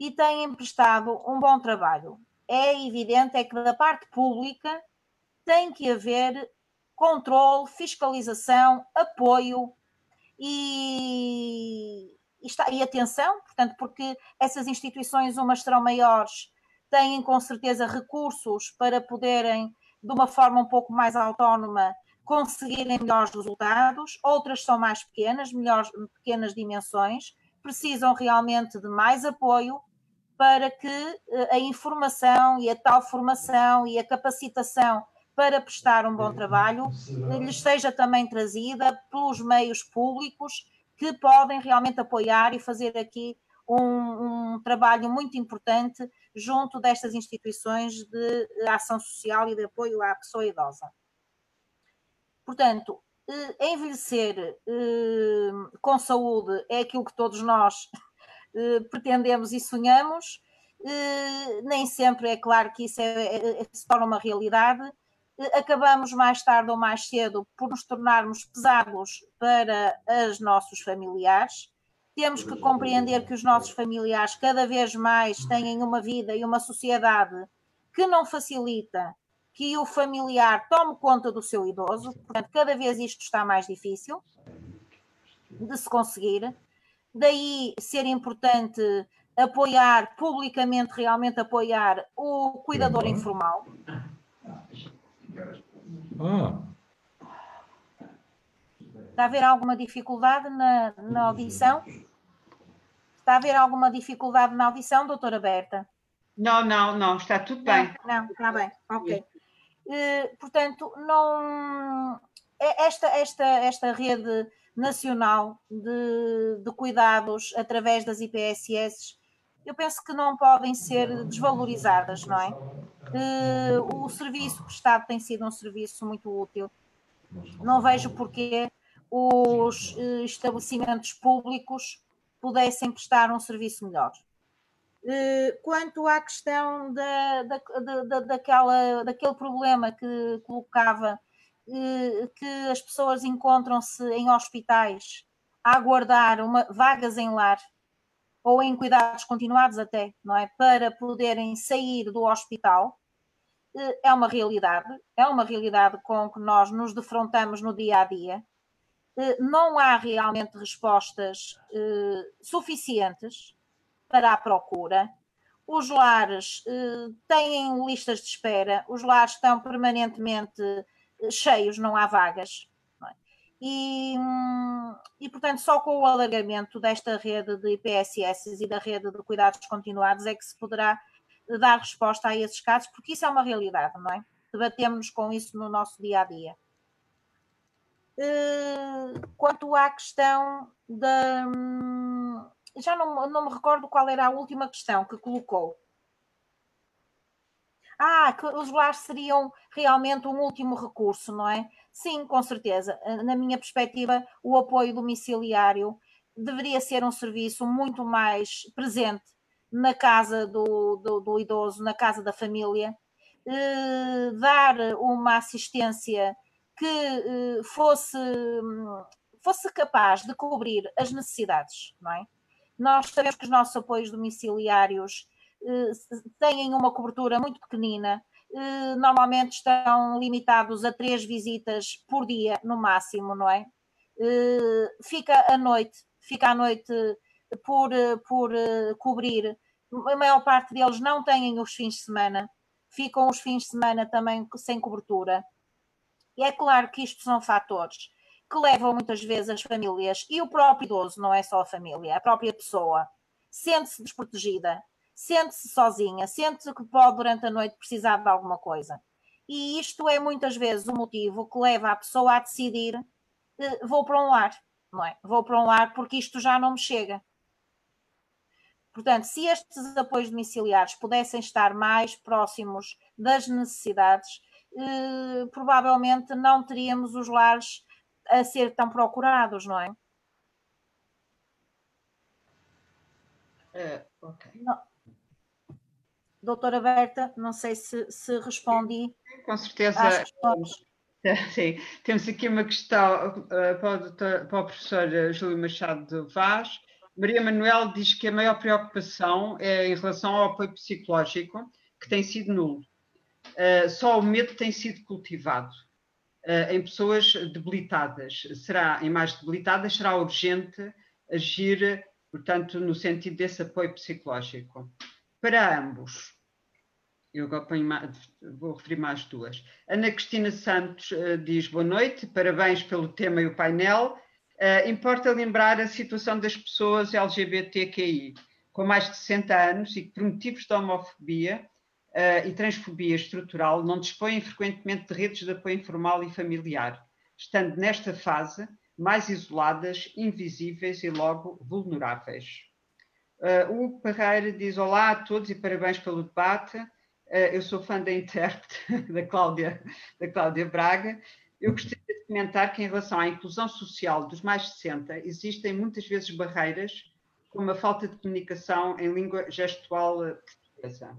e 0.00 0.10
têm 0.10 0.52
prestado 0.54 1.22
um 1.26 1.38
bom 1.38 1.60
trabalho. 1.60 2.18
É 2.48 2.86
evidente 2.86 3.36
é 3.36 3.44
que 3.44 3.54
da 3.54 3.74
parte 3.74 4.08
pública 4.10 4.82
tem 5.44 5.72
que 5.72 5.90
haver 5.90 6.50
controle, 6.96 7.68
fiscalização, 7.68 8.84
apoio 8.94 9.72
e, 10.38 12.12
e, 12.42 12.46
está, 12.46 12.68
e 12.70 12.82
atenção, 12.82 13.40
portanto, 13.42 13.76
porque 13.78 14.16
essas 14.40 14.66
instituições, 14.66 15.36
umas 15.36 15.62
serão 15.62 15.82
maiores, 15.82 16.50
têm 16.90 17.22
com 17.22 17.38
certeza 17.38 17.86
recursos 17.86 18.70
para 18.78 19.00
poderem, 19.00 19.74
de 20.02 20.12
uma 20.12 20.26
forma 20.26 20.60
um 20.60 20.66
pouco 20.66 20.92
mais 20.92 21.14
autónoma, 21.14 21.94
conseguirem 22.28 22.98
melhores 22.98 23.34
resultados, 23.34 24.18
outras 24.22 24.62
são 24.62 24.78
mais 24.78 25.02
pequenas, 25.02 25.50
melhores, 25.50 25.90
pequenas 26.16 26.54
dimensões, 26.54 27.34
precisam 27.62 28.12
realmente 28.12 28.78
de 28.78 28.86
mais 28.86 29.24
apoio 29.24 29.80
para 30.36 30.70
que 30.70 30.86
eh, 30.86 31.48
a 31.50 31.58
informação 31.58 32.60
e 32.60 32.68
a 32.68 32.76
tal 32.76 33.00
formação 33.00 33.86
e 33.86 33.98
a 33.98 34.04
capacitação 34.04 35.02
para 35.34 35.58
prestar 35.58 36.04
um 36.04 36.14
bom 36.14 36.30
trabalho 36.34 36.90
lhes 37.40 37.62
seja 37.62 37.90
também 37.90 38.28
trazida 38.28 38.92
pelos 39.10 39.40
meios 39.40 39.82
públicos 39.82 40.66
que 40.98 41.14
podem 41.14 41.62
realmente 41.62 41.98
apoiar 41.98 42.52
e 42.52 42.60
fazer 42.60 42.98
aqui 42.98 43.38
um, 43.66 44.54
um, 44.54 44.62
trabalho 44.62 45.08
muito 45.08 45.38
importante 45.38 46.06
junto 46.34 46.78
destas 46.78 47.14
instituições 47.14 48.04
de 48.04 48.48
ação 48.68 49.00
social 49.00 49.48
e 49.48 49.56
de 49.56 49.64
apoio 49.64 50.02
à 50.02 50.14
pessoa 50.14 50.44
idosa. 50.44 50.90
Portanto, 52.48 53.04
eh, 53.28 53.72
envelhecer 53.72 54.56
eh, 54.66 55.50
com 55.82 55.98
saúde 55.98 56.64
é 56.70 56.80
aquilo 56.80 57.04
que 57.04 57.14
todos 57.14 57.42
nós 57.42 57.90
eh, 58.56 58.80
pretendemos 58.90 59.52
e 59.52 59.60
sonhamos. 59.60 60.42
Nem 61.62 61.86
sempre 61.86 62.30
é 62.30 62.38
claro 62.38 62.72
que 62.72 62.86
isso 62.86 63.02
é, 63.02 63.36
é, 63.36 63.60
é, 63.60 63.66
se 63.70 63.86
torna 63.86 64.06
uma 64.06 64.18
realidade. 64.18 64.80
Acabamos 65.52 66.10
mais 66.14 66.42
tarde 66.42 66.70
ou 66.70 66.76
mais 66.78 67.06
cedo 67.06 67.46
por 67.54 67.68
nos 67.68 67.84
tornarmos 67.84 68.46
pesados 68.46 69.26
para 69.38 70.00
os 70.30 70.40
nossos 70.40 70.80
familiares 70.80 71.70
temos 72.16 72.42
que 72.42 72.58
compreender 72.58 73.24
que 73.24 73.34
os 73.34 73.44
nossos 73.44 73.70
familiares 73.70 74.34
cada 74.34 74.66
vez 74.66 74.92
mais 74.96 75.44
têm 75.44 75.80
uma 75.80 76.00
vida 76.00 76.34
e 76.34 76.44
uma 76.44 76.58
sociedade 76.58 77.46
que 77.94 78.08
não 78.08 78.26
facilita 78.26 79.14
que 79.58 79.76
o 79.76 79.84
familiar 79.84 80.68
tome 80.68 80.94
conta 80.94 81.32
do 81.32 81.42
seu 81.42 81.66
idoso, 81.66 82.12
portanto, 82.12 82.48
cada 82.52 82.76
vez 82.76 82.96
isto 82.96 83.22
está 83.22 83.44
mais 83.44 83.66
difícil 83.66 84.22
de 85.50 85.76
se 85.76 85.90
conseguir. 85.90 86.54
Daí 87.12 87.74
ser 87.80 88.06
importante 88.06 88.80
apoiar, 89.36 90.14
publicamente, 90.14 90.92
realmente 90.94 91.40
apoiar 91.40 92.06
o 92.14 92.62
cuidador 92.64 93.02
uhum. 93.02 93.10
informal. 93.10 93.66
Ah. 96.20 96.58
Está 99.10 99.24
a 99.24 99.26
haver 99.26 99.42
alguma 99.42 99.76
dificuldade 99.76 100.48
na, 100.50 100.94
na 100.98 101.22
audição? 101.22 101.82
Está 103.16 103.32
a 103.32 103.36
haver 103.38 103.56
alguma 103.56 103.90
dificuldade 103.90 104.54
na 104.54 104.66
audição, 104.66 105.04
doutora 105.04 105.40
Berta? 105.40 105.84
Não, 106.36 106.64
não, 106.64 106.96
não, 106.96 107.16
está 107.16 107.40
tudo 107.40 107.64
bem. 107.64 107.92
Não, 108.04 108.22
não 108.22 108.30
está 108.30 108.52
bem, 108.52 108.70
ok. 108.88 109.24
Uh, 109.88 110.36
portanto, 110.38 110.92
não 110.98 112.20
é 112.60 112.86
esta, 112.86 113.06
esta, 113.06 113.44
esta 113.44 113.92
rede 113.92 114.46
nacional 114.76 115.58
de, 115.70 116.62
de 116.62 116.70
cuidados 116.72 117.54
através 117.56 118.04
das 118.04 118.20
IPSS, 118.20 119.16
eu 119.64 119.74
penso 119.74 120.02
que 120.04 120.12
não 120.12 120.36
podem 120.36 120.74
ser 120.74 121.24
desvalorizadas, 121.24 122.24
não 122.26 122.40
é? 122.40 122.48
Uh, 123.08 124.04
o 124.04 124.08
serviço 124.08 124.62
prestado 124.64 125.06
tem 125.06 125.18
sido 125.18 125.44
um 125.46 125.50
serviço 125.50 126.06
muito 126.06 126.30
útil. 126.30 126.70
Não 127.60 127.80
vejo 127.80 128.10
porque 128.10 128.70
os 129.10 129.94
uh, 129.96 130.24
estabelecimentos 130.24 131.12
públicos 131.12 132.02
pudessem 132.40 132.90
prestar 132.90 133.30
um 133.32 133.40
serviço 133.40 133.86
melhor. 133.86 134.12
Eh, 135.10 135.58
quanto 135.62 136.06
à 136.06 136.20
questão 136.20 136.92
da, 136.92 137.42
da, 137.44 137.58
da, 138.04 138.20
daquela, 138.20 139.02
daquele 139.04 139.34
problema 139.34 139.90
que 139.90 140.38
colocava, 140.44 141.18
eh, 141.66 142.28
que 142.36 142.46
as 142.70 142.82
pessoas 142.82 143.24
encontram-se 143.24 144.04
em 144.12 144.30
hospitais 144.30 145.24
a 145.64 145.76
aguardar 145.78 146.42
uma, 146.42 146.64
vagas 146.70 147.16
em 147.16 147.30
lar 147.30 147.58
ou 148.44 148.62
em 148.62 148.76
cuidados 148.76 149.24
continuados 149.24 149.78
até, 149.78 150.12
não 150.22 150.36
é? 150.36 150.50
Para 150.58 150.90
poderem 150.90 151.56
sair 151.56 152.12
do 152.12 152.24
hospital, 152.24 152.98
eh, 153.76 154.00
é 154.04 154.12
uma 154.12 154.28
realidade, 154.28 154.88
é 155.16 155.26
uma 155.26 155.44
realidade 155.44 155.98
com 156.02 156.30
que 156.30 156.40
nós 156.40 156.70
nos 156.70 156.94
defrontamos 156.94 157.62
no 157.62 157.74
dia 157.74 158.00
a 158.02 158.04
dia 158.04 158.44
não 159.40 159.76
há 159.80 159.96
realmente 159.96 160.56
respostas 160.56 161.58
suficientes 162.40 163.57
para 164.08 164.32
a 164.32 164.36
procura. 164.36 165.08
Os 165.66 165.90
lares 165.90 166.62
eh, 166.66 167.08
têm 167.26 167.84
listas 167.86 168.20
de 168.20 168.28
espera, 168.28 168.84
os 168.88 169.02
lares 169.02 169.34
estão 169.34 169.60
permanentemente 169.60 170.62
cheios, 171.30 171.76
não 171.78 171.94
há 171.96 172.06
vagas. 172.06 172.68
Não 173.00 173.08
é? 173.08 173.14
e, 173.60 174.16
hum, 174.18 174.94
e, 175.20 175.28
portanto, 175.28 175.60
só 175.60 175.80
com 175.80 176.00
o 176.00 176.06
alargamento 176.06 176.80
desta 176.80 177.16
rede 177.16 177.56
de 177.58 177.72
IPSS 177.74 178.62
e 178.62 178.66
da 178.66 178.78
rede 178.78 179.10
de 179.10 179.22
cuidados 179.22 179.66
continuados 179.66 180.26
é 180.26 180.34
que 180.34 180.44
se 180.44 180.56
poderá 180.56 180.98
dar 181.60 181.78
resposta 181.78 182.28
a 182.28 182.36
esses 182.36 182.60
casos, 182.60 182.88
porque 182.88 183.12
isso 183.12 183.24
é 183.24 183.28
uma 183.28 183.42
realidade, 183.42 183.98
não 184.00 184.12
é? 184.12 184.24
Debatemos 184.52 185.10
com 185.10 185.32
isso 185.32 185.56
no 185.58 185.68
nosso 185.68 186.00
dia 186.00 186.20
a 186.20 186.24
dia. 186.24 186.56
Eh, 188.20 189.12
quanto 189.36 189.74
à 189.76 189.88
questão 189.90 190.70
da. 190.88 191.46
Hum, 192.78 192.82
já 192.82 192.96
não, 192.96 193.28
não 193.28 193.44
me 193.46 193.52
recordo 193.52 193.88
qual 193.88 194.08
era 194.08 194.26
a 194.26 194.30
última 194.30 194.68
questão 194.68 195.04
que 195.04 195.18
colocou. 195.18 195.76
Ah, 197.98 198.32
que 198.32 198.46
os 198.46 198.70
lares 198.70 198.98
seriam 198.98 199.52
realmente 199.72 200.28
um 200.28 200.38
último 200.40 200.76
recurso, 200.76 201.32
não 201.32 201.48
é? 201.48 201.68
Sim, 201.92 202.26
com 202.26 202.40
certeza. 202.42 202.98
Eh, 203.02 203.22
na 203.24 203.34
minha 203.34 203.58
perspectiva, 203.58 204.24
o 204.42 204.56
apoio 204.56 204.94
domiciliário 204.94 205.98
deveria 206.36 206.80
ser 206.80 207.02
um 207.02 207.10
serviço 207.10 207.66
muito 207.66 208.04
mais 208.04 208.62
presente 208.74 209.24
na 209.70 209.92
casa 209.94 210.46
do, 210.46 210.96
do, 210.96 211.20
do 211.20 211.40
idoso, 211.40 211.82
na 211.82 211.92
casa 211.92 212.22
da 212.22 212.32
família, 212.32 212.96
eh, 213.46 214.30
dar 214.40 214.76
uma 214.98 215.36
assistência 215.38 216.36
que 216.76 216.86
uh, 216.86 217.64
fosse, 217.64 218.16
um, 218.16 219.04
fosse 219.42 219.72
capaz 219.72 220.22
de 220.22 220.34
cobrir 220.36 220.84
as 220.96 221.10
necessidades, 221.12 221.94
não 222.00 222.12
é? 222.12 222.24
Nós 222.78 223.06
sabemos 223.10 223.36
que 223.36 223.44
os 223.44 223.50
nossos 223.50 223.74
apoios 223.76 224.10
domiciliários 224.10 225.26
uh, 225.62 226.30
têm 226.38 226.72
uma 226.74 226.92
cobertura 226.92 227.40
muito 227.40 227.58
pequenina, 227.60 228.22
uh, 228.50 228.96
normalmente 228.98 229.54
estão 229.54 230.18
limitados 230.18 230.84
a 230.84 230.92
três 230.92 231.24
visitas 231.24 232.04
por 232.06 232.26
dia, 232.26 232.60
no 232.62 232.76
máximo, 232.76 233.34
não 233.34 233.48
é? 233.48 233.66
fica 235.04 235.46
à 235.48 235.56
noite, 235.56 235.96
fica 236.20 236.50
à 236.50 236.54
noite 236.54 236.92
por, 237.64 237.90
por 238.26 238.50
cobrir. 238.98 239.56
A 240.08 240.16
maior 240.16 240.42
parte 240.42 240.74
deles 240.74 240.98
não 240.98 241.22
têm 241.22 241.60
os 241.60 241.72
fins 241.72 241.94
de 241.94 242.00
semana, 242.00 242.50
ficam 242.90 243.28
os 243.28 243.38
fins 243.38 243.62
de 243.62 243.68
semana 243.68 244.10
também 244.10 244.44
sem 244.56 244.80
cobertura. 244.80 245.44
E 246.36 246.42
é 246.42 246.50
claro 246.50 246.90
que 246.90 247.04
isto 247.04 247.22
são 247.22 247.40
fatores 247.40 248.10
que 248.50 248.58
levam 248.58 248.94
muitas 248.94 249.22
vezes 249.22 249.50
as 249.50 249.62
famílias 249.62 250.26
e 250.30 250.40
o 250.40 250.48
próprio 250.48 250.86
idoso, 250.86 251.20
não 251.20 251.32
é 251.32 251.42
só 251.42 251.60
a 251.60 251.66
família, 251.66 252.16
a 252.16 252.20
própria 252.20 252.52
pessoa, 252.52 253.06
sente-se 253.50 254.02
desprotegida, 254.02 254.82
sente-se 255.14 255.68
sozinha, 255.68 256.26
sente 256.26 256.72
que 256.72 256.84
pode 256.84 257.16
durante 257.16 257.46
a 257.46 257.50
noite 257.50 257.76
precisar 257.76 258.18
de 258.18 258.28
alguma 258.28 258.56
coisa. 258.56 259.00
E 259.48 259.78
isto 259.80 260.08
é 260.08 260.18
muitas 260.18 260.56
vezes 260.56 260.86
o 260.86 260.94
motivo 260.94 261.48
que 261.48 261.58
leva 261.58 261.90
a 261.90 261.96
pessoa 261.96 262.36
a 262.36 262.40
decidir: 262.40 262.94
eh, 263.58 263.86
vou 263.86 264.04
para 264.04 264.20
um 264.20 264.30
lar, 264.30 264.56
não 264.92 265.04
é? 265.04 265.16
Vou 265.22 265.42
para 265.42 265.60
um 265.60 265.66
lar 265.66 265.94
porque 265.94 266.16
isto 266.16 266.38
já 266.38 266.58
não 266.58 266.72
me 266.72 266.78
chega. 266.78 267.22
Portanto, 268.92 269.24
se 269.24 269.46
estes 269.46 269.96
apoios 269.96 270.30
domiciliares 270.30 270.94
pudessem 270.94 271.40
estar 271.40 271.72
mais 271.74 272.16
próximos 272.16 272.98
das 273.16 273.46
necessidades, 273.48 274.40
eh, 274.76 275.46
provavelmente 275.52 276.34
não 276.34 276.62
teríamos 276.64 277.14
os 277.14 277.28
lares 277.28 277.84
a 278.28 278.44
ser 278.44 278.74
tão 278.74 278.90
procurados, 278.90 279.66
não 279.66 279.80
é? 279.80 279.90
Uh, 283.74 284.04
ok. 284.22 284.50
Não. 284.54 284.78
Doutora 286.42 286.80
Berta, 286.80 287.32
não 287.36 287.52
sei 287.52 287.74
se, 287.74 288.10
se 288.10 288.38
respondi. 288.38 289.14
Com 289.44 289.56
certeza 289.56 290.24
Sim, 291.52 291.78
temos 292.04 292.28
aqui 292.28 292.48
uma 292.48 292.64
questão 292.64 293.40
uh, 293.40 293.80
para, 293.80 293.90
o 293.90 293.98
doutor, 293.98 294.46
para 294.46 294.60
o 294.60 294.64
professor 294.64 295.32
Júlio 295.32 295.58
Machado 295.58 296.28
Vaz. 296.28 296.80
Maria 297.16 297.42
Manuel 297.42 297.92
diz 297.92 298.14
que 298.14 298.28
a 298.28 298.32
maior 298.32 298.58
preocupação 298.60 299.56
é 299.58 299.88
em 299.88 299.94
relação 299.96 300.34
ao 300.34 300.52
apoio 300.52 300.72
psicológico, 300.72 301.70
que 302.00 302.08
tem 302.08 302.22
sido 302.22 302.54
nulo. 302.54 302.80
Uh, 303.48 303.90
só 303.90 304.18
o 304.20 304.22
medo 304.22 304.54
tem 304.54 304.70
sido 304.70 305.02
cultivado 305.04 305.74
em 306.70 306.80
pessoas 306.80 307.32
debilitadas. 307.52 308.46
Será, 308.64 309.00
em 309.02 309.10
mais 309.10 309.34
debilitadas, 309.34 309.96
será 309.96 310.16
urgente 310.16 310.92
agir, 311.30 312.04
portanto, 312.30 312.80
no 312.80 312.94
sentido 312.94 313.36
desse 313.36 313.62
apoio 313.62 313.92
psicológico. 313.92 314.90
Para 315.40 315.78
ambos, 315.78 316.34
eu 317.32 317.48
vou 318.58 318.72
referir 318.72 318.96
mais 318.96 319.24
duas. 319.24 319.62
Ana 319.88 320.10
Cristina 320.10 320.50
Santos 320.50 321.10
uh, 321.10 321.36
diz 321.38 321.68
boa 321.68 321.84
noite, 321.84 322.26
parabéns 322.26 322.82
pelo 322.82 323.08
tema 323.08 323.40
e 323.42 323.46
o 323.46 323.54
painel. 323.54 324.18
Uh, 324.56 324.88
importa 324.88 325.32
lembrar 325.32 325.80
a 325.80 325.86
situação 325.86 326.40
das 326.40 326.56
pessoas 326.56 327.14
LGBTQI 327.14 328.34
com 328.72 328.84
mais 328.84 329.10
de 329.10 329.16
60 329.16 329.70
anos 329.70 329.96
e 329.96 330.02
que, 330.02 330.12
por 330.12 330.22
motivos 330.24 330.64
de 330.64 330.74
homofobia 330.74 331.68
uh, 332.14 332.46
e 332.46 332.52
transfobia 332.52 333.16
estrutural, 333.16 333.84
não 333.84 334.00
dispõem 334.00 334.40
frequentemente 334.40 335.06
de 335.06 335.14
redes 335.14 335.44
de 335.44 335.50
apoio 335.50 335.76
informal 335.76 336.22
e 336.22 336.30
familiar, 336.30 337.04
estando 337.36 337.76
nesta 337.76 338.12
fase 338.12 338.68
mais 338.96 339.28
isoladas, 339.28 340.12
invisíveis 340.16 341.04
e 341.04 341.10
logo 341.10 341.58
vulneráveis. 341.62 342.62
Uh, 343.38 343.84
o 343.84 344.00
Parreira 344.00 344.50
diz 344.50 344.76
olá 344.76 345.12
a 345.12 345.22
todos 345.22 345.48
e 345.48 345.54
parabéns 345.54 345.98
pelo 345.98 346.24
debate. 346.24 346.76
Uh, 346.76 347.52
eu 347.52 347.62
sou 347.62 347.80
fã 347.80 348.00
da 348.00 348.10
intérprete 348.10 349.02
da 349.12 349.24
Cláudia, 349.24 349.80
da 350.18 350.26
Cláudia 350.26 350.66
Braga. 350.66 351.20
Eu 351.60 351.72
gostaria 351.72 352.04
de 352.06 352.26
comentar 352.26 352.72
que, 352.72 352.82
em 352.82 352.86
relação 352.86 353.20
à 353.20 353.28
inclusão 353.28 353.68
social 353.68 354.26
dos 354.26 354.42
mais 354.42 354.62
de 354.62 354.68
60, 354.78 355.18
existem 355.20 355.72
muitas 355.72 356.06
vezes 356.06 356.30
barreiras, 356.30 357.04
como 357.50 357.70
a 357.70 357.74
falta 357.74 358.08
de 358.08 358.16
comunicação 358.16 358.98
em 358.98 359.12
língua 359.12 359.48
gestual 359.50 360.18
portuguesa. 360.18 361.16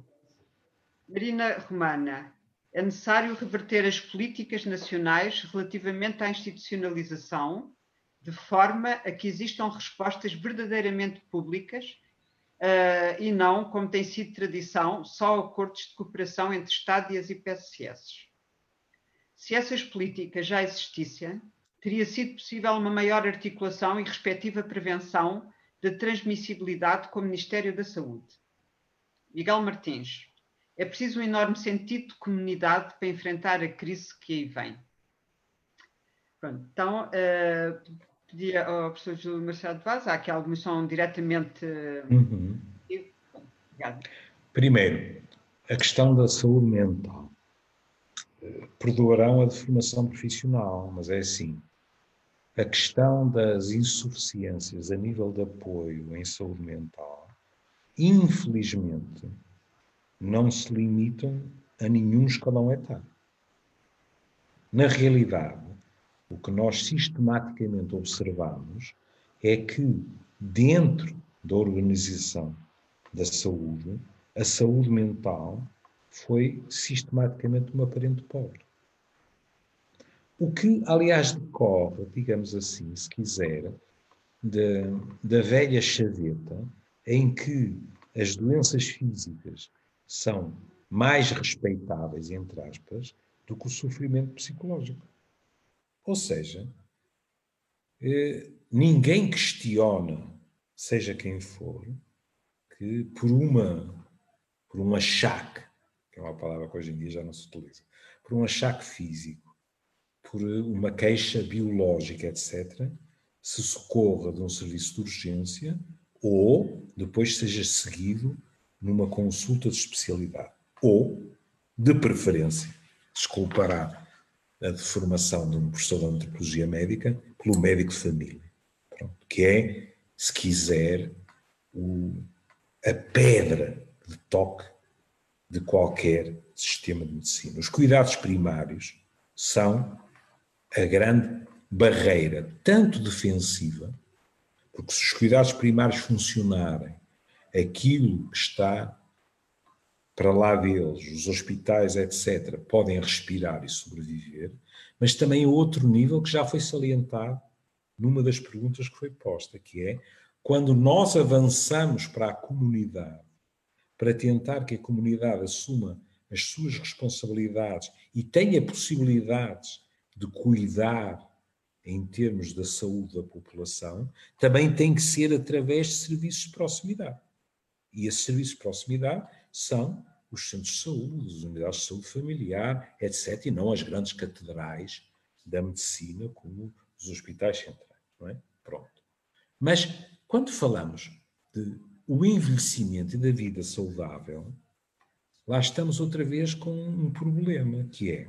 Marina 1.11 1.57
Romana, 1.57 2.31
é 2.71 2.83
necessário 2.83 3.33
reverter 3.33 3.83
as 3.83 3.99
políticas 3.99 4.63
nacionais 4.63 5.41
relativamente 5.41 6.23
à 6.23 6.29
institucionalização, 6.29 7.73
de 8.21 8.31
forma 8.31 8.91
a 8.91 9.11
que 9.11 9.27
existam 9.27 9.69
respostas 9.69 10.33
verdadeiramente 10.33 11.19
públicas 11.31 11.97
uh, 12.61 13.19
e 13.19 13.31
não, 13.31 13.71
como 13.71 13.89
tem 13.89 14.03
sido 14.03 14.35
tradição, 14.35 15.03
só 15.03 15.39
acordos 15.39 15.87
de 15.87 15.95
cooperação 15.95 16.53
entre 16.53 16.71
Estado 16.71 17.11
e 17.11 17.17
as 17.17 17.31
IPSS. 17.31 18.27
Se 19.35 19.55
essas 19.55 19.81
políticas 19.81 20.45
já 20.45 20.61
existissem, 20.61 21.41
teria 21.81 22.05
sido 22.05 22.35
possível 22.35 22.73
uma 22.73 22.91
maior 22.91 23.25
articulação 23.25 23.99
e 23.99 24.03
respectiva 24.03 24.61
prevenção 24.61 25.51
da 25.81 25.91
transmissibilidade 25.91 27.07
com 27.07 27.19
o 27.19 27.23
Ministério 27.23 27.75
da 27.75 27.83
Saúde. 27.83 28.27
Miguel 29.33 29.63
Martins, 29.63 30.28
é 30.79 30.85
preciso 30.85 31.19
um 31.19 31.23
enorme 31.23 31.57
sentido 31.57 32.07
de 32.07 32.15
comunidade 32.15 32.95
para 32.97 33.09
enfrentar 33.09 33.61
a 33.61 33.67
crise 33.67 34.17
que 34.17 34.33
aí 34.33 34.45
vem. 34.45 34.77
Pronto, 36.39 36.65
então, 36.71 37.03
uh, 37.07 37.97
pedi 38.25 38.55
ao 38.55 38.91
professor 38.91 39.17
Júlio 39.17 39.45
Machado 39.45 39.83
Vaz, 39.83 40.07
há 40.07 40.13
aqui 40.13 40.31
alguma 40.31 40.55
são 40.55 40.87
diretamente. 40.87 41.65
Uhum. 42.09 42.57
Obrigado. 43.73 44.07
Primeiro, 44.53 45.21
a 45.69 45.75
questão 45.75 46.15
da 46.15 46.29
saúde 46.29 46.67
mental. 46.67 47.29
Perdoarão 48.79 49.41
a 49.41 49.45
deformação 49.47 50.07
profissional, 50.07 50.89
mas 50.95 51.09
é 51.09 51.17
assim. 51.17 51.61
A 52.57 52.63
questão 52.63 53.29
das 53.29 53.71
insuficiências 53.71 54.91
a 54.91 54.95
nível 54.95 55.33
de 55.33 55.41
apoio 55.41 56.15
em 56.15 56.23
saúde 56.23 56.61
mental, 56.61 57.27
infelizmente, 57.97 59.29
não 60.19 60.51
se 60.51 60.73
limitam 60.73 61.41
a 61.79 61.87
nenhum 61.87 62.25
escalão 62.25 62.71
etário. 62.71 63.05
Na 64.71 64.87
realidade, 64.87 65.65
o 66.29 66.37
que 66.37 66.51
nós 66.51 66.85
sistematicamente 66.85 67.95
observamos 67.95 68.93
é 69.41 69.57
que, 69.57 70.05
dentro 70.39 71.15
da 71.43 71.55
organização 71.55 72.55
da 73.13 73.25
saúde, 73.25 73.99
a 74.35 74.43
saúde 74.43 74.89
mental 74.89 75.63
foi 76.09 76.61
sistematicamente 76.69 77.73
uma 77.73 77.87
parente 77.87 78.21
pobre. 78.23 78.61
O 80.37 80.51
que, 80.51 80.81
aliás, 80.85 81.33
decorre, 81.33 82.05
digamos 82.13 82.53
assim, 82.53 82.95
se 82.95 83.09
quiser, 83.09 83.71
de, 84.41 84.83
da 85.23 85.41
velha 85.41 85.81
chaveta, 85.81 86.63
em 87.05 87.33
que 87.33 87.75
as 88.15 88.35
doenças 88.35 88.87
físicas 88.87 89.69
são 90.09 90.59
mais 90.89 91.29
respeitáveis, 91.29 92.31
entre 92.31 92.59
aspas, 92.61 93.15
do 93.45 93.55
que 93.55 93.67
o 93.67 93.69
sofrimento 93.69 94.33
psicológico. 94.33 95.07
Ou 96.03 96.15
seja, 96.15 96.67
eh, 98.01 98.49
ninguém 98.71 99.29
questiona, 99.29 100.35
seja 100.75 101.13
quem 101.13 101.39
for, 101.39 101.87
que 102.75 103.03
por 103.03 103.29
uma 103.29 103.95
por 104.67 104.79
um 104.79 104.95
achaque, 104.95 105.61
que 106.11 106.19
é 106.19 106.23
uma 106.23 106.37
palavra 106.37 106.67
que 106.67 106.77
hoje 106.77 106.91
em 106.91 106.97
dia 106.97 107.09
já 107.09 107.23
não 107.23 107.33
se 107.33 107.47
utiliza, 107.47 107.83
por 108.23 108.35
um 108.35 108.43
achaque 108.43 108.85
físico, 108.85 109.55
por 110.23 110.41
uma 110.41 110.91
queixa 110.91 111.41
biológica, 111.41 112.27
etc., 112.27 112.91
se 113.41 113.63
socorra 113.63 114.31
de 114.31 114.41
um 114.41 114.49
serviço 114.49 114.95
de 114.95 115.01
urgência 115.01 115.79
ou 116.21 116.87
depois 116.95 117.37
seja 117.37 117.63
seguido 117.63 118.37
numa 118.81 119.07
consulta 119.07 119.69
de 119.69 119.75
especialidade. 119.75 120.51
Ou, 120.81 121.31
de 121.77 121.93
preferência, 121.93 122.73
desculpará 123.13 124.07
a 124.61 124.71
deformação 124.71 125.49
de 125.49 125.57
um 125.57 125.69
professor 125.69 125.99
de 125.99 126.05
antropologia 126.05 126.67
médica 126.67 127.17
pelo 127.41 127.59
médico 127.59 127.91
de 127.91 127.97
família, 127.97 128.51
Pronto, 128.89 129.15
que 129.27 129.45
é, 129.45 129.93
se 130.17 130.33
quiser, 130.33 131.11
o, 131.73 132.21
a 132.85 132.93
pedra 132.93 133.85
de 134.07 134.17
toque 134.29 134.65
de 135.49 135.61
qualquer 135.61 136.35
sistema 136.55 137.05
de 137.05 137.13
medicina. 137.13 137.59
Os 137.59 137.69
cuidados 137.69 138.15
primários 138.15 139.01
são 139.35 139.97
a 140.75 140.85
grande 140.85 141.47
barreira, 141.71 142.53
tanto 142.63 142.99
defensiva, 142.99 143.93
porque 144.73 144.93
se 144.93 145.05
os 145.05 145.13
cuidados 145.13 145.53
primários 145.53 146.01
funcionarem, 146.01 146.98
aquilo 147.55 148.29
está 148.33 148.95
para 150.15 150.33
lá 150.33 150.55
deles, 150.55 151.07
os 151.13 151.27
hospitais, 151.27 151.95
etc., 151.95 152.59
podem 152.59 152.99
respirar 152.99 153.63
e 153.63 153.69
sobreviver, 153.69 154.51
mas 154.99 155.15
também 155.15 155.45
outro 155.45 155.87
nível 155.87 156.21
que 156.21 156.29
já 156.29 156.43
foi 156.43 156.59
salientado 156.59 157.39
numa 157.97 158.21
das 158.21 158.39
perguntas 158.39 158.89
que 158.89 158.97
foi 158.97 159.09
posta, 159.09 159.57
que 159.57 159.81
é 159.81 159.99
quando 160.43 160.73
nós 160.73 161.15
avançamos 161.15 162.07
para 162.07 162.29
a 162.29 162.33
comunidade, 162.33 163.23
para 163.97 164.13
tentar 164.13 164.65
que 164.65 164.75
a 164.75 164.79
comunidade 164.79 165.43
assuma 165.43 165.99
as 166.31 166.43
suas 166.45 166.77
responsabilidades 166.77 167.91
e 168.13 168.23
tenha 168.23 168.61
possibilidades 168.61 169.81
de 170.15 170.27
cuidar 170.27 171.27
em 171.85 172.05
termos 172.05 172.53
da 172.53 172.63
saúde 172.63 173.15
da 173.15 173.23
população, 173.23 174.11
também 174.39 174.73
tem 174.73 174.93
que 174.93 175.01
ser 175.01 175.33
através 175.33 175.87
de 175.87 175.93
serviços 175.93 176.43
de 176.43 176.51
proximidade. 176.51 177.17
E 177.91 178.07
esses 178.07 178.23
serviços 178.23 178.53
de 178.53 178.59
proximidade 178.59 179.27
são 179.51 180.05
os 180.31 180.49
centros 180.49 180.73
de 180.73 180.81
saúde, 180.81 181.37
as 181.37 181.43
unidades 181.43 181.79
de 181.79 181.85
saúde 181.87 182.07
familiar, 182.07 182.95
etc., 183.01 183.45
e 183.47 183.51
não 183.51 183.71
as 183.71 183.81
grandes 183.81 184.13
catedrais 184.13 185.03
da 185.45 185.61
medicina, 185.61 186.29
como 186.29 186.73
os 186.99 187.07
hospitais 187.09 187.57
centrais, 187.57 188.01
não 188.19 188.29
é? 188.29 188.37
Pronto. 188.63 189.03
Mas, 189.59 189.87
quando 190.27 190.51
falamos 190.51 191.11
de 191.53 191.79
o 192.07 192.25
envelhecimento 192.25 193.15
e 193.15 193.19
da 193.19 193.31
vida 193.31 193.61
saudável, 193.61 194.51
lá 195.47 195.59
estamos 195.59 195.99
outra 195.99 196.23
vez 196.23 196.55
com 196.55 196.71
um 196.71 197.11
problema, 197.11 197.83
que 197.85 198.11
é, 198.11 198.27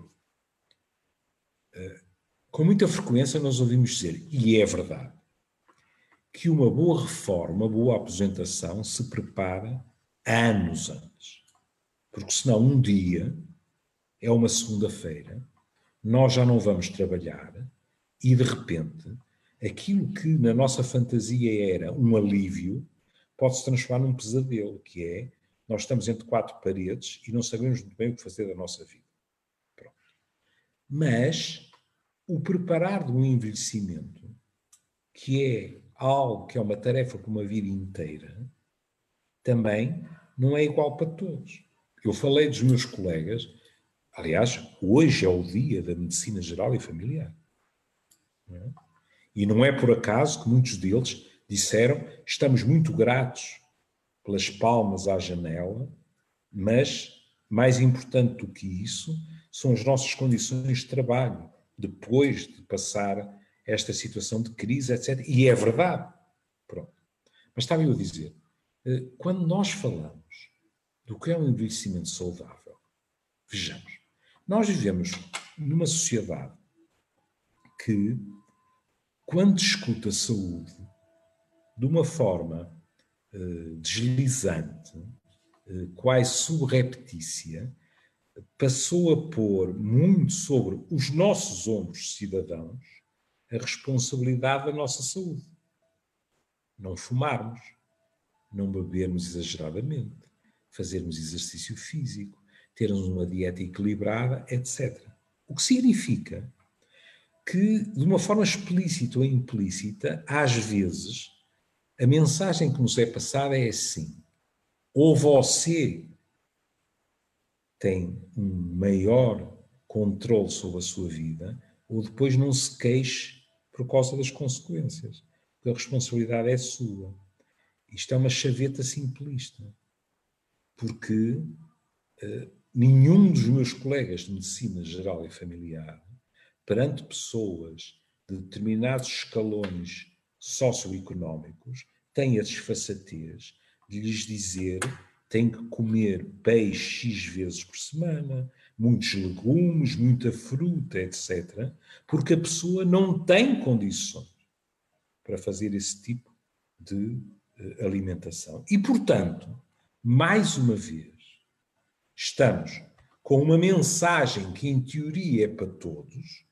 eh, 1.72 2.00
com 2.50 2.62
muita 2.62 2.86
frequência 2.86 3.40
nós 3.40 3.58
ouvimos 3.58 3.92
dizer, 3.92 4.22
e 4.30 4.60
é 4.60 4.66
verdade, 4.66 5.12
que 6.32 6.48
uma 6.48 6.70
boa 6.70 7.02
reforma, 7.02 7.66
uma 7.66 7.68
boa 7.68 7.96
aposentação 7.96 8.84
se 8.84 9.10
prepara 9.10 9.84
anos 10.24 10.90
antes. 10.90 11.42
Porque 12.10 12.30
senão 12.30 12.60
um 12.60 12.80
dia, 12.80 13.36
é 14.20 14.30
uma 14.30 14.48
segunda-feira, 14.48 15.42
nós 16.02 16.32
já 16.32 16.44
não 16.44 16.58
vamos 16.58 16.88
trabalhar 16.88 17.54
e 18.22 18.34
de 18.34 18.42
repente 18.42 19.16
aquilo 19.62 20.12
que 20.12 20.28
na 20.38 20.54
nossa 20.54 20.82
fantasia 20.82 21.74
era 21.74 21.92
um 21.92 22.16
alívio 22.16 22.86
pode 23.36 23.58
se 23.58 23.64
transformar 23.64 24.06
num 24.06 24.14
pesadelo, 24.14 24.78
que 24.80 25.04
é 25.04 25.32
nós 25.68 25.82
estamos 25.82 26.08
entre 26.08 26.24
quatro 26.24 26.60
paredes 26.60 27.22
e 27.26 27.32
não 27.32 27.42
sabemos 27.42 27.80
muito 27.80 27.96
bem 27.96 28.10
o 28.10 28.16
que 28.16 28.22
fazer 28.22 28.48
da 28.48 28.54
nossa 28.54 28.84
vida. 28.84 29.04
Pronto. 29.76 29.94
Mas 30.88 31.70
o 32.26 32.40
preparar 32.40 33.08
um 33.10 33.24
envelhecimento, 33.24 34.34
que 35.14 35.44
é 35.44 35.80
algo 36.00 36.46
que 36.46 36.56
é 36.56 36.60
uma 36.60 36.76
tarefa 36.76 37.18
para 37.18 37.30
uma 37.30 37.44
vida 37.44 37.68
inteira, 37.68 38.50
também 39.44 40.02
não 40.36 40.56
é 40.56 40.64
igual 40.64 40.96
para 40.96 41.10
todos. 41.10 41.62
Eu 42.02 42.14
falei 42.14 42.48
dos 42.48 42.62
meus 42.62 42.86
colegas, 42.86 43.46
aliás, 44.14 44.58
hoje 44.80 45.26
é 45.26 45.28
o 45.28 45.42
dia 45.42 45.82
da 45.82 45.94
medicina 45.94 46.40
geral 46.40 46.74
e 46.74 46.80
familiar. 46.80 47.34
Não 48.48 48.56
é? 48.56 48.72
E 49.36 49.46
não 49.46 49.64
é 49.64 49.70
por 49.70 49.92
acaso 49.92 50.42
que 50.42 50.48
muitos 50.48 50.76
deles 50.76 51.26
disseram: 51.48 52.02
estamos 52.26 52.62
muito 52.62 52.92
gratos 52.92 53.60
pelas 54.24 54.48
palmas 54.48 55.06
à 55.06 55.18
janela, 55.18 55.88
mas 56.50 57.12
mais 57.48 57.78
importante 57.78 58.38
do 58.38 58.48
que 58.48 58.66
isso 58.82 59.14
são 59.52 59.72
as 59.72 59.84
nossas 59.84 60.14
condições 60.14 60.78
de 60.78 60.86
trabalho, 60.86 61.50
depois 61.76 62.46
de 62.46 62.62
passar 62.62 63.39
esta 63.70 63.92
situação 63.92 64.42
de 64.42 64.50
crise, 64.50 64.92
etc. 64.92 65.24
E 65.26 65.48
é 65.48 65.54
verdade. 65.54 66.12
Pronto. 66.66 66.92
Mas 67.54 67.64
estava 67.64 67.82
eu 67.82 67.92
a 67.92 67.96
dizer, 67.96 68.34
eh, 68.84 69.04
quando 69.18 69.46
nós 69.46 69.70
falamos 69.70 70.50
do 71.04 71.18
que 71.18 71.30
é 71.30 71.38
um 71.38 71.48
envelhecimento 71.48 72.08
saudável, 72.08 72.76
vejamos, 73.50 73.98
nós 74.46 74.68
vivemos 74.68 75.12
numa 75.58 75.86
sociedade 75.86 76.56
que, 77.84 78.18
quando 79.24 79.54
discute 79.54 80.08
a 80.08 80.12
saúde 80.12 80.74
de 81.76 81.86
uma 81.86 82.04
forma 82.04 82.70
uh, 83.32 83.76
deslizante, 83.76 84.98
uh, 84.98 85.88
quase 85.94 86.34
subreptícia, 86.34 87.74
passou 88.58 89.12
a 89.12 89.30
pôr 89.30 89.72
muito 89.74 90.32
sobre 90.32 90.84
os 90.90 91.10
nossos 91.10 91.66
ombros 91.66 92.16
cidadãos 92.16 92.99
a 93.50 93.58
responsabilidade 93.58 94.66
da 94.66 94.72
nossa 94.72 95.02
saúde. 95.02 95.44
Não 96.78 96.96
fumarmos, 96.96 97.60
não 98.52 98.70
bebermos 98.70 99.28
exageradamente, 99.28 100.16
fazermos 100.70 101.18
exercício 101.18 101.76
físico, 101.76 102.42
termos 102.74 103.06
uma 103.06 103.26
dieta 103.26 103.62
equilibrada, 103.62 104.46
etc. 104.48 105.00
O 105.46 105.54
que 105.54 105.62
significa 105.62 106.52
que, 107.46 107.80
de 107.84 108.04
uma 108.04 108.18
forma 108.18 108.44
explícita 108.44 109.18
ou 109.18 109.24
implícita, 109.24 110.24
às 110.26 110.52
vezes, 110.54 111.30
a 112.00 112.06
mensagem 112.06 112.72
que 112.72 112.80
nos 112.80 112.96
é 112.96 113.06
passada 113.06 113.58
é 113.58 113.68
assim: 113.68 114.22
ou 114.94 115.16
você 115.16 116.08
tem 117.78 118.22
um 118.36 118.76
maior 118.76 119.58
controle 119.88 120.50
sobre 120.50 120.78
a 120.78 120.82
sua 120.82 121.08
vida, 121.08 121.60
ou 121.88 122.02
depois 122.02 122.36
não 122.36 122.52
se 122.52 122.78
queixe 122.78 123.39
por 123.80 123.86
causa 123.86 124.14
das 124.14 124.30
consequências, 124.30 125.24
a 125.64 125.70
responsabilidade 125.70 126.50
é 126.50 126.58
sua. 126.58 127.16
Isto 127.90 128.12
é 128.12 128.16
uma 128.18 128.28
chaveta 128.28 128.82
simplista, 128.82 129.64
porque 130.76 131.32
uh, 131.32 132.50
nenhum 132.74 133.32
dos 133.32 133.44
meus 133.44 133.72
colegas 133.72 134.22
de 134.22 134.32
medicina 134.32 134.84
geral 134.84 135.24
e 135.24 135.30
familiar, 135.30 136.04
perante 136.66 137.04
pessoas 137.04 137.98
de 138.28 138.36
determinados 138.36 139.08
escalões 139.08 140.12
socioeconómicos, 140.38 141.86
tem 142.12 142.38
a 142.38 142.42
desfaçatez 142.42 143.54
de 143.88 143.98
lhes 143.98 144.26
dizer 144.26 144.80
tem 145.26 145.48
que 145.48 145.64
comer 145.68 146.26
peixe 146.42 147.12
X 147.12 147.24
vezes 147.24 147.64
por 147.64 147.78
semana, 147.78 148.52
muitos 148.80 149.12
legumes, 149.14 149.94
muita 149.96 150.32
fruta, 150.32 150.98
etc., 150.98 151.70
porque 152.06 152.34
a 152.34 152.40
pessoa 152.40 152.84
não 152.84 153.18
tem 153.18 153.60
condições 153.60 154.34
para 155.22 155.36
fazer 155.36 155.74
esse 155.74 156.02
tipo 156.02 156.34
de 156.78 156.96
uh, 156.96 157.84
alimentação. 157.84 158.64
E, 158.70 158.78
portanto, 158.78 159.48
mais 160.02 160.56
uma 160.56 160.74
vez, 160.74 161.14
estamos 162.16 162.80
com 163.22 163.42
uma 163.42 163.58
mensagem 163.58 164.52
que, 164.52 164.68
em 164.68 164.80
teoria, 164.80 165.44
é 165.44 165.48
para 165.48 165.66
todos, 165.66 166.46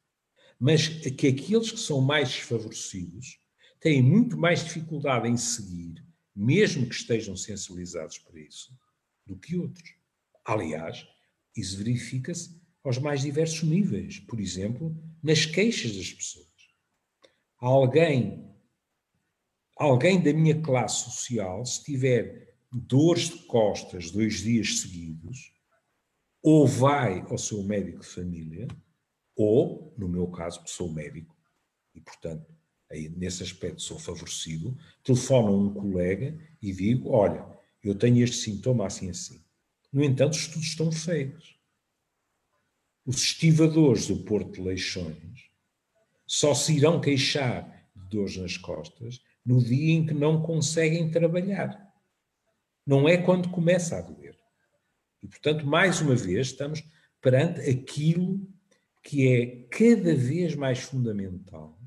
mas 0.61 0.87
que 0.87 1.29
aqueles 1.29 1.73
que 1.73 1.81
são 1.81 2.01
mais 2.01 2.29
desfavorecidos 2.29 3.41
têm 3.81 4.03
muito 4.03 4.37
mais 4.37 4.63
dificuldade 4.65 5.27
em 5.27 5.37
seguir 5.37 6.07
mesmo 6.39 6.89
que 6.89 6.95
estejam 6.95 7.37
sensibilizados 7.37 8.19
para 8.19 8.39
isso, 8.39 8.73
do 9.27 9.37
que 9.37 9.57
outros. 9.57 9.93
Aliás, 10.45 11.05
isso 11.61 11.77
verifica-se 11.79 12.59
aos 12.85 12.99
mais 12.99 13.23
diversos 13.23 13.63
níveis, 13.63 14.21
por 14.21 14.41
exemplo, 14.41 14.97
nas 15.23 15.45
queixas 15.45 15.97
das 15.97 16.13
pessoas. 16.13 16.47
Alguém, 17.59 18.51
alguém 19.77 20.23
da 20.23 20.33
minha 20.33 20.61
classe 20.61 21.05
social, 21.05 21.65
se 21.65 21.85
tiver 21.85 22.57
dores 22.71 23.31
de 23.31 23.47
costas 23.47 24.11
dois 24.11 24.41
dias 24.41 24.81
seguidos, 24.81 25.53
ou 26.43 26.67
vai 26.67 27.21
ao 27.29 27.39
seu 27.39 27.63
médico 27.63 28.01
de 28.01 28.07
família, 28.07 28.69
ou, 29.37 29.95
no 29.99 30.09
meu 30.09 30.29
caso, 30.29 30.63
sou 30.67 30.93
médico, 30.93 31.37
e 31.95 32.01
portanto 32.01 32.47
aí 32.91 33.09
nesse 33.11 33.43
aspecto 33.43 33.83
sou 33.83 33.99
favorecido, 33.99 34.77
telefono 35.05 35.49
a 35.49 35.57
um 35.57 35.75
colega 35.75 36.39
e 36.61 36.73
digo, 36.73 37.11
olha, 37.11 37.47
eu 37.83 37.95
tenho 37.95 38.23
este 38.23 38.37
sintoma 38.37 38.87
assim 38.87 39.11
assim. 39.11 39.45
No 39.93 40.05
entanto, 40.05 40.33
os 40.33 40.41
estudos 40.41 40.69
estão 40.69 40.93
feitos. 40.93 41.59
Os 43.07 43.23
estivadores 43.23 44.07
do 44.07 44.25
Porto 44.25 44.53
de 44.53 44.61
Leixões 44.61 45.49
só 46.27 46.55
se 46.55 46.77
irão 46.77 47.01
queixar 47.01 47.91
de 47.97 48.09
dores 48.09 48.37
nas 48.37 48.57
costas 48.57 49.21
no 49.45 49.63
dia 49.63 49.95
em 49.95 50.05
que 50.05 50.13
não 50.13 50.43
conseguem 50.43 51.11
trabalhar. 51.11 51.91
Não 52.87 53.09
é 53.09 53.17
quando 53.17 53.51
começa 53.51 53.97
a 53.97 54.03
doer. 54.03 54.39
E, 55.23 55.27
portanto, 55.27 55.67
mais 55.67 56.03
uma 56.03 56.15
vez, 56.15 56.49
estamos 56.49 56.85
perante 57.21 57.61
aquilo 57.61 58.47
que 59.03 59.27
é 59.27 59.67
cada 59.69 60.15
vez 60.15 60.55
mais 60.55 60.81
fundamental 60.81 61.79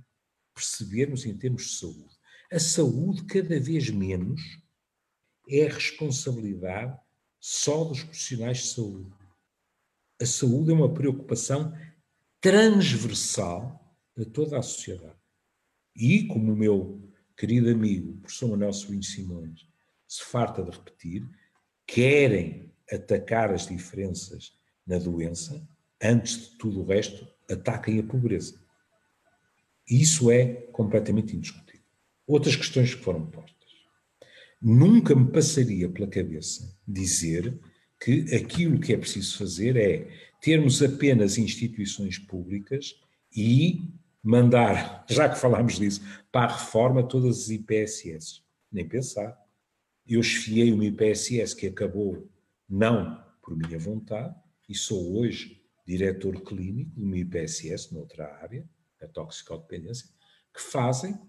percebermos 0.55 1.25
em 1.25 1.37
termos 1.37 1.63
de 1.63 1.77
saúde. 1.77 2.15
A 2.51 2.59
saúde, 2.59 3.23
cada 3.25 3.59
vez 3.59 3.89
menos, 3.89 4.41
é 5.47 5.65
responsabilidade 5.65 6.99
só 7.41 7.83
dos 7.83 8.03
profissionais 8.03 8.59
de 8.59 8.67
saúde. 8.67 9.11
A 10.21 10.25
saúde 10.25 10.71
é 10.71 10.73
uma 10.73 10.93
preocupação 10.93 11.75
transversal 12.39 13.97
de 14.15 14.25
toda 14.25 14.59
a 14.59 14.61
sociedade. 14.61 15.19
E, 15.95 16.27
como 16.27 16.53
o 16.53 16.55
meu 16.55 17.11
querido 17.35 17.69
amigo, 17.69 18.11
o 18.11 18.17
professor 18.17 18.49
Manuel 18.49 18.71
Sobrinho 18.71 19.03
Simões, 19.03 19.67
se 20.07 20.23
farta 20.23 20.63
de 20.63 20.69
repetir, 20.69 21.27
querem 21.87 22.71
atacar 22.91 23.51
as 23.51 23.67
diferenças 23.67 24.53
na 24.85 24.99
doença, 24.99 25.67
antes 26.01 26.37
de 26.37 26.57
tudo 26.57 26.81
o 26.81 26.85
resto, 26.85 27.27
ataquem 27.49 27.99
a 27.99 28.03
pobreza. 28.03 28.61
Isso 29.89 30.29
é 30.29 30.53
completamente 30.71 31.35
indiscutível. 31.35 31.85
Outras 32.27 32.55
questões 32.55 32.93
que 32.93 33.03
foram 33.03 33.25
postas. 33.25 33.60
Nunca 34.61 35.15
me 35.15 35.31
passaria 35.31 35.89
pela 35.89 36.07
cabeça 36.07 36.77
dizer 36.87 37.59
que 37.99 38.35
aquilo 38.35 38.79
que 38.79 38.93
é 38.93 38.97
preciso 38.97 39.37
fazer 39.37 39.75
é 39.75 40.07
termos 40.41 40.81
apenas 40.81 41.37
instituições 41.37 42.17
públicas 42.17 42.95
e 43.35 43.89
mandar, 44.23 45.05
já 45.09 45.27
que 45.29 45.39
falámos 45.39 45.77
disso, 45.77 46.01
para 46.31 46.51
a 46.51 46.57
reforma 46.57 47.07
todas 47.07 47.43
as 47.43 47.49
IPSS. 47.49 48.43
Nem 48.71 48.87
pensar. 48.87 49.37
Eu 50.07 50.19
esfiei 50.19 50.71
uma 50.71 50.85
IPSS 50.85 51.55
que 51.55 51.67
acabou 51.67 52.29
não 52.69 53.23
por 53.41 53.55
minha 53.55 53.79
vontade 53.79 54.35
e 54.69 54.75
sou 54.75 55.17
hoje 55.17 55.61
diretor 55.85 56.41
clínico 56.41 56.95
de 56.95 57.03
uma 57.03 57.17
IPSS 57.17 57.93
noutra 57.93 58.25
área, 58.37 58.67
a 59.01 59.07
toxicodependência, 59.07 60.07
que 60.53 60.61
fazem, 60.61 61.19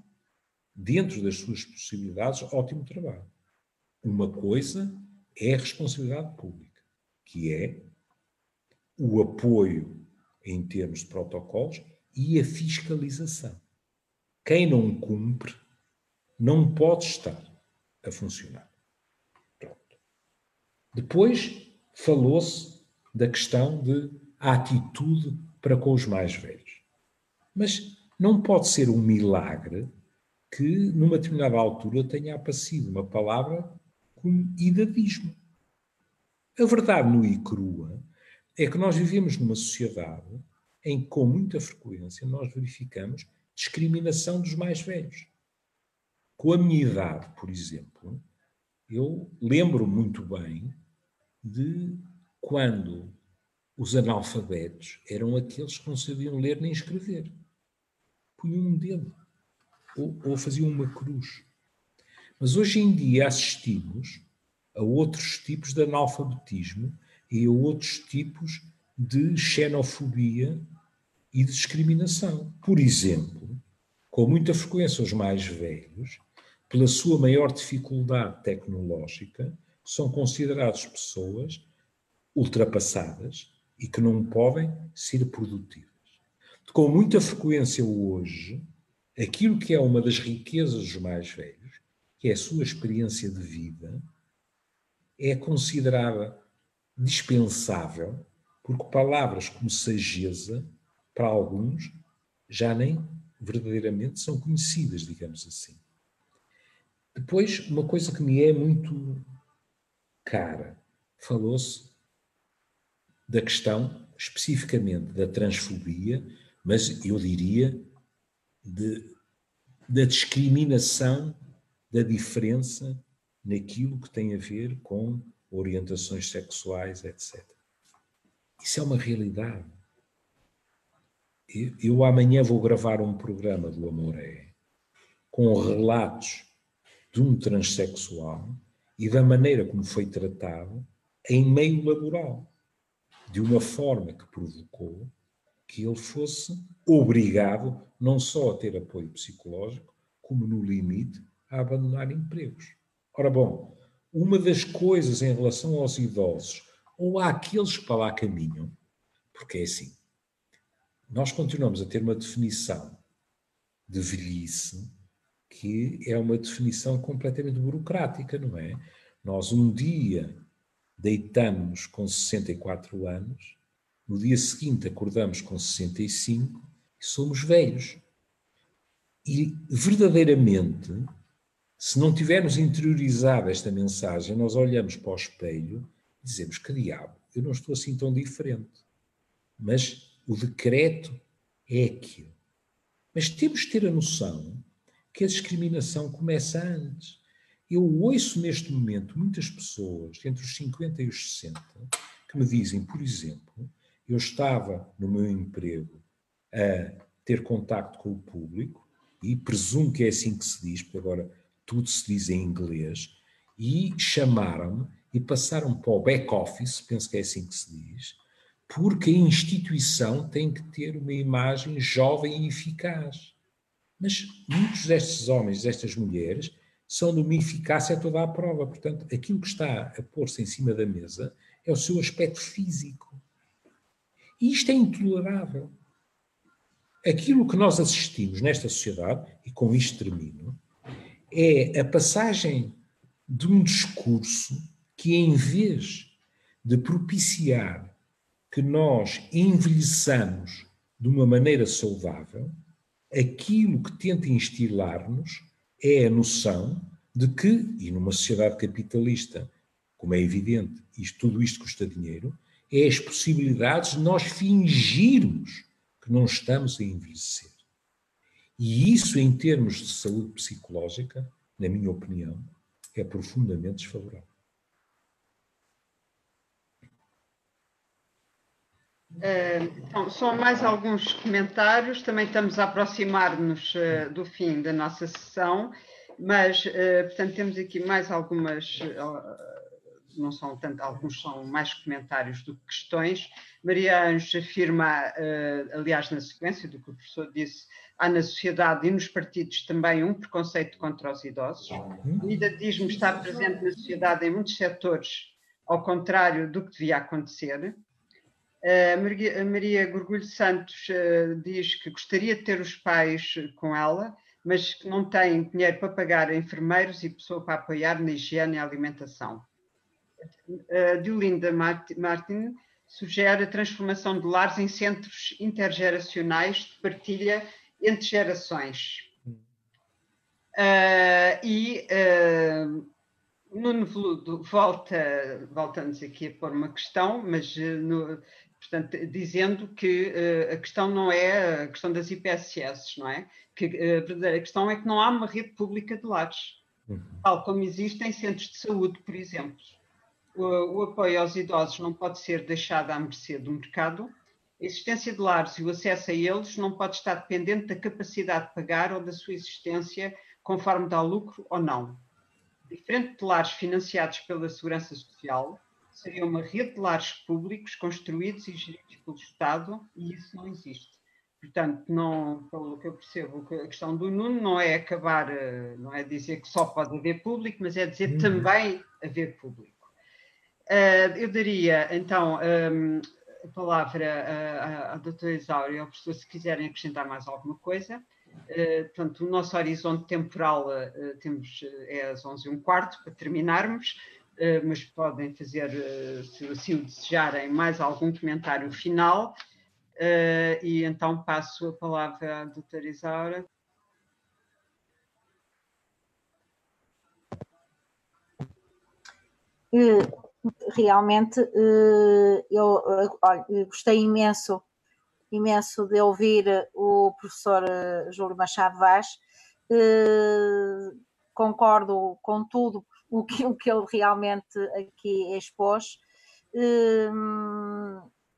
dentro 0.75 1.23
das 1.23 1.39
suas 1.39 1.65
possibilidades, 1.65 2.43
ótimo 2.53 2.85
trabalho. 2.85 3.25
Uma 4.03 4.31
coisa 4.31 4.93
é 5.39 5.55
a 5.55 5.59
responsabilidade 5.59 6.37
pública, 6.37 6.81
que 7.25 7.53
é 7.53 7.85
o 8.99 9.21
apoio 9.23 10.07
em 10.45 10.67
termos 10.67 11.01
de 11.01 11.07
protocolos 11.07 11.83
e 12.15 12.39
a 12.39 12.45
fiscalização. 12.45 13.61
Quem 14.45 14.69
não 14.69 14.99
cumpre 15.01 15.55
não 16.39 16.75
pode 16.75 17.05
estar 17.05 17.41
a 18.05 18.11
funcionar. 18.11 18.71
Pronto. 19.59 19.97
Depois 20.95 21.73
falou-se 21.95 22.83
da 23.15 23.29
questão 23.29 23.83
de 23.83 24.11
atitude 24.39 25.39
para 25.61 25.77
com 25.77 25.93
os 25.93 26.07
mais 26.07 26.35
velhos. 26.35 26.83
Mas 27.55 27.97
não 28.19 28.43
pode 28.43 28.69
ser 28.69 28.89
um 28.89 29.01
milagre 29.01 29.89
que, 30.55 30.93
numa 30.93 31.17
determinada 31.17 31.57
altura, 31.57 32.07
tenha 32.07 32.35
aparecido 32.35 32.91
uma 32.91 33.07
palavra 33.07 33.73
como 34.15 34.55
idadismo. 34.59 35.35
A 36.59 36.67
verdade 36.67 37.09
no 37.09 37.25
e 37.25 37.43
crua 37.43 37.99
é 38.59 38.71
que 38.71 38.77
nós 38.77 38.95
vivemos 38.95 39.39
numa 39.39 39.55
sociedade 39.55 40.39
em 40.85 41.01
que, 41.01 41.07
com 41.07 41.25
muita 41.25 41.59
frequência, 41.59 42.27
nós 42.27 42.53
verificamos 42.53 43.27
discriminação 43.55 44.43
dos 44.43 44.55
mais 44.55 44.83
velhos. 44.83 45.27
Com 46.37 46.53
a 46.53 46.59
minha 46.59 46.83
idade, 46.83 47.29
por 47.41 47.49
exemplo, 47.49 48.23
eu 48.91 49.31
lembro 49.41 49.87
muito 49.87 50.23
bem 50.23 50.75
de 51.43 51.99
quando 52.41 53.11
os 53.75 53.97
analfabetos 53.97 55.01
eram 55.09 55.35
aqueles 55.35 55.79
que 55.79 55.89
não 55.89 55.97
sabiam 55.97 56.37
ler 56.37 56.61
nem 56.61 56.73
escrever. 56.73 57.33
Punham 58.37 58.67
um 58.67 58.77
dedo 58.77 59.22
ou, 59.97 60.19
ou 60.25 60.37
faziam 60.37 60.69
uma 60.69 60.89
cruz. 60.93 61.45
Mas 62.39 62.57
hoje 62.57 62.81
em 62.81 62.95
dia 62.95 63.27
assistimos 63.27 64.21
a 64.75 64.83
outros 64.83 65.39
tipos 65.39 65.73
de 65.73 65.83
analfabetismo 65.83 66.93
e 67.31 67.47
a 67.47 67.51
outros 67.51 67.99
tipos 67.99 68.63
de 68.97 69.37
xenofobia 69.37 70.61
e 71.33 71.45
de 71.45 71.53
discriminação. 71.53 72.53
Por 72.65 72.79
exemplo, 72.79 73.61
com 74.11 74.29
muita 74.29 74.53
frequência 74.53 75.03
os 75.03 75.13
mais 75.13 75.47
velhos, 75.47 76.19
pela 76.69 76.87
sua 76.87 77.19
maior 77.19 77.53
dificuldade 77.53 78.43
tecnológica, 78.43 79.57
são 79.85 80.11
considerados 80.11 80.87
pessoas 80.87 81.65
ultrapassadas 82.35 83.53
e 83.79 83.87
que 83.87 84.01
não 84.01 84.25
podem 84.25 84.73
ser 84.95 85.25
produtivas. 85.27 85.91
Com 86.73 86.89
muita 86.89 87.21
frequência 87.21 87.85
hoje, 87.85 88.63
aquilo 89.19 89.59
que 89.59 89.75
é 89.75 89.81
uma 89.81 90.01
das 90.01 90.19
riquezas 90.19 90.81
dos 90.81 90.97
mais 90.97 91.31
velhos, 91.31 91.81
que 92.19 92.29
é 92.29 92.33
a 92.33 92.37
sua 92.37 92.63
experiência 92.63 93.29
de 93.29 93.41
vida, 93.41 94.03
é 95.19 95.35
considerada 95.37 96.39
dispensável, 96.97 98.25
porque 98.63 98.85
palavras 98.91 99.49
como 99.49 99.69
sageza, 99.69 100.65
para 101.15 101.27
alguns, 101.27 101.93
já 102.49 102.75
nem 102.75 103.05
verdadeiramente 103.41 104.21
são 104.21 104.39
conhecidas, 104.39 105.03
digamos 105.03 105.47
assim. 105.47 105.79
Depois, 107.15 107.69
uma 107.69 107.87
coisa 107.87 108.15
que 108.15 108.23
me 108.23 108.43
é 108.43 108.53
muito 108.53 109.23
cara, 110.25 110.79
falou-se 111.19 111.91
da 113.29 113.43
questão 113.43 114.07
especificamente 114.17 115.13
da 115.13 115.27
transfobia, 115.27 116.25
mas 116.65 117.05
eu 117.05 117.19
diria 117.19 117.79
de, 118.65 119.15
da 119.89 120.05
discriminação 120.05 121.35
da 121.91 122.03
diferença 122.03 122.99
naquilo 123.45 124.01
que 124.01 124.11
tem 124.11 124.35
a 124.35 124.39
ver 124.39 124.79
com 124.81 125.21
orientações 125.51 126.31
sexuais, 126.31 127.05
etc. 127.05 127.45
Isso 128.63 128.81
é 128.81 128.83
uma 128.83 128.97
realidade. 128.97 129.71
Eu, 131.49 131.75
eu 131.79 132.05
amanhã 132.05 132.43
vou 132.43 132.61
gravar 132.61 133.01
um 133.03 133.17
programa 133.19 133.71
do 133.71 133.89
Amoré 133.89 134.55
com 135.31 135.53
relatos 135.61 136.45
de 137.13 137.21
um 137.21 137.39
transexual 137.39 138.57
e 138.99 139.11
da 139.11 139.23
maneira 139.23 139.67
como 139.67 139.85
foi 139.85 140.07
tratado 140.07 140.87
em 141.29 141.45
meio 141.45 141.85
laboral, 141.85 142.51
de 143.31 143.41
uma 143.41 143.61
forma 143.61 144.13
que 144.13 144.27
provocou 144.27 145.11
que 145.73 145.87
ele 145.87 145.97
fosse 145.97 146.53
obrigado 146.87 147.81
não 147.99 148.21
só 148.21 148.51
a 148.51 148.59
ter 148.59 148.77
apoio 148.77 149.09
psicológico, 149.09 149.95
como 150.21 150.47
no 150.47 150.63
limite 150.63 151.25
a 151.49 151.61
abandonar 151.61 152.13
empregos. 152.13 152.77
Ora 153.15 153.31
bom, 153.31 153.75
uma 154.13 154.39
das 154.39 154.65
coisas 154.65 155.23
em 155.23 155.33
relação 155.33 155.77
aos 155.77 155.97
idosos 155.97 156.63
ou 156.99 157.19
àqueles 157.19 157.79
que 157.79 157.87
para 157.87 157.97
lá 157.97 158.13
caminham, 158.13 158.71
porque 159.33 159.59
é 159.59 159.63
assim, 159.63 159.97
nós 161.09 161.33
continuamos 161.33 161.81
a 161.81 161.87
ter 161.87 162.03
uma 162.03 162.15
definição 162.15 162.99
de 163.89 164.01
velhice 164.01 164.93
que 165.49 166.01
é 166.07 166.19
uma 166.19 166.37
definição 166.37 167.01
completamente 167.01 167.59
burocrática, 167.59 168.39
não 168.39 168.59
é? 168.59 168.75
Nós 169.25 169.53
um 169.53 169.73
dia 169.73 170.37
deitamos 170.99 171.87
com 171.87 172.07
64 172.07 173.07
anos 173.07 173.62
no 174.13 174.19
dia 174.19 174.37
seguinte 174.37 174.87
acordamos 174.87 175.41
com 175.41 175.59
65 175.59 176.61
e 177.01 177.07
somos 177.07 177.43
velhos. 177.43 177.97
E 179.25 179.57
verdadeiramente, 179.71 180.93
se 181.79 181.99
não 181.99 182.15
tivermos 182.15 182.59
interiorizado 182.59 183.49
esta 183.49 183.71
mensagem, 183.71 184.37
nós 184.37 184.55
olhamos 184.55 184.97
para 184.97 185.13
o 185.13 185.17
espelho 185.17 185.89
e 186.23 186.27
dizemos: 186.27 186.59
que 186.59 186.75
diabo, 186.75 187.17
eu 187.35 187.43
não 187.43 187.53
estou 187.53 187.73
assim 187.73 187.97
tão 187.97 188.13
diferente. 188.13 188.85
Mas 189.59 190.11
o 190.27 190.37
decreto 190.37 191.19
é 191.71 191.85
aquilo. 191.85 192.35
Mas 193.15 193.31
temos 193.31 193.61
de 193.61 193.69
ter 193.69 193.87
a 193.87 193.91
noção 193.91 194.63
que 195.15 195.25
a 195.25 195.27
discriminação 195.27 196.13
começa 196.13 196.63
antes. 196.63 197.19
Eu 197.71 197.83
ouço 197.83 198.39
neste 198.43 198.71
momento 198.71 199.19
muitas 199.19 199.49
pessoas, 199.49 200.19
entre 200.23 200.45
os 200.45 200.55
50 200.55 201.03
e 201.03 201.09
os 201.09 201.39
60, 201.39 201.63
que 202.31 202.37
me 202.37 202.45
dizem, 202.45 202.85
por 202.85 203.01
exemplo, 203.01 203.71
eu 204.09 204.17
estava 204.17 204.93
no 204.99 205.09
meu 205.09 205.29
emprego 205.29 206.03
a 206.53 207.05
ter 207.25 207.43
contacto 207.43 207.99
com 207.99 208.13
o 208.13 208.19
público, 208.19 208.87
e 209.23 209.37
presumo 209.37 209.93
que 209.93 210.05
é 210.05 210.09
assim 210.09 210.37
que 210.37 210.45
se 210.45 210.61
diz, 210.61 210.83
porque 210.83 210.99
agora 210.99 211.31
tudo 211.65 211.89
se 211.89 212.07
diz 212.07 212.29
em 212.29 212.43
inglês, 212.43 213.11
e 213.57 213.95
chamaram-me 213.97 214.87
e 215.15 215.21
passaram 215.21 215.75
para 215.81 215.93
o 215.93 216.03
back-office, 216.03 216.81
penso 216.81 217.09
que 217.09 217.17
é 217.17 217.21
assim 217.21 217.47
que 217.47 217.55
se 217.55 217.71
diz, 217.71 218.15
porque 218.75 219.11
a 219.11 219.15
instituição 219.15 220.29
tem 220.29 220.53
que 220.53 220.63
ter 220.71 220.97
uma 220.97 221.13
imagem 221.13 221.79
jovem 221.79 222.45
e 222.45 222.49
eficaz. 222.49 223.35
Mas 224.01 224.27
muitos 224.49 224.87
destes 224.87 225.29
homens, 225.29 225.63
destas 225.63 225.95
mulheres, 225.95 226.51
são 226.89 227.15
de 227.15 227.21
uma 227.21 227.35
eficácia 227.35 227.97
toda 227.97 228.23
à 228.23 228.27
prova. 228.27 228.67
Portanto, 228.67 229.07
aquilo 229.15 229.41
que 229.41 229.47
está 229.47 229.93
a 229.97 230.03
pôr-se 230.03 230.43
em 230.43 230.47
cima 230.47 230.75
da 230.75 230.85
mesa 230.87 231.35
é 231.65 231.71
o 231.71 231.77
seu 231.77 232.01
aspecto 232.01 232.41
físico. 232.41 233.15
Isto 234.43 234.73
é 234.73 234.75
intolerável. 234.75 235.71
Aquilo 237.07 237.47
que 237.47 237.57
nós 237.57 237.79
assistimos 237.79 238.41
nesta 238.41 238.69
sociedade, 238.69 239.33
e 239.47 239.53
com 239.53 239.73
isto 239.73 240.03
termino, 240.03 240.59
é 241.33 241.79
a 241.79 241.85
passagem 241.85 242.75
de 243.29 243.47
um 243.47 243.63
discurso 243.63 244.61
que, 244.97 245.15
em 245.15 245.37
vez 245.37 246.11
de 246.65 246.77
propiciar 246.77 247.97
que 248.51 248.61
nós 248.61 249.23
envelheçamos 249.33 250.67
de 250.99 251.07
uma 251.07 251.25
maneira 251.25 251.65
saudável, 251.65 252.51
aquilo 253.13 253.81
que 253.81 253.93
tenta 253.93 254.29
instilar-nos 254.29 255.45
é 255.81 256.07
a 256.07 256.11
noção 256.11 256.81
de 257.15 257.29
que, 257.29 257.65
e 257.79 257.93
numa 257.93 258.11
sociedade 258.11 258.57
capitalista, 258.57 259.49
como 259.97 260.15
é 260.15 260.21
evidente, 260.21 260.83
isto, 260.99 261.21
tudo 261.21 261.41
isto 261.41 261.61
custa 261.61 261.87
dinheiro, 261.87 262.37
é 262.73 262.87
as 262.87 262.99
possibilidades 262.99 263.93
de 263.93 264.01
nós 264.01 264.23
fingirmos 264.23 265.65
que 266.03 266.11
não 266.11 266.25
estamos 266.25 266.81
a 266.81 266.85
envelhecer. 266.85 267.51
E 268.59 268.93
isso, 268.93 269.19
em 269.19 269.37
termos 269.37 269.77
de 269.77 269.93
saúde 269.93 270.33
psicológica, 270.33 271.29
na 271.59 271.69
minha 271.69 271.91
opinião, 271.91 272.43
é 272.95 273.05
profundamente 273.05 273.85
desfavorável. 273.85 274.33
Uh, 279.17 279.65
então, 279.77 280.09
só 280.09 280.35
mais 280.35 280.65
alguns 280.65 281.13
comentários. 281.13 282.03
Também 282.03 282.27
estamos 282.27 282.59
a 282.59 282.65
aproximar-nos 282.65 283.75
uh, 283.75 284.11
do 284.11 284.25
fim 284.25 284.63
da 284.63 284.73
nossa 284.73 285.07
sessão, 285.07 285.71
mas, 286.19 286.65
uh, 286.65 287.09
portanto, 287.09 287.35
temos 287.35 287.59
aqui 287.59 287.85
mais 287.85 288.11
algumas 288.11 288.81
não 290.21 290.33
são 290.33 290.57
tanto, 290.57 290.81
alguns 290.83 291.21
são 291.21 291.45
mais 291.45 291.75
comentários 291.75 292.43
do 292.43 292.55
que 292.55 292.67
questões. 292.67 293.31
Maria 293.63 294.05
Anjos 294.05 294.35
afirma, 294.35 295.03
uh, 295.11 295.79
aliás, 295.79 296.11
na 296.11 296.21
sequência 296.21 296.69
do 296.69 296.81
que 296.81 296.91
o 296.91 296.95
professor 296.95 297.31
disse, 297.33 297.67
há 297.99 298.09
na 298.09 298.23
sociedade 298.23 298.89
e 298.89 298.91
nos 298.91 299.09
partidos 299.09 299.65
também 299.65 300.03
um 300.03 300.15
preconceito 300.15 300.79
contra 300.79 301.13
os 301.13 301.25
idosos. 301.25 301.71
O 302.23 302.31
idadismo 302.31 302.89
está 302.89 303.13
presente 303.13 303.63
na 303.63 303.71
sociedade 303.71 304.27
em 304.27 304.31
muitos 304.31 304.57
setores, 304.57 305.33
ao 305.67 305.83
contrário 305.83 306.51
do 306.51 306.65
que 306.65 306.73
devia 306.73 306.97
acontecer. 306.97 307.77
Uh, 308.65 309.45
Maria, 309.51 309.87
Gorgulho 309.87 310.25
Santos 310.25 310.89
uh, 310.89 311.41
diz 311.43 311.75
que 311.83 311.91
gostaria 311.91 312.35
de 312.35 312.43
ter 312.43 312.61
os 312.61 312.75
pais 312.77 313.35
com 313.57 313.75
ela, 313.75 314.17
mas 314.45 314.75
que 314.75 314.89
não 314.89 315.09
tem 315.09 315.45
dinheiro 315.51 315.79
para 315.79 315.89
pagar 315.89 316.35
enfermeiros 316.35 317.03
e 317.03 317.11
pessoa 317.11 317.45
para 317.45 317.55
apoiar 317.55 318.01
na 318.01 318.11
higiene 318.11 318.57
e 318.57 318.59
alimentação 318.59 319.43
uh, 320.49 321.03
Diolinda 321.03 321.53
Martin 321.53 322.55
sugere 322.87 323.45
a 323.45 323.47
transformação 323.47 324.21
de 324.21 324.27
lares 324.27 324.59
em 324.59 324.69
centros 324.69 325.35
intergeracionais 325.41 326.57
de 326.57 326.81
partilha 326.83 327.47
entre 327.81 328.07
gerações. 328.07 328.99
Uh, 330.55 331.41
e 331.43 331.87
uh, 331.91 332.87
Nuno 333.51 333.87
Veludo 333.87 334.43
volta, 334.43 335.49
voltamos 335.51 336.03
aqui 336.03 336.27
a 336.27 336.31
pôr 336.33 336.53
uma 336.53 336.71
questão, 336.71 337.23
mas 337.23 337.57
uh, 337.57 337.79
no, 337.81 338.23
Portanto, 338.61 339.07
dizendo 339.09 339.67
que 339.75 340.13
a 340.53 340.57
questão 340.57 340.89
não 340.89 341.11
é 341.11 341.65
a 341.65 341.67
questão 341.67 341.93
das 341.93 342.13
IPSS, 342.13 342.97
não 342.97 343.09
é? 343.09 343.29
Que 343.57 343.65
a 343.65 344.01
verdadeira 344.07 344.39
questão 344.39 344.71
é 344.71 344.77
que 344.77 344.87
não 344.87 345.01
há 345.01 345.09
uma 345.09 345.27
rede 345.27 345.49
pública 345.49 345.97
de 345.97 346.07
lares, 346.07 346.63
uhum. 346.89 347.03
tal 347.25 347.43
como 347.43 347.65
existem 347.65 348.13
centros 348.13 348.51
de 348.51 348.59
saúde, 348.59 349.01
por 349.01 349.17
exemplo. 349.17 349.59
O, 350.35 350.45
o, 350.45 350.83
apoio 350.83 351.21
aos 351.21 351.37
idosos 351.37 351.79
não 351.79 351.93
pode 351.93 352.19
ser 352.19 352.47
deixado 352.47 352.91
à 352.91 352.99
mercê 352.99 353.39
do 353.39 353.53
mercado. 353.53 354.09
A 354.61 354.65
existência 354.65 355.13
de 355.13 355.21
lares 355.21 355.59
e 355.59 355.65
o 355.65 355.71
acesso 355.71 356.11
a 356.11 356.15
eles 356.15 356.57
não 356.57 356.73
pode 356.73 356.97
estar 356.97 357.17
dependente 357.17 357.67
da 357.67 357.77
capacidade 357.77 358.49
de 358.49 358.55
pagar 358.55 358.93
ou 358.93 359.03
da 359.03 359.13
sua 359.13 359.35
existência 359.35 360.17
conforme 360.43 360.89
dá 360.89 361.03
lucro 361.03 361.47
ou 361.51 361.59
não. 361.59 361.99
Diferente 362.71 363.19
de 363.19 363.25
lares 363.25 363.51
financiados 363.53 364.21
pela 364.21 364.49
Segurança 364.49 364.95
Social, 364.95 365.61
seria 365.91 366.25
uma 366.25 366.43
rede 366.43 366.75
de 366.75 366.81
lares 366.81 367.13
públicos 367.27 367.77
construídos 367.77 368.49
e 368.49 368.57
geridos 368.57 368.97
pelo 369.05 369.17
Estado 369.17 369.89
e 369.95 370.15
isso 370.15 370.37
não 370.37 370.49
existe. 370.49 370.93
Portanto, 371.41 371.85
não, 371.89 372.49
pelo 372.51 372.79
que 372.79 372.87
eu 372.87 372.93
percebo, 372.93 373.47
a 373.53 373.67
questão 373.67 373.97
do 373.97 374.11
Nuno 374.11 374.41
não 374.41 374.61
é 374.61 374.75
acabar, 374.75 375.29
eh, 375.29 375.75
não 375.77 375.93
é 375.93 376.05
dizer 376.05 376.41
que 376.41 376.49
só 376.49 376.65
pode 376.67 376.97
haver 376.97 377.21
público, 377.21 377.59
mas 377.61 377.77
é 377.77 377.85
dizer 377.85 378.13
uhum. 378.13 378.19
também 378.19 378.85
haver 379.03 379.37
público. 379.39 379.72
Uh, 380.71 381.17
eu 381.17 381.31
daria, 381.31 381.89
então, 381.95 382.39
um, 382.39 383.01
a 383.45 383.49
palavra 383.49 384.93
à, 384.93 384.97
doutora 384.97 385.33
Isaura 385.33 385.73
e 385.73 385.79
ao 385.79 385.87
professor 385.87 386.15
se 386.15 386.27
quiserem 386.29 386.67
acrescentar 386.67 387.07
mais 387.07 387.27
alguma 387.27 387.59
coisa. 387.59 388.03
Uh, 388.29 388.85
portanto, 388.95 389.27
o 389.27 389.31
nosso 389.31 389.57
horizonte 389.57 390.07
temporal 390.07 390.69
uh, 390.69 391.19
temos, 391.19 391.65
é 391.89 392.11
às 392.11 392.25
11 392.25 392.49
h 392.49 392.57
15 392.57 393.05
para 393.05 393.15
terminarmos. 393.15 393.97
Eh, 394.39 394.63
mas 394.63 394.83
podem 394.83 395.35
fazer, 395.35 395.71
se 396.25 396.49
assim 396.49 396.75
o 396.75 396.85
desejarem, 396.85 397.53
mais 397.53 397.81
algum 397.83 398.11
comentário 398.11 398.73
final. 398.73 399.35
E 400.63 400.85
então 400.85 401.23
passo 401.23 401.69
a 401.69 401.73
palavra 401.75 402.41
à 402.41 402.45
doutora 402.47 402.89
Isaura. 402.89 403.47
Realmente, 410.75 411.41
eu 412.51 412.83
olha, 413.23 413.65
gostei 413.67 413.99
imenso, 414.01 414.61
imenso 415.31 415.87
de 415.87 416.01
ouvir 416.01 416.69
o 416.75 417.13
professor 417.21 417.63
Júlio 418.11 418.37
Machado 418.37 418.77
Vaz. 418.79 419.07
Concordo 421.33 422.19
com 422.23 422.45
tudo 422.45 422.85
o 423.09 423.25
que, 423.25 423.45
o 423.45 423.55
que 423.55 423.71
ele 423.71 423.87
realmente 423.93 424.59
aqui 424.77 425.37
expôs. 425.37 425.99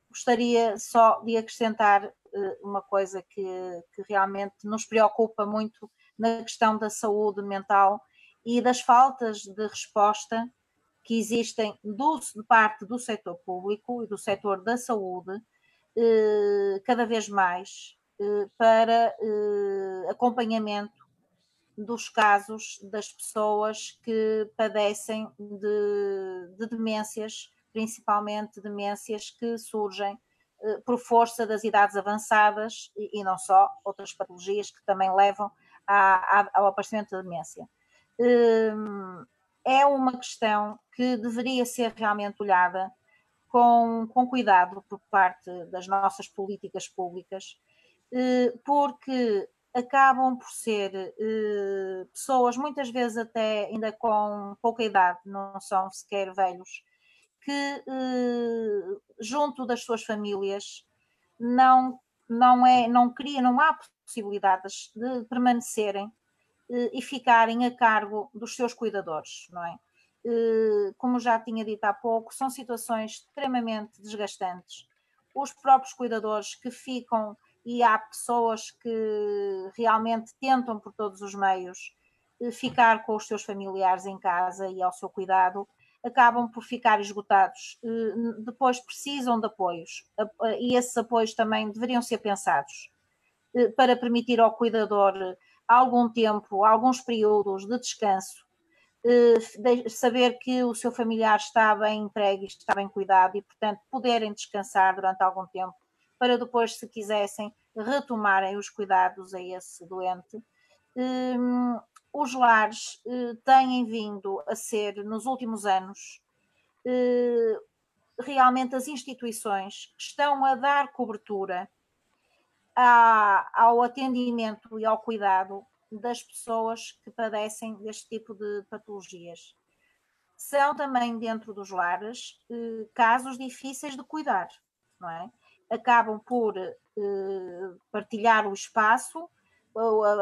Gostaria 0.09 0.77
só 0.77 1.21
de 1.21 1.37
acrescentar 1.37 2.13
uma 2.61 2.81
coisa 2.81 3.23
que, 3.23 3.43
que 3.93 4.03
realmente 4.07 4.55
nos 4.63 4.85
preocupa 4.85 5.45
muito 5.45 5.89
na 6.17 6.43
questão 6.43 6.77
da 6.77 6.89
saúde 6.89 7.41
mental 7.41 7.99
e 8.45 8.61
das 8.61 8.79
faltas 8.79 9.39
de 9.39 9.67
resposta 9.67 10.47
que 11.05 11.19
existem 11.19 11.77
do, 11.83 12.19
de 12.19 12.43
parte 12.43 12.85
do 12.85 12.99
setor 12.99 13.35
público 13.45 14.03
e 14.03 14.07
do 14.07 14.17
setor 14.17 14.63
da 14.63 14.75
saúde, 14.75 15.39
eh, 15.95 16.81
cada 16.83 17.05
vez 17.05 17.29
mais, 17.29 17.95
eh, 18.19 18.49
para 18.57 19.15
acompanhamento 20.09 21.05
dos 21.77 22.09
casos 22.09 22.79
das 22.83 23.11
pessoas 23.11 23.99
que 24.03 24.49
padecem 24.57 25.29
de, 25.37 26.55
de 26.57 26.67
demências, 26.67 27.51
principalmente 27.71 28.61
demências 28.61 29.29
que 29.29 29.57
surgem 29.57 30.17
eh, 30.63 30.81
por 30.85 30.97
força 30.97 31.45
das 31.45 31.63
idades 31.63 31.95
avançadas 31.95 32.91
e, 32.95 33.19
e, 33.19 33.23
não 33.23 33.37
só, 33.37 33.69
outras 33.83 34.13
patologias 34.13 34.71
que 34.71 34.83
também 34.85 35.13
levam 35.13 35.51
ao 35.85 36.65
aparecimento 36.65 37.11
da 37.11 37.21
demência. 37.21 37.69
Hum, 38.19 39.23
é 39.63 39.85
uma 39.85 40.17
questão 40.17 40.79
que 40.95 41.17
deveria 41.17 41.65
ser 41.65 41.93
realmente 41.93 42.41
olhada 42.41 42.91
com, 43.49 44.07
com 44.13 44.27
cuidado 44.27 44.83
por 44.89 44.99
parte 45.11 45.49
das 45.65 45.87
nossas 45.87 46.27
políticas 46.27 46.87
públicas, 46.87 47.59
eh, 48.11 48.53
porque 48.65 49.49
acabam 49.73 50.37
por 50.37 50.49
ser 50.49 50.93
eh, 50.95 52.05
pessoas, 52.13 52.55
muitas 52.55 52.89
vezes 52.89 53.17
até 53.17 53.65
ainda 53.65 53.91
com 53.91 54.55
pouca 54.61 54.83
idade, 54.83 55.19
não 55.25 55.59
são 55.59 55.91
sequer 55.91 56.33
velhos, 56.33 56.83
que 57.41 57.51
eh, 57.51 58.97
junto 59.19 59.65
das 59.65 59.83
suas 59.83 60.03
famílias 60.03 60.85
não, 61.39 61.99
não, 62.27 62.65
é, 62.65 62.87
não 62.87 63.13
cria, 63.13 63.41
não 63.41 63.59
há 63.59 63.77
possibilidades 64.05 64.91
de 64.95 65.25
permanecerem 65.25 66.11
e 66.91 66.99
ficarem 67.01 67.65
a 67.65 67.75
cargo 67.75 68.29
dos 68.33 68.55
seus 68.55 68.73
cuidadores, 68.73 69.47
não 69.51 69.63
é? 69.63 69.77
Como 70.97 71.19
já 71.19 71.39
tinha 71.39 71.63
dito 71.63 71.83
há 71.83 71.93
pouco, 71.93 72.33
são 72.33 72.49
situações 72.49 73.11
extremamente 73.11 74.01
desgastantes. 74.01 74.87
Os 75.33 75.53
próprios 75.53 75.93
cuidadores 75.93 76.55
que 76.55 76.71
ficam 76.71 77.37
e 77.65 77.81
há 77.81 77.97
pessoas 77.97 78.71
que 78.71 79.69
realmente 79.75 80.33
tentam 80.39 80.79
por 80.79 80.93
todos 80.93 81.21
os 81.21 81.33
meios 81.33 81.93
eh, 82.41 82.51
ficar 82.51 83.05
com 83.05 83.15
os 83.15 83.27
seus 83.27 83.43
familiares 83.43 84.05
em 84.05 84.19
casa 84.19 84.67
e 84.69 84.81
ao 84.81 84.91
seu 84.91 85.09
cuidado, 85.09 85.67
acabam 86.03 86.49
por 86.49 86.63
ficar 86.63 86.99
esgotados. 86.99 87.79
Eh, 87.83 88.43
depois 88.43 88.79
precisam 88.79 89.39
de 89.39 89.47
apoios 89.47 90.05
e 90.59 90.75
esses 90.75 90.95
apoios 90.97 91.33
também 91.33 91.71
deveriam 91.71 92.01
ser 92.01 92.19
pensados 92.19 92.91
eh, 93.55 93.69
para 93.69 93.95
permitir 93.95 94.39
ao 94.39 94.53
cuidador 94.53 95.13
algum 95.67 96.09
tempo, 96.09 96.63
alguns 96.63 97.01
períodos 97.01 97.65
de 97.65 97.79
descanso, 97.79 98.44
saber 99.89 100.39
que 100.39 100.63
o 100.63 100.73
seu 100.73 100.91
familiar 100.91 101.37
está 101.37 101.75
bem 101.75 102.01
entregue, 102.01 102.45
está 102.45 102.73
bem 102.73 102.87
cuidado 102.87 103.37
e, 103.37 103.41
portanto, 103.41 103.79
poderem 103.91 104.33
descansar 104.33 104.95
durante 104.95 105.21
algum 105.21 105.45
tempo 105.47 105.75
para 106.17 106.37
depois, 106.37 106.77
se 106.77 106.87
quisessem, 106.87 107.53
retomarem 107.75 108.57
os 108.57 108.69
cuidados 108.69 109.33
a 109.33 109.41
esse 109.41 109.85
doente. 109.85 110.43
Um, 110.95 111.79
os 112.13 112.33
lares 112.33 113.01
uh, 113.05 113.35
têm 113.43 113.85
vindo 113.85 114.41
a 114.47 114.55
ser, 114.55 115.03
nos 115.03 115.25
últimos 115.25 115.65
anos, 115.65 116.21
uh, 116.85 118.23
realmente 118.23 118.75
as 118.75 118.87
instituições 118.87 119.93
que 119.97 120.03
estão 120.03 120.45
a 120.45 120.55
dar 120.55 120.93
cobertura 120.93 121.69
ao 123.53 123.81
atendimento 123.81 124.77
e 124.77 124.85
ao 124.85 124.97
cuidado 124.97 125.65
das 125.91 126.23
pessoas 126.23 126.91
que 127.03 127.11
padecem 127.11 127.75
deste 127.75 128.09
tipo 128.09 128.33
de 128.33 128.63
patologias. 128.69 129.55
São 130.35 130.75
também 130.75 131.17
dentro 131.17 131.53
dos 131.53 131.69
lares 131.69 132.41
uh, 132.49 132.89
casos 132.93 133.37
difíceis 133.37 133.95
de 133.95 134.03
cuidar, 134.03 134.49
não 134.99 135.09
é? 135.09 135.31
acabam 135.69 136.19
por 136.19 136.57
eh, 136.57 136.75
partilhar 137.91 138.47
o 138.47 138.53
espaço, 138.53 139.29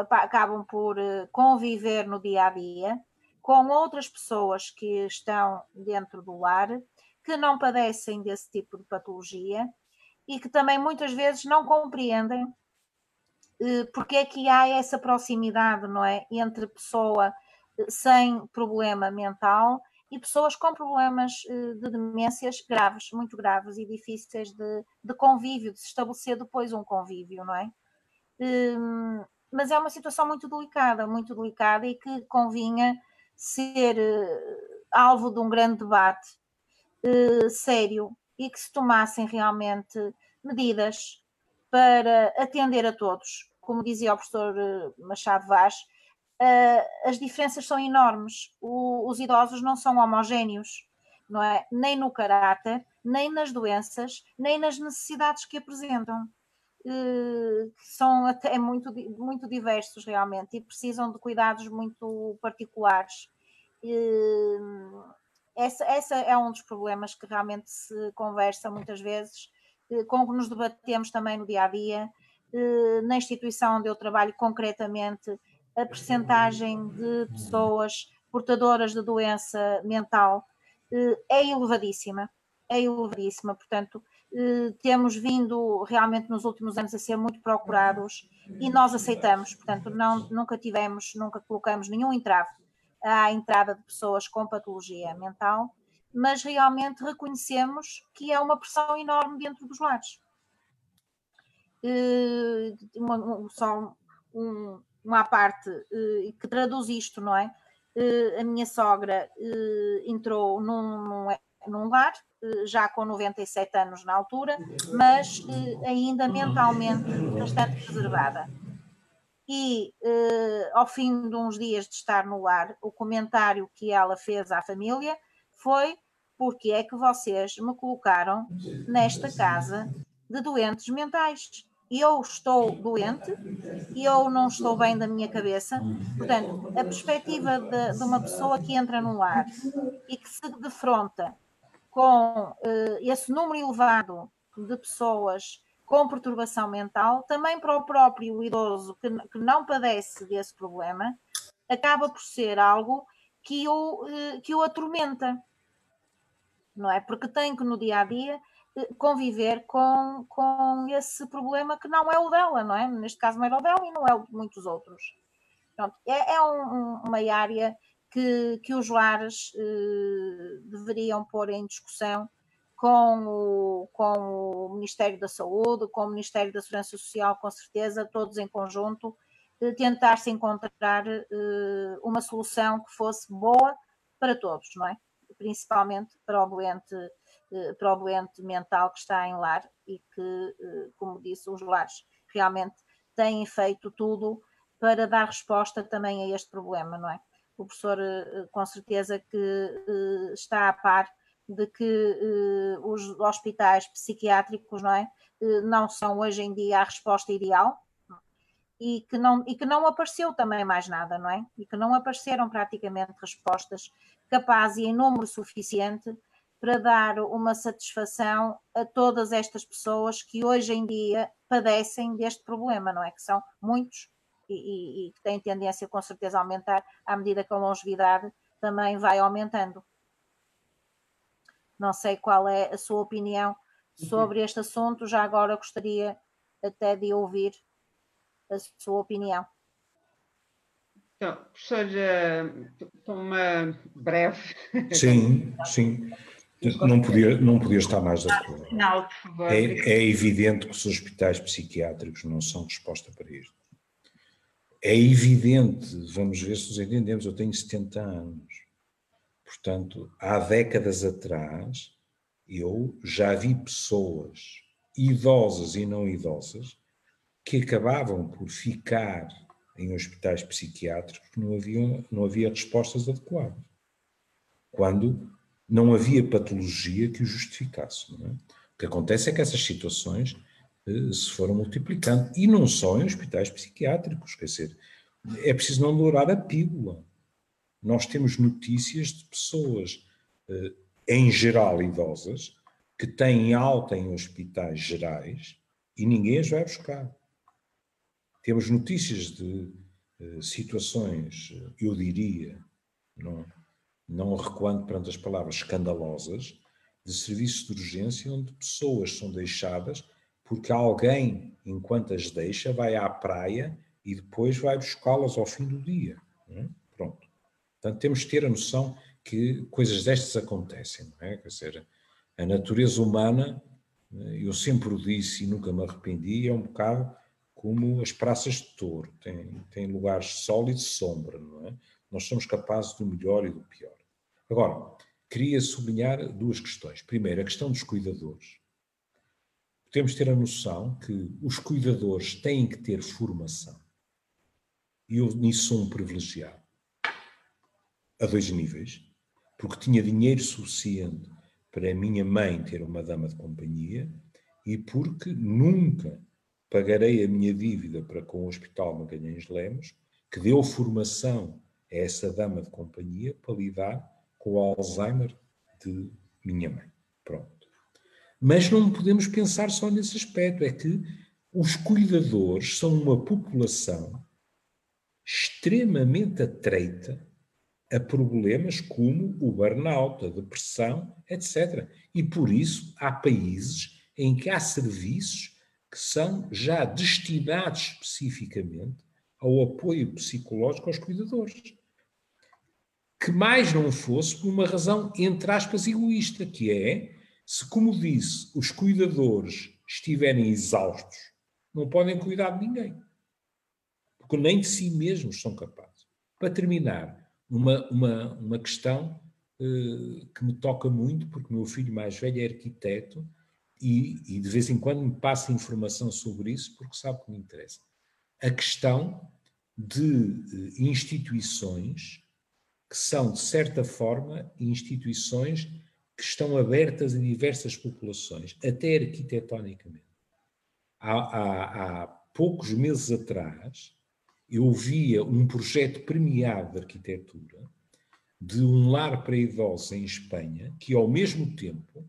acabam 0.10 0.66
por 0.66 0.98
eh, 0.98 1.28
conviver 1.32 2.08
no 2.08 2.20
dia 2.20 2.48
a 2.48 2.50
dia 2.50 3.00
com 3.42 3.68
outras 3.68 4.08
pessoas 4.08 4.70
que 4.70 5.06
estão 5.06 5.62
dentro 5.74 6.22
do 6.22 6.40
lar, 6.40 6.70
que 7.24 7.36
não 7.36 7.58
padecem 7.58 8.22
desse 8.22 8.50
tipo 8.50 8.78
de 8.78 8.84
patologia 8.86 9.68
e 10.28 10.40
que 10.40 10.48
também 10.48 10.80
muitas 10.80 11.12
vezes 11.12 11.44
não 11.44 11.66
compreendem 11.66 12.44
eh, 12.44 12.54
porque 13.94 14.16
é 14.18 14.26
que 14.26 14.48
há 14.50 14.68
essa 14.68 14.98
proximidade, 14.98 15.88
não 15.88 16.04
é, 16.04 16.26
entre 16.32 16.68
pessoa 16.68 17.34
sem 17.90 18.46
problema 18.48 19.10
mental 19.10 19.82
e 20.12 20.20
pessoas 20.20 20.56
com 20.56 20.74
problemas 20.74 21.32
eh, 21.50 21.74
de 21.74 21.90
demências 21.90 22.64
graves, 22.70 23.10
muito 23.12 23.36
graves 23.36 23.78
e 23.78 23.86
difíceis 23.86 24.52
de, 24.52 24.86
de 25.04 25.14
convívio, 25.16 25.74
de 25.74 25.80
se 25.80 25.88
estabelecer 25.88 26.38
depois 26.38 26.72
um 26.72 26.84
convívio, 26.84 27.44
não 27.44 27.56
é? 27.56 27.68
Hum, 28.40 29.24
mas 29.52 29.72
é 29.72 29.80
uma 29.80 29.90
situação 29.90 30.28
muito 30.28 30.48
delicada, 30.48 31.08
muito 31.08 31.36
delicada 31.36 31.88
e 31.88 31.96
que 31.96 32.22
convinha 32.26 32.96
ser 33.36 33.98
eh, 33.98 34.58
alvo 34.92 35.32
de 35.32 35.40
um 35.40 35.50
grande 35.50 35.80
debate 35.80 36.38
eh, 37.04 37.50
sério 37.50 38.16
e 38.38 38.50
que 38.52 38.60
se 38.60 38.72
tomassem 38.72 39.26
realmente 39.26 39.98
medidas 40.44 41.23
para 41.74 42.28
atender 42.38 42.86
a 42.86 42.94
todos. 42.94 43.50
Como 43.60 43.84
dizia 43.84 44.14
o 44.14 44.16
professor 44.16 44.54
Machado 45.00 45.48
Vaz, 45.48 45.74
uh, 46.40 47.10
as 47.10 47.18
diferenças 47.18 47.66
são 47.66 47.80
enormes. 47.80 48.56
Os 48.62 49.20
idosos 49.20 49.60
não 49.64 49.76
são 49.76 49.98
homogéneos, 49.98 50.88
não 51.28 51.42
é? 51.42 51.66
Nem 51.72 51.96
no 51.96 52.12
caráter, 52.12 52.86
nem 53.04 53.34
nas 53.34 53.52
doenças, 53.52 54.24
nem 54.38 54.60
nas 54.60 54.78
necessidades 54.78 55.46
que 55.46 55.58
apresentam. 55.58 56.28
Que 56.84 57.72
são 57.80 58.28
até 58.28 58.60
muito, 58.60 58.94
muito 59.18 59.50
diversos 59.50 60.06
realmente 60.06 60.58
e 60.58 60.62
precisam 60.62 61.12
de 61.12 61.18
cuidados 61.18 61.68
muito 61.70 62.38
particulares. 62.40 63.30
Essa, 65.56 65.86
essa 65.86 66.16
é 66.18 66.38
um 66.38 66.52
dos 66.52 66.62
problemas 66.62 67.16
que 67.16 67.26
realmente 67.26 67.72
se 67.72 68.12
conversa 68.12 68.70
muitas 68.70 69.02
vezes 69.02 69.50
com 70.08 70.26
que 70.26 70.34
nos 70.34 70.50
debatemos 70.50 71.12
também 71.12 71.38
no 71.38 71.46
dia 71.46 71.64
a 71.64 71.68
dia. 71.68 72.10
Na 73.04 73.18
instituição 73.18 73.78
onde 73.78 73.90
eu 73.90 73.96
trabalho 73.96 74.34
concretamente, 74.38 75.32
a 75.76 75.86
percentagem 75.86 76.88
de 76.90 77.28
pessoas 77.32 78.12
portadoras 78.32 78.94
de 78.94 79.02
doença 79.02 79.82
mental 79.84 80.46
é 81.30 81.48
elevadíssima, 81.48 82.30
é 82.70 82.80
elevadíssima, 82.82 83.56
portanto, 83.56 84.04
temos 84.82 85.16
vindo 85.16 85.84
realmente 85.84 86.30
nos 86.30 86.46
últimos 86.46 86.78
anos 86.78 86.94
a 86.94 87.00
ser 87.00 87.16
muito 87.16 87.40
procurados 87.42 88.28
e 88.60 88.70
nós 88.70 88.94
aceitamos, 88.94 89.54
portanto, 89.56 89.90
não, 89.90 90.28
nunca 90.30 90.58
tivemos, 90.58 91.12
nunca 91.16 91.40
colocamos 91.40 91.88
nenhum 91.88 92.12
entrave 92.12 92.50
à 93.04 93.32
entrada 93.32 93.76
de 93.76 93.84
pessoas 93.84 94.28
com 94.28 94.48
patologia 94.48 95.14
mental, 95.16 95.76
mas 96.14 96.44
realmente 96.44 97.04
reconhecemos 97.04 98.06
que 98.14 98.32
é 98.32 98.40
uma 98.40 98.58
pressão 98.58 98.98
enorme 98.98 99.40
dentro 99.40 99.68
dos 99.68 99.80
lares. 99.80 100.20
Uma, 102.96 103.50
só 103.50 103.94
um, 104.34 104.82
uma 105.04 105.24
parte 105.24 105.70
que 106.40 106.48
traduz 106.48 106.88
isto, 106.88 107.20
não 107.20 107.36
é? 107.36 107.54
A 108.40 108.44
minha 108.44 108.66
sogra 108.66 109.30
entrou 110.06 110.62
num, 110.62 110.98
num, 111.04 111.28
num 111.68 111.90
lar 111.90 112.14
eh, 112.44 112.66
já 112.66 112.90
com 112.90 113.06
97 113.06 113.78
anos 113.78 114.04
na 114.04 114.14
altura, 114.14 114.58
mas 114.94 115.42
eh, 115.48 115.88
ainda 115.88 116.28
mentalmente 116.28 117.10
bastante 117.40 117.86
preservada. 117.86 118.50
E 119.48 119.94
eh, 120.04 120.72
ao 120.74 120.86
fim 120.86 121.30
de 121.30 121.36
uns 121.36 121.58
dias 121.58 121.88
de 121.88 121.96
estar 121.96 122.26
no 122.26 122.42
lar, 122.42 122.76
o 122.82 122.92
comentário 122.92 123.70
que 123.76 123.92
ela 123.92 124.18
fez 124.18 124.52
à 124.52 124.62
família 124.62 125.18
foi: 125.64 125.98
porque 126.38 126.72
é 126.72 126.84
que 126.84 126.96
vocês 126.96 127.56
me 127.58 127.74
colocaram 127.76 128.48
nesta 128.88 129.34
casa 129.34 129.90
de 130.30 130.42
doentes 130.42 130.88
mentais? 130.90 131.66
Eu 131.90 132.22
estou 132.22 132.72
doente, 132.72 133.32
eu 133.96 134.30
não 134.30 134.48
estou 134.48 134.76
bem 134.76 134.98
da 134.98 135.08
minha 135.08 135.30
cabeça. 135.30 135.80
Portanto, 136.18 136.74
a 136.78 136.84
perspectiva 136.84 137.60
de, 137.60 137.98
de 137.98 138.04
uma 138.04 138.20
pessoa 138.20 138.60
que 138.60 138.76
entra 138.76 139.00
num 139.00 139.18
lar 139.18 139.46
e 140.10 140.18
que 140.18 140.28
se 140.28 140.42
defronta 140.60 141.36
com 141.92 142.50
uh, 142.50 142.98
esse 143.00 143.32
número 143.32 143.68
elevado 143.68 144.30
de 144.58 144.76
pessoas 144.78 145.62
com 145.86 146.08
perturbação 146.08 146.68
mental, 146.68 147.24
também 147.24 147.60
para 147.60 147.78
o 147.78 147.86
próprio 147.86 148.44
idoso 148.44 148.98
que, 149.00 149.10
que 149.28 149.38
não 149.38 149.66
padece 149.66 150.26
desse 150.26 150.56
problema, 150.56 151.16
acaba 151.70 152.10
por 152.10 152.22
ser 152.22 152.58
algo 152.58 153.06
que 153.44 153.68
o, 153.68 154.06
uh, 154.06 154.42
que 154.42 154.56
o 154.56 154.64
atormenta, 154.64 155.38
não 156.76 156.92
é? 156.92 157.00
Porque 157.00 157.28
tem 157.28 157.56
que 157.56 157.64
no 157.64 157.78
dia 157.78 158.00
a 158.00 158.04
dia 158.04 158.40
uh, 158.76 158.96
conviver 158.96 159.66
com, 159.66 160.26
com 160.30 160.88
esse 160.90 161.28
problema 161.28 161.78
que 161.78 161.88
não 161.88 162.12
é 162.12 162.20
o 162.20 162.30
dela, 162.30 162.64
não 162.64 162.76
é? 162.76 162.88
Neste 162.88 163.18
caso 163.18 163.38
não 163.38 163.46
era 163.46 163.58
o 163.58 163.62
dela 163.62 163.86
e 163.86 163.92
não 163.92 164.08
é 164.08 164.14
o 164.14 164.26
de 164.26 164.34
muitos 164.34 164.66
outros. 164.66 165.02
Pronto, 165.76 165.96
é, 166.08 166.36
é 166.36 166.42
um, 166.42 167.02
uma 167.04 167.34
área 167.34 167.76
que, 168.12 168.60
que 168.64 168.76
os 168.76 168.90
lares 168.90 169.52
eh, 169.58 170.60
deveriam 170.66 171.26
pôr 171.26 171.50
em 171.50 171.66
discussão 171.66 172.30
com 172.76 173.26
o, 173.26 173.90
com 173.92 174.68
o 174.68 174.74
Ministério 174.76 175.20
da 175.20 175.28
Saúde, 175.28 175.88
com 175.92 176.06
o 176.06 176.10
Ministério 176.10 176.54
da 176.54 176.62
Segurança 176.62 176.92
Social, 176.92 177.36
com 177.38 177.50
certeza, 177.50 178.06
todos 178.06 178.38
em 178.38 178.48
conjunto, 178.48 179.18
tentar-se 179.78 180.30
encontrar 180.30 181.08
eh, 181.08 181.98
uma 182.04 182.22
solução 182.22 182.84
que 182.84 182.92
fosse 182.92 183.32
boa 183.34 183.76
para 184.20 184.36
todos, 184.36 184.70
não 184.76 184.88
é? 184.88 184.96
Principalmente 185.44 186.18
para 186.26 186.42
o 186.42 186.46
doente, 186.48 186.96
eh, 187.52 187.74
para 187.74 187.94
o 187.94 187.96
doente 187.98 188.42
mental 188.42 188.92
que 188.94 189.00
está 189.00 189.28
em 189.28 189.36
lar 189.36 189.62
e 189.86 190.00
que, 190.00 190.56
eh, 190.58 190.90
como 190.96 191.22
disse, 191.22 191.50
os 191.50 191.62
lares 191.62 192.06
realmente 192.34 192.76
têm 193.14 193.46
feito 193.46 193.92
tudo 193.92 194.42
para 194.80 195.06
dar 195.06 195.26
resposta 195.26 195.84
também 195.84 196.24
a 196.24 196.34
este 196.34 196.50
problema, 196.50 196.98
não 196.98 197.10
é? 197.10 197.20
o 197.58 197.66
professor 197.66 198.00
eh, 198.00 198.48
com 198.54 198.66
certeza 198.66 199.20
que 199.20 200.32
está 200.34 200.70
a 200.70 200.74
par 200.74 201.10
de 201.48 201.68
que 201.68 202.18
os 202.82 203.20
hospitais 203.20 203.86
psiquiátricos 203.88 204.82
não, 204.82 204.94
é? 204.94 205.08
não 205.66 205.90
são 205.90 206.20
hoje 206.20 206.42
em 206.42 206.54
dia 206.54 206.80
a 206.80 206.86
resposta 206.86 207.34
ideal 207.34 207.78
e 208.80 209.02
que, 209.10 209.18
não, 209.18 209.44
e 209.48 209.56
que 209.56 209.66
não 209.66 209.86
apareceu 209.86 210.34
também 210.34 210.66
mais 210.66 210.88
nada, 210.88 211.18
não 211.18 211.30
é? 211.30 211.46
E 211.58 211.66
que 211.66 211.78
não 211.78 211.94
apareceram 211.94 212.50
praticamente 212.50 213.14
respostas 213.20 213.92
capazes 214.30 214.78
e 214.78 214.86
em 214.86 214.94
número 214.94 215.28
suficiente 215.28 216.16
para 216.60 216.80
dar 216.80 217.20
uma 217.20 217.54
satisfação 217.54 218.58
a 218.74 218.86
todas 218.86 219.32
estas 219.32 219.66
pessoas 219.66 220.24
que 220.24 220.46
hoje 220.46 220.74
em 220.74 220.86
dia 220.86 221.30
padecem 221.50 222.16
deste 222.16 222.44
problema, 222.44 222.94
não 222.94 223.04
é? 223.04 223.12
Que 223.12 223.22
são 223.22 223.42
muitos 223.62 224.10
e, 224.50 225.08
e, 225.08 225.12
que 225.12 225.22
tem 225.22 225.40
tendência 225.40 225.88
com 225.88 226.02
certeza 226.02 226.38
a 226.38 226.42
aumentar 226.42 226.84
à 227.06 227.18
medida 227.18 227.44
que 227.44 227.54
a 227.54 227.58
longevidade 227.58 228.32
também 228.60 228.98
vai 228.98 229.20
aumentando. 229.20 229.84
Não 231.78 231.92
sei 231.92 232.16
qual 232.18 232.48
é 232.48 232.74
a 232.74 232.78
sua 232.78 233.02
opinião 233.02 233.56
sobre 233.96 234.42
este 234.42 234.60
assunto, 234.60 235.06
já 235.06 235.22
agora 235.22 235.56
gostaria 235.56 236.18
até 236.64 236.96
de 236.96 237.14
ouvir 237.14 237.54
a 238.50 238.58
sua 238.78 239.00
opinião. 239.00 239.46
Então, 241.18 241.36
professor, 241.36 241.86
uma 243.08 243.80
breve. 243.96 244.56
Sim, 244.92 245.56
sim. 245.66 246.12
Não 246.82 247.02
podia, 247.02 247.40
não 247.40 247.60
podia 247.60 247.78
estar 247.78 248.02
mais 248.02 248.22
de 248.22 248.32
acordo. 248.32 248.66
É, 249.50 249.64
é 249.92 250.04
evidente 250.04 250.66
que 250.66 250.72
os 250.72 250.86
hospitais 250.86 251.40
psiquiátricos 251.40 252.24
não 252.24 252.40
são 252.40 252.64
resposta 252.64 253.12
para 253.12 253.30
isto 253.32 253.54
é 254.84 254.98
evidente, 254.98 255.96
vamos 256.12 256.42
ver 256.42 256.58
se 256.58 256.68
nos 256.68 256.80
entendemos, 256.80 257.26
eu 257.26 257.34
tenho 257.34 257.54
70 257.54 258.02
anos. 258.02 258.54
Portanto, 259.46 260.12
há 260.20 260.38
décadas 260.40 261.06
atrás, 261.06 261.94
eu 262.46 263.00
já 263.02 263.34
vi 263.34 263.56
pessoas, 263.56 264.62
idosas 264.98 265.76
e 265.76 265.86
não 265.86 266.06
idosas, 266.06 266.78
que 267.46 267.58
acabavam 267.58 268.28
por 268.28 268.50
ficar 268.50 269.28
em 269.78 269.94
hospitais 269.94 270.44
psiquiátricos 270.44 271.20
porque 271.20 271.40
não 271.40 271.56
havia, 271.56 272.06
não 272.12 272.26
havia 272.26 272.50
respostas 272.50 273.10
adequadas. 273.10 273.58
Quando 274.72 275.30
não 275.68 275.94
havia 275.94 276.28
patologia 276.28 277.10
que 277.10 277.24
o 277.24 277.26
justificasse. 277.26 278.14
É? 278.14 278.28
O 278.28 278.78
que 278.78 278.86
acontece 278.86 279.30
é 279.30 279.34
que 279.34 279.42
essas 279.42 279.64
situações 279.64 280.36
eh, 280.88 281.14
se 281.14 281.32
foram 281.32 281.56
multiplicando. 281.56 282.32
E 282.36 282.48
não 282.48 282.68
só 282.68 283.00
em 283.00 283.06
hospitais 283.06 283.50
psiquiátricos, 283.50 284.36
quer 284.36 284.46
dizer, 284.46 284.78
é 285.44 285.54
preciso 285.54 285.82
não 285.82 285.96
dourar 285.96 286.30
a 286.30 286.36
pílula. 286.36 287.04
Nós 287.82 288.06
temos 288.06 288.38
notícias 288.38 289.08
de 289.10 289.26
pessoas, 289.26 290.06
eh, 290.50 290.74
em 291.08 291.32
geral 291.32 291.82
idosas, 291.82 292.56
que 292.98 293.08
têm 293.08 293.54
alta 293.54 293.98
em 293.98 294.14
hospitais 294.14 294.80
gerais 294.80 295.58
e 295.98 296.06
ninguém 296.06 296.40
as 296.40 296.50
vai 296.50 296.64
buscar. 296.64 297.14
Temos 298.44 298.70
notícias 298.70 299.32
de 299.32 299.72
eh, 300.20 300.42
situações, 300.42 301.54
eu 301.80 301.96
diria, 301.96 302.60
não, 303.16 303.46
não 304.08 304.36
recuando 304.36 304.86
perante 304.86 305.10
as 305.10 305.18
palavras 305.18 305.56
escandalosas, 305.56 306.60
de 307.06 307.14
serviços 307.14 307.68
de 307.68 307.74
urgência 307.74 308.32
onde 308.32 308.54
pessoas 308.54 309.18
são 309.18 309.32
deixadas 309.32 310.04
porque 310.44 310.72
alguém, 310.72 311.58
enquanto 311.66 312.14
as 312.14 312.30
deixa, 312.30 312.74
vai 312.74 312.96
à 312.96 313.10
praia 313.10 313.78
e 314.06 314.16
depois 314.16 314.58
vai 314.58 314.78
buscá-las 314.78 315.38
ao 315.38 315.46
fim 315.46 315.66
do 315.66 315.80
dia. 315.80 316.18
É? 316.50 316.68
Pronto. 316.96 317.28
Portanto, 317.82 318.00
temos 318.00 318.20
de 318.20 318.28
ter 318.28 318.46
a 318.46 318.50
noção 318.50 318.98
que 319.24 319.66
coisas 319.72 320.04
destas 320.04 320.36
acontecem, 320.36 321.06
não 321.06 321.28
é? 321.28 321.38
Quer 321.38 321.48
dizer, 321.48 321.88
a 322.38 322.46
natureza 322.46 323.02
humana, 323.02 323.62
eu 324.12 324.54
sempre 324.54 324.94
o 324.94 324.98
disse 324.98 325.44
e 325.44 325.48
nunca 325.48 325.72
me 325.72 325.84
arrependi, 325.84 326.48
é 326.48 326.54
um 326.54 326.62
bocado 326.62 327.16
como 327.64 328.02
as 328.02 328.12
praças 328.12 328.56
de 328.56 328.76
touro, 328.76 329.10
tem, 329.24 329.50
tem 329.72 329.88
lugares 329.88 330.26
sol 330.44 330.70
e 330.70 330.74
de 330.74 330.82
sombra, 330.82 331.40
não 331.40 331.66
é? 331.66 331.74
Nós 332.12 332.26
somos 332.26 332.46
capazes 332.46 332.94
do 332.98 333.06
melhor 333.06 333.48
e 333.48 333.52
do 333.52 333.62
pior. 333.62 333.96
Agora, 334.50 334.94
queria 335.30 335.62
sublinhar 335.62 336.28
duas 336.28 336.60
questões. 336.60 337.02
Primeiro, 337.02 337.40
a 337.40 337.46
questão 337.46 337.72
dos 337.72 337.82
cuidadores 337.82 338.60
de 339.94 340.18
ter 340.18 340.30
a 340.30 340.36
noção 340.36 341.00
que 341.00 341.32
os 341.42 341.58
cuidadores 341.58 342.36
têm 342.36 342.68
que 342.68 342.76
ter 342.76 343.02
formação. 343.02 343.80
E 345.08 345.20
eu 345.20 345.34
nisso 345.34 345.68
sou 345.68 345.84
um 345.84 345.90
privilegiado. 345.90 346.62
A 348.20 348.26
dois 348.26 348.50
níveis. 348.50 349.02
Porque 349.58 349.80
tinha 349.80 350.04
dinheiro 350.04 350.44
suficiente 350.44 351.30
para 351.72 351.90
a 351.90 351.96
minha 351.96 352.26
mãe 352.26 352.62
ter 352.62 352.82
uma 352.82 353.02
dama 353.02 353.30
de 353.30 353.38
companhia 353.38 354.12
e 354.66 354.78
porque 354.78 355.32
nunca 355.32 356.22
pagarei 356.74 357.24
a 357.24 357.28
minha 357.28 357.54
dívida 357.54 358.02
para 358.02 358.24
com 358.24 358.46
o 358.46 358.48
Hospital 358.48 358.98
Magalhães 358.98 359.48
Lemos, 359.48 359.94
que 360.32 360.40
deu 360.40 360.64
formação 360.64 361.62
a 361.92 361.96
essa 361.96 362.34
dama 362.34 362.64
de 362.64 362.72
companhia 362.72 363.38
para 363.40 363.54
lidar 363.54 364.04
com 364.40 364.54
o 364.54 364.58
Alzheimer 364.58 365.38
de 365.86 366.10
minha 366.44 366.72
mãe. 366.72 366.92
Pronto. 367.24 367.68
Mas 368.42 368.72
não 368.72 368.92
podemos 368.92 369.28
pensar 369.28 369.70
só 369.70 369.92
nesse 369.92 370.18
aspecto, 370.18 370.64
é 370.64 370.72
que 370.72 371.00
os 371.54 371.76
cuidadores 371.76 372.80
são 372.80 372.92
uma 373.00 373.24
população 373.24 374.26
extremamente 375.24 376.42
atreita 376.42 377.24
a 377.92 378.00
problemas 378.00 378.82
como 378.82 379.38
o 379.40 379.52
burnout, 379.52 380.26
a 380.26 380.30
depressão, 380.30 381.16
etc. 381.30 381.88
E 382.16 382.24
por 382.24 382.52
isso 382.52 382.96
há 382.98 383.12
países 383.12 384.02
em 384.18 384.36
que 384.36 384.50
há 384.50 384.60
serviços 384.60 385.53
que 385.94 386.00
são 386.00 386.48
já 386.52 386.86
destinados 386.86 387.82
especificamente 387.82 389.06
ao 389.40 389.62
apoio 389.62 390.12
psicológico 390.16 390.90
aos 390.90 390.98
cuidadores. 390.98 391.76
Que 393.24 393.32
mais 393.32 393.72
não 393.76 393.92
fosse 393.92 394.36
por 394.42 394.50
uma 394.50 394.66
razão, 394.66 395.14
entre 395.16 395.52
aspas, 395.52 395.86
egoísta, 395.86 396.48
que 396.48 396.72
é, 396.72 397.16
se, 397.46 397.70
como 397.70 397.92
disse, 397.92 398.52
os 398.58 398.72
cuidadores 398.72 399.70
estiverem 399.88 400.50
exaustos, 400.50 401.16
não 401.72 401.88
podem 401.88 402.18
cuidar 402.18 402.58
de 402.58 402.66
ninguém. 402.66 403.00
Porque 404.18 404.36
nem 404.36 404.62
de 404.62 404.66
si 404.66 404.90
mesmos 404.90 405.42
são 405.42 405.56
capazes. 405.56 406.08
Para 406.40 406.50
terminar, 406.50 407.32
uma, 407.48 407.88
uma, 407.92 408.34
uma 408.40 408.58
questão 408.60 409.22
uh, 409.60 410.26
que 410.34 410.44
me 410.44 410.54
toca 410.54 410.90
muito, 410.90 411.28
porque 411.28 411.54
meu 411.54 411.66
filho 411.66 411.94
mais 411.94 412.18
velho 412.18 412.42
é 412.42 412.46
arquiteto 412.46 413.24
e, 413.84 414.38
e, 414.38 414.40
de 414.40 414.50
vez 414.50 414.70
em 414.70 414.80
quando 414.80 415.02
me 415.02 415.20
passa 415.20 415.52
informação 415.52 416.10
sobre 416.10 416.52
isso, 416.52 416.76
porque 416.78 416.96
sabe 416.96 417.24
que 417.24 417.32
me 417.32 417.38
interessa. 417.38 417.80
A 418.42 418.50
questão 418.50 419.30
de 419.78 420.02
uh, 420.02 420.82
instituições 420.82 422.24
que 422.90 422.98
são, 422.98 423.32
de 423.32 423.40
certa 423.40 423.84
forma, 423.84 424.52
instituições 424.60 425.66
que 426.16 426.24
estão 426.24 426.58
abertas 426.58 427.14
a 427.14 427.20
diversas 427.20 427.76
populações, 427.76 428.56
até 428.64 428.98
arquitetonicamente. 428.98 430.06
Há, 431.00 431.12
há, 431.12 432.04
há 432.04 432.08
poucos 432.34 432.72
meses 432.72 433.12
atrás, 433.12 433.96
eu 434.48 434.72
via 434.72 435.24
um 435.24 435.46
projeto 435.48 436.06
premiado 436.06 436.74
de 436.74 436.80
arquitetura 436.80 437.70
de 438.40 438.62
um 438.62 438.90
lar 438.90 439.24
para 439.24 439.36
idosos 439.38 439.92
em 439.92 440.04
Espanha, 440.04 440.76
que 440.80 440.94
ao 440.94 441.08
mesmo 441.08 441.56
tempo 441.56 442.08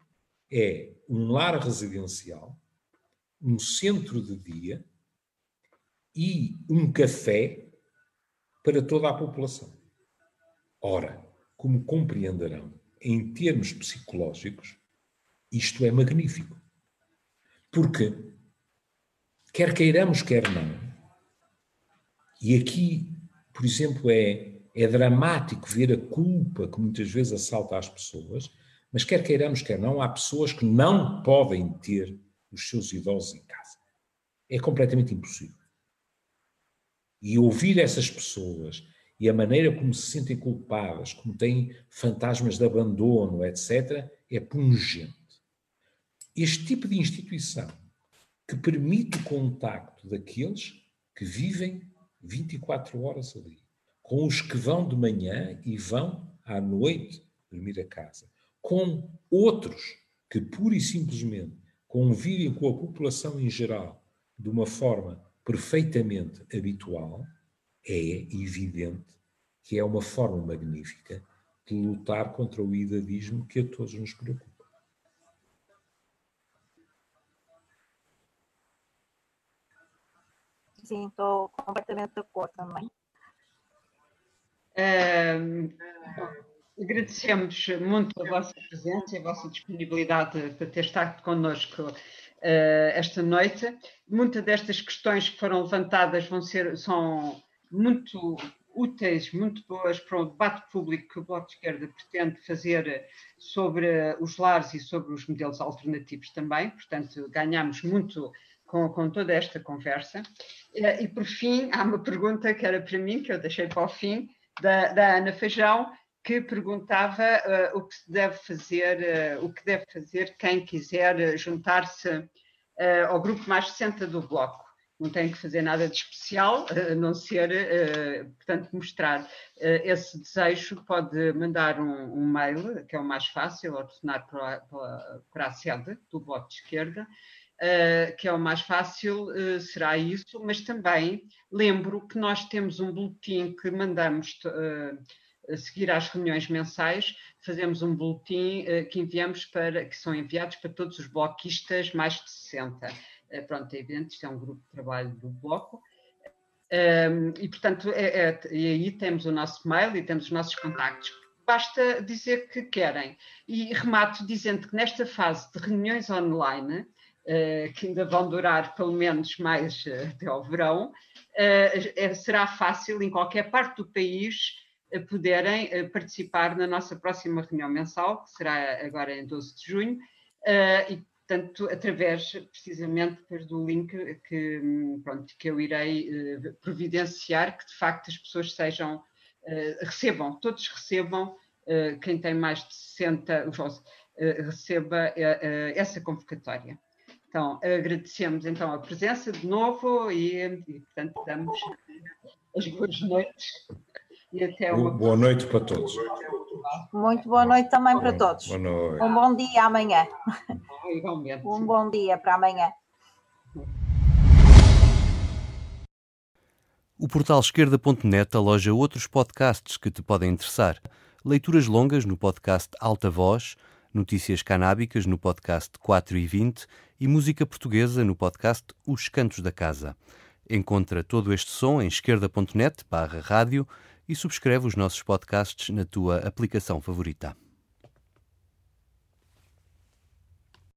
é 0.52 0.93
um 1.08 1.30
lar 1.30 1.62
residencial, 1.62 2.60
um 3.40 3.58
centro 3.58 4.22
de 4.22 4.36
dia 4.36 4.84
e 6.14 6.58
um 6.68 6.92
café 6.92 7.68
para 8.62 8.82
toda 8.82 9.08
a 9.08 9.14
população. 9.14 9.76
Ora, 10.80 11.24
como 11.56 11.84
compreenderão, 11.84 12.72
em 13.00 13.32
termos 13.32 13.72
psicológicos, 13.72 14.78
isto 15.50 15.84
é 15.84 15.90
magnífico. 15.90 16.60
Porque, 17.70 18.14
quer 19.52 19.74
queiramos, 19.74 20.22
quer 20.22 20.48
não, 20.50 20.84
e 22.44 22.54
aqui, 22.56 23.10
por 23.54 23.64
exemplo, 23.64 24.10
é, 24.10 24.52
é 24.74 24.86
dramático 24.86 25.66
ver 25.66 25.92
a 25.92 25.96
culpa 25.96 26.68
que 26.68 26.78
muitas 26.78 27.10
vezes 27.10 27.32
assalta 27.32 27.78
as 27.78 27.88
pessoas, 27.88 28.50
mas 28.94 29.02
quer 29.02 29.24
queiramos, 29.24 29.60
quer 29.60 29.76
não, 29.76 30.00
há 30.00 30.08
pessoas 30.08 30.52
que 30.52 30.64
não 30.64 31.20
podem 31.24 31.68
ter 31.78 32.16
os 32.52 32.68
seus 32.68 32.92
idosos 32.92 33.34
em 33.34 33.42
casa. 33.42 33.76
É 34.48 34.56
completamente 34.60 35.12
impossível. 35.12 35.66
E 37.20 37.36
ouvir 37.36 37.80
essas 37.80 38.08
pessoas 38.08 38.86
e 39.18 39.28
a 39.28 39.34
maneira 39.34 39.74
como 39.74 39.92
se 39.92 40.12
sentem 40.12 40.36
culpadas, 40.36 41.12
como 41.12 41.36
têm 41.36 41.74
fantasmas 41.90 42.56
de 42.56 42.64
abandono, 42.64 43.44
etc., 43.44 44.08
é 44.30 44.38
pungente. 44.38 45.12
Este 46.36 46.64
tipo 46.64 46.86
de 46.86 46.96
instituição 46.96 47.66
que 48.46 48.54
permite 48.54 49.18
o 49.18 49.24
contacto 49.24 50.08
daqueles 50.08 50.72
que 51.16 51.24
vivem 51.24 51.82
24 52.22 53.02
horas 53.02 53.36
ali, 53.36 53.58
com 54.00 54.24
os 54.24 54.40
que 54.40 54.56
vão 54.56 54.86
de 54.86 54.94
manhã 54.94 55.60
e 55.64 55.76
vão 55.76 56.32
à 56.44 56.60
noite 56.60 57.26
dormir 57.50 57.80
a 57.80 57.84
casa, 57.84 58.32
com 58.64 59.06
outros 59.30 59.98
que 60.30 60.40
pura 60.40 60.74
e 60.74 60.80
simplesmente 60.80 61.54
convivem 61.86 62.52
com 62.52 62.66
a 62.66 62.72
população 62.72 63.38
em 63.38 63.50
geral 63.50 64.02
de 64.38 64.48
uma 64.48 64.66
forma 64.66 65.22
perfeitamente 65.44 66.40
habitual, 66.56 67.26
é 67.86 68.22
evidente 68.34 69.04
que 69.62 69.78
é 69.78 69.84
uma 69.84 70.00
forma 70.00 70.38
magnífica 70.46 71.22
de 71.66 71.74
lutar 71.74 72.32
contra 72.32 72.62
o 72.62 72.74
idadismo 72.74 73.46
que 73.46 73.60
a 73.60 73.68
todos 73.68 73.92
nos 73.92 74.14
preocupa. 74.14 74.64
Sim, 80.82 81.08
estou 81.08 81.50
completamente 81.50 82.14
de 82.14 82.20
acordo 82.20 82.52
também. 82.56 82.90
Agradecemos 86.80 87.68
muito 87.80 88.10
a 88.20 88.28
vossa 88.28 88.54
presença 88.68 89.14
e 89.14 89.18
a 89.18 89.22
vossa 89.22 89.48
disponibilidade 89.48 90.38
para 90.58 90.66
ter 90.66 90.84
estado 90.84 91.22
connosco 91.22 91.82
uh, 91.82 91.94
esta 92.94 93.22
noite. 93.22 93.76
Muitas 94.08 94.44
destas 94.44 94.80
questões 94.80 95.28
que 95.28 95.38
foram 95.38 95.62
levantadas 95.62 96.26
vão 96.26 96.42
ser, 96.42 96.76
são 96.76 97.42
muito 97.70 98.36
úteis, 98.74 99.32
muito 99.32 99.62
boas 99.68 100.00
para 100.00 100.20
o 100.20 100.24
debate 100.24 100.70
público 100.70 101.12
que 101.12 101.18
o 101.20 101.24
Bloco 101.24 101.46
de 101.46 101.54
Esquerda 101.54 101.88
pretende 101.88 102.40
fazer 102.44 103.06
sobre 103.38 104.16
os 104.20 104.36
lares 104.36 104.74
e 104.74 104.80
sobre 104.80 105.14
os 105.14 105.26
modelos 105.28 105.60
alternativos 105.60 106.30
também. 106.30 106.70
Portanto, 106.70 107.28
ganhamos 107.30 107.82
muito 107.82 108.32
com, 108.66 108.88
com 108.88 109.08
toda 109.08 109.32
esta 109.32 109.60
conversa. 109.60 110.22
E, 110.74 111.06
por 111.06 111.24
fim, 111.24 111.70
há 111.72 111.84
uma 111.84 112.00
pergunta 112.00 112.52
que 112.52 112.66
era 112.66 112.80
para 112.80 112.98
mim, 112.98 113.22
que 113.22 113.32
eu 113.32 113.38
deixei 113.38 113.68
para 113.68 113.84
o 113.84 113.88
fim, 113.88 114.28
da, 114.60 114.92
da 114.92 115.16
Ana 115.16 115.32
Feijão, 115.32 115.92
que 116.24 116.40
perguntava 116.40 117.22
uh, 117.22 117.78
o 117.78 117.86
que 117.86 117.94
se 117.94 118.10
deve 118.10 118.36
fazer, 118.38 119.38
uh, 119.38 119.44
o 119.44 119.52
que 119.52 119.64
deve 119.64 119.84
fazer 119.92 120.34
quem 120.38 120.64
quiser 120.64 121.36
juntar-se 121.36 122.08
uh, 122.08 123.06
ao 123.08 123.20
grupo 123.20 123.46
mais 123.46 123.68
60 123.68 124.06
do 124.06 124.22
Bloco. 124.22 124.64
Não 124.98 125.10
tem 125.10 125.30
que 125.30 125.36
fazer 125.36 125.60
nada 125.60 125.86
de 125.86 125.96
especial, 125.96 126.66
a 126.70 126.94
não 126.94 127.12
ser, 127.14 127.50
portanto, 128.36 128.68
mostrar 128.72 129.28
esse 129.56 130.16
desejo. 130.20 130.84
Pode 130.86 131.32
mandar 131.32 131.80
um, 131.80 132.14
um, 132.14 132.24
mail, 132.24 132.86
que 132.86 132.94
é 132.94 133.00
o 133.00 133.04
mais 133.04 133.26
fácil, 133.26 133.74
ou 133.74 133.84
telefonar 133.84 134.24
para, 134.28 134.60
para, 134.60 135.20
para 135.32 135.46
a 135.46 135.52
sede 135.52 135.98
do 136.12 136.20
Bloco 136.20 136.48
de 136.48 136.54
Esquerda, 136.54 137.08
uh, 137.54 138.16
que 138.16 138.28
é 138.28 138.32
o 138.32 138.38
mais 138.38 138.60
fácil, 138.60 139.26
uh, 139.26 139.60
será 139.60 139.96
isso, 139.96 140.40
mas 140.42 140.60
também 140.60 141.24
lembro 141.50 142.06
que 142.06 142.18
nós 142.18 142.46
temos 142.46 142.80
um 142.80 142.92
boletim 142.92 143.54
que 143.54 143.70
mandamos 143.70 144.38
uh, 144.44 144.98
a 145.48 145.56
seguir 145.56 145.90
às 145.90 146.08
reuniões 146.08 146.48
mensais, 146.48 147.16
fazemos 147.40 147.82
um 147.82 147.94
boletim 147.94 148.64
que 148.90 149.00
enviamos 149.00 149.44
para, 149.44 149.84
que 149.84 149.96
são 149.96 150.14
enviados 150.14 150.56
para 150.56 150.70
todos 150.70 150.98
os 150.98 151.06
bloquistas 151.06 151.92
mais 151.92 152.14
de 152.14 152.30
60. 152.30 152.88
pronto, 153.46 153.74
é 153.74 153.78
evidente, 153.78 154.14
isto 154.14 154.24
é 154.24 154.28
um 154.28 154.38
grupo 154.38 154.60
de 154.62 154.70
trabalho 154.70 155.10
do 155.16 155.28
bloco. 155.28 155.82
Um, 156.74 157.32
e, 157.38 157.48
portanto, 157.48 157.90
é, 157.92 158.30
é, 158.30 158.40
e 158.50 158.66
aí 158.66 158.90
temos 158.90 159.26
o 159.26 159.32
nosso 159.32 159.68
mail 159.68 159.96
e 159.96 160.02
temos 160.02 160.24
os 160.24 160.30
nossos 160.30 160.56
contactos. 160.56 161.12
Basta 161.46 162.02
dizer 162.02 162.48
que 162.48 162.62
querem. 162.62 163.16
E 163.46 163.72
remato 163.74 164.26
dizendo 164.26 164.66
que 164.66 164.74
nesta 164.74 165.06
fase 165.06 165.52
de 165.52 165.58
reuniões 165.58 166.10
online, 166.10 166.80
uh, 166.80 167.72
que 167.74 167.86
ainda 167.86 168.04
vão 168.04 168.28
durar 168.28 168.74
pelo 168.74 168.92
menos 168.92 169.36
mais 169.38 169.84
até 170.10 170.26
ao 170.26 170.42
verão, 170.42 170.90
uh, 170.90 172.14
será 172.14 172.46
fácil 172.46 173.00
em 173.02 173.10
qualquer 173.10 173.50
parte 173.50 173.76
do 173.76 173.86
país 173.86 174.63
poderem 175.00 175.88
participar 175.90 176.56
na 176.56 176.66
nossa 176.66 176.96
próxima 176.96 177.42
reunião 177.42 177.68
mensal, 177.68 178.24
que 178.24 178.30
será 178.30 178.84
agora 178.84 179.14
em 179.14 179.26
12 179.26 179.56
de 179.56 179.70
junho, 179.70 179.98
e 180.88 181.04
portanto, 181.26 181.68
através 181.70 182.32
precisamente 182.50 183.22
do 183.46 183.64
link 183.64 184.20
que, 184.28 184.60
pronto, 185.02 185.34
que 185.38 185.48
eu 185.48 185.60
irei 185.60 186.10
providenciar, 186.60 187.56
que 187.56 187.66
de 187.66 187.74
facto 187.74 188.10
as 188.10 188.18
pessoas 188.18 188.54
sejam, 188.54 189.02
recebam, 189.80 190.38
todos 190.38 190.68
recebam, 190.68 191.34
quem 192.02 192.20
tem 192.20 192.34
mais 192.34 192.66
de 192.68 192.74
60, 192.74 193.50
receba 194.44 195.12
essa 195.74 196.00
convocatória. 196.00 196.78
Então, 197.28 197.58
agradecemos 197.64 198.46
então 198.46 198.72
a 198.72 198.78
presença 198.78 199.32
de 199.32 199.46
novo 199.46 200.10
e, 200.12 200.36
e 200.68 200.80
portanto, 200.80 201.24
damos 201.26 201.58
as 202.56 202.68
boas 202.68 203.00
noites 203.00 203.66
e 204.34 204.44
até 204.44 204.72
uma 204.72 204.90
Boa 204.90 205.16
noite 205.16 205.46
para 205.46 205.60
todos. 205.60 205.94
Muito 206.92 207.28
boa 207.28 207.44
noite 207.44 207.70
também 207.70 207.98
para 207.98 208.12
todos. 208.12 208.48
Boa 208.48 208.58
noite. 208.58 209.02
Um 209.02 209.14
bom 209.14 209.34
dia 209.34 209.64
amanhã. 209.64 210.06
Ah, 210.28 210.92
igualmente. 210.92 211.46
Um 211.46 211.64
bom 211.64 211.90
dia 211.90 212.18
para 212.18 212.34
amanhã. 212.34 212.70
O 216.98 217.08
portal 217.08 217.40
esquerda.net 217.40 218.36
aloja 218.36 218.72
outros 218.72 219.06
podcasts 219.06 219.76
que 219.76 219.90
te 219.90 220.02
podem 220.02 220.30
interessar. 220.30 220.80
Leituras 221.24 221.66
longas 221.66 222.04
no 222.04 222.16
podcast 222.16 222.70
Alta 222.80 223.08
Voz 223.10 223.56
notícias 223.94 224.42
canábicas 224.42 225.06
no 225.06 225.16
podcast 225.16 225.78
4 225.78 226.18
e 226.18 226.26
20 226.26 226.66
e 226.98 227.06
música 227.06 227.46
portuguesa 227.46 228.04
no 228.04 228.16
podcast 228.16 228.64
Os 228.84 229.08
Cantos 229.08 229.38
da 229.38 229.52
Casa. 229.52 229.96
Encontra 230.50 231.04
todo 231.04 231.32
este 231.32 231.52
som 231.52 231.80
em 231.80 231.86
esquerda.net 231.86 232.84
barra 232.90 233.20
rádio 233.20 233.66
e 234.08 234.14
subscreve 234.14 234.66
os 234.66 234.76
nossos 234.76 235.02
podcasts 235.02 235.74
na 235.74 235.84
tua 235.84 236.18
aplicação 236.18 236.80
favorita. 236.80 237.36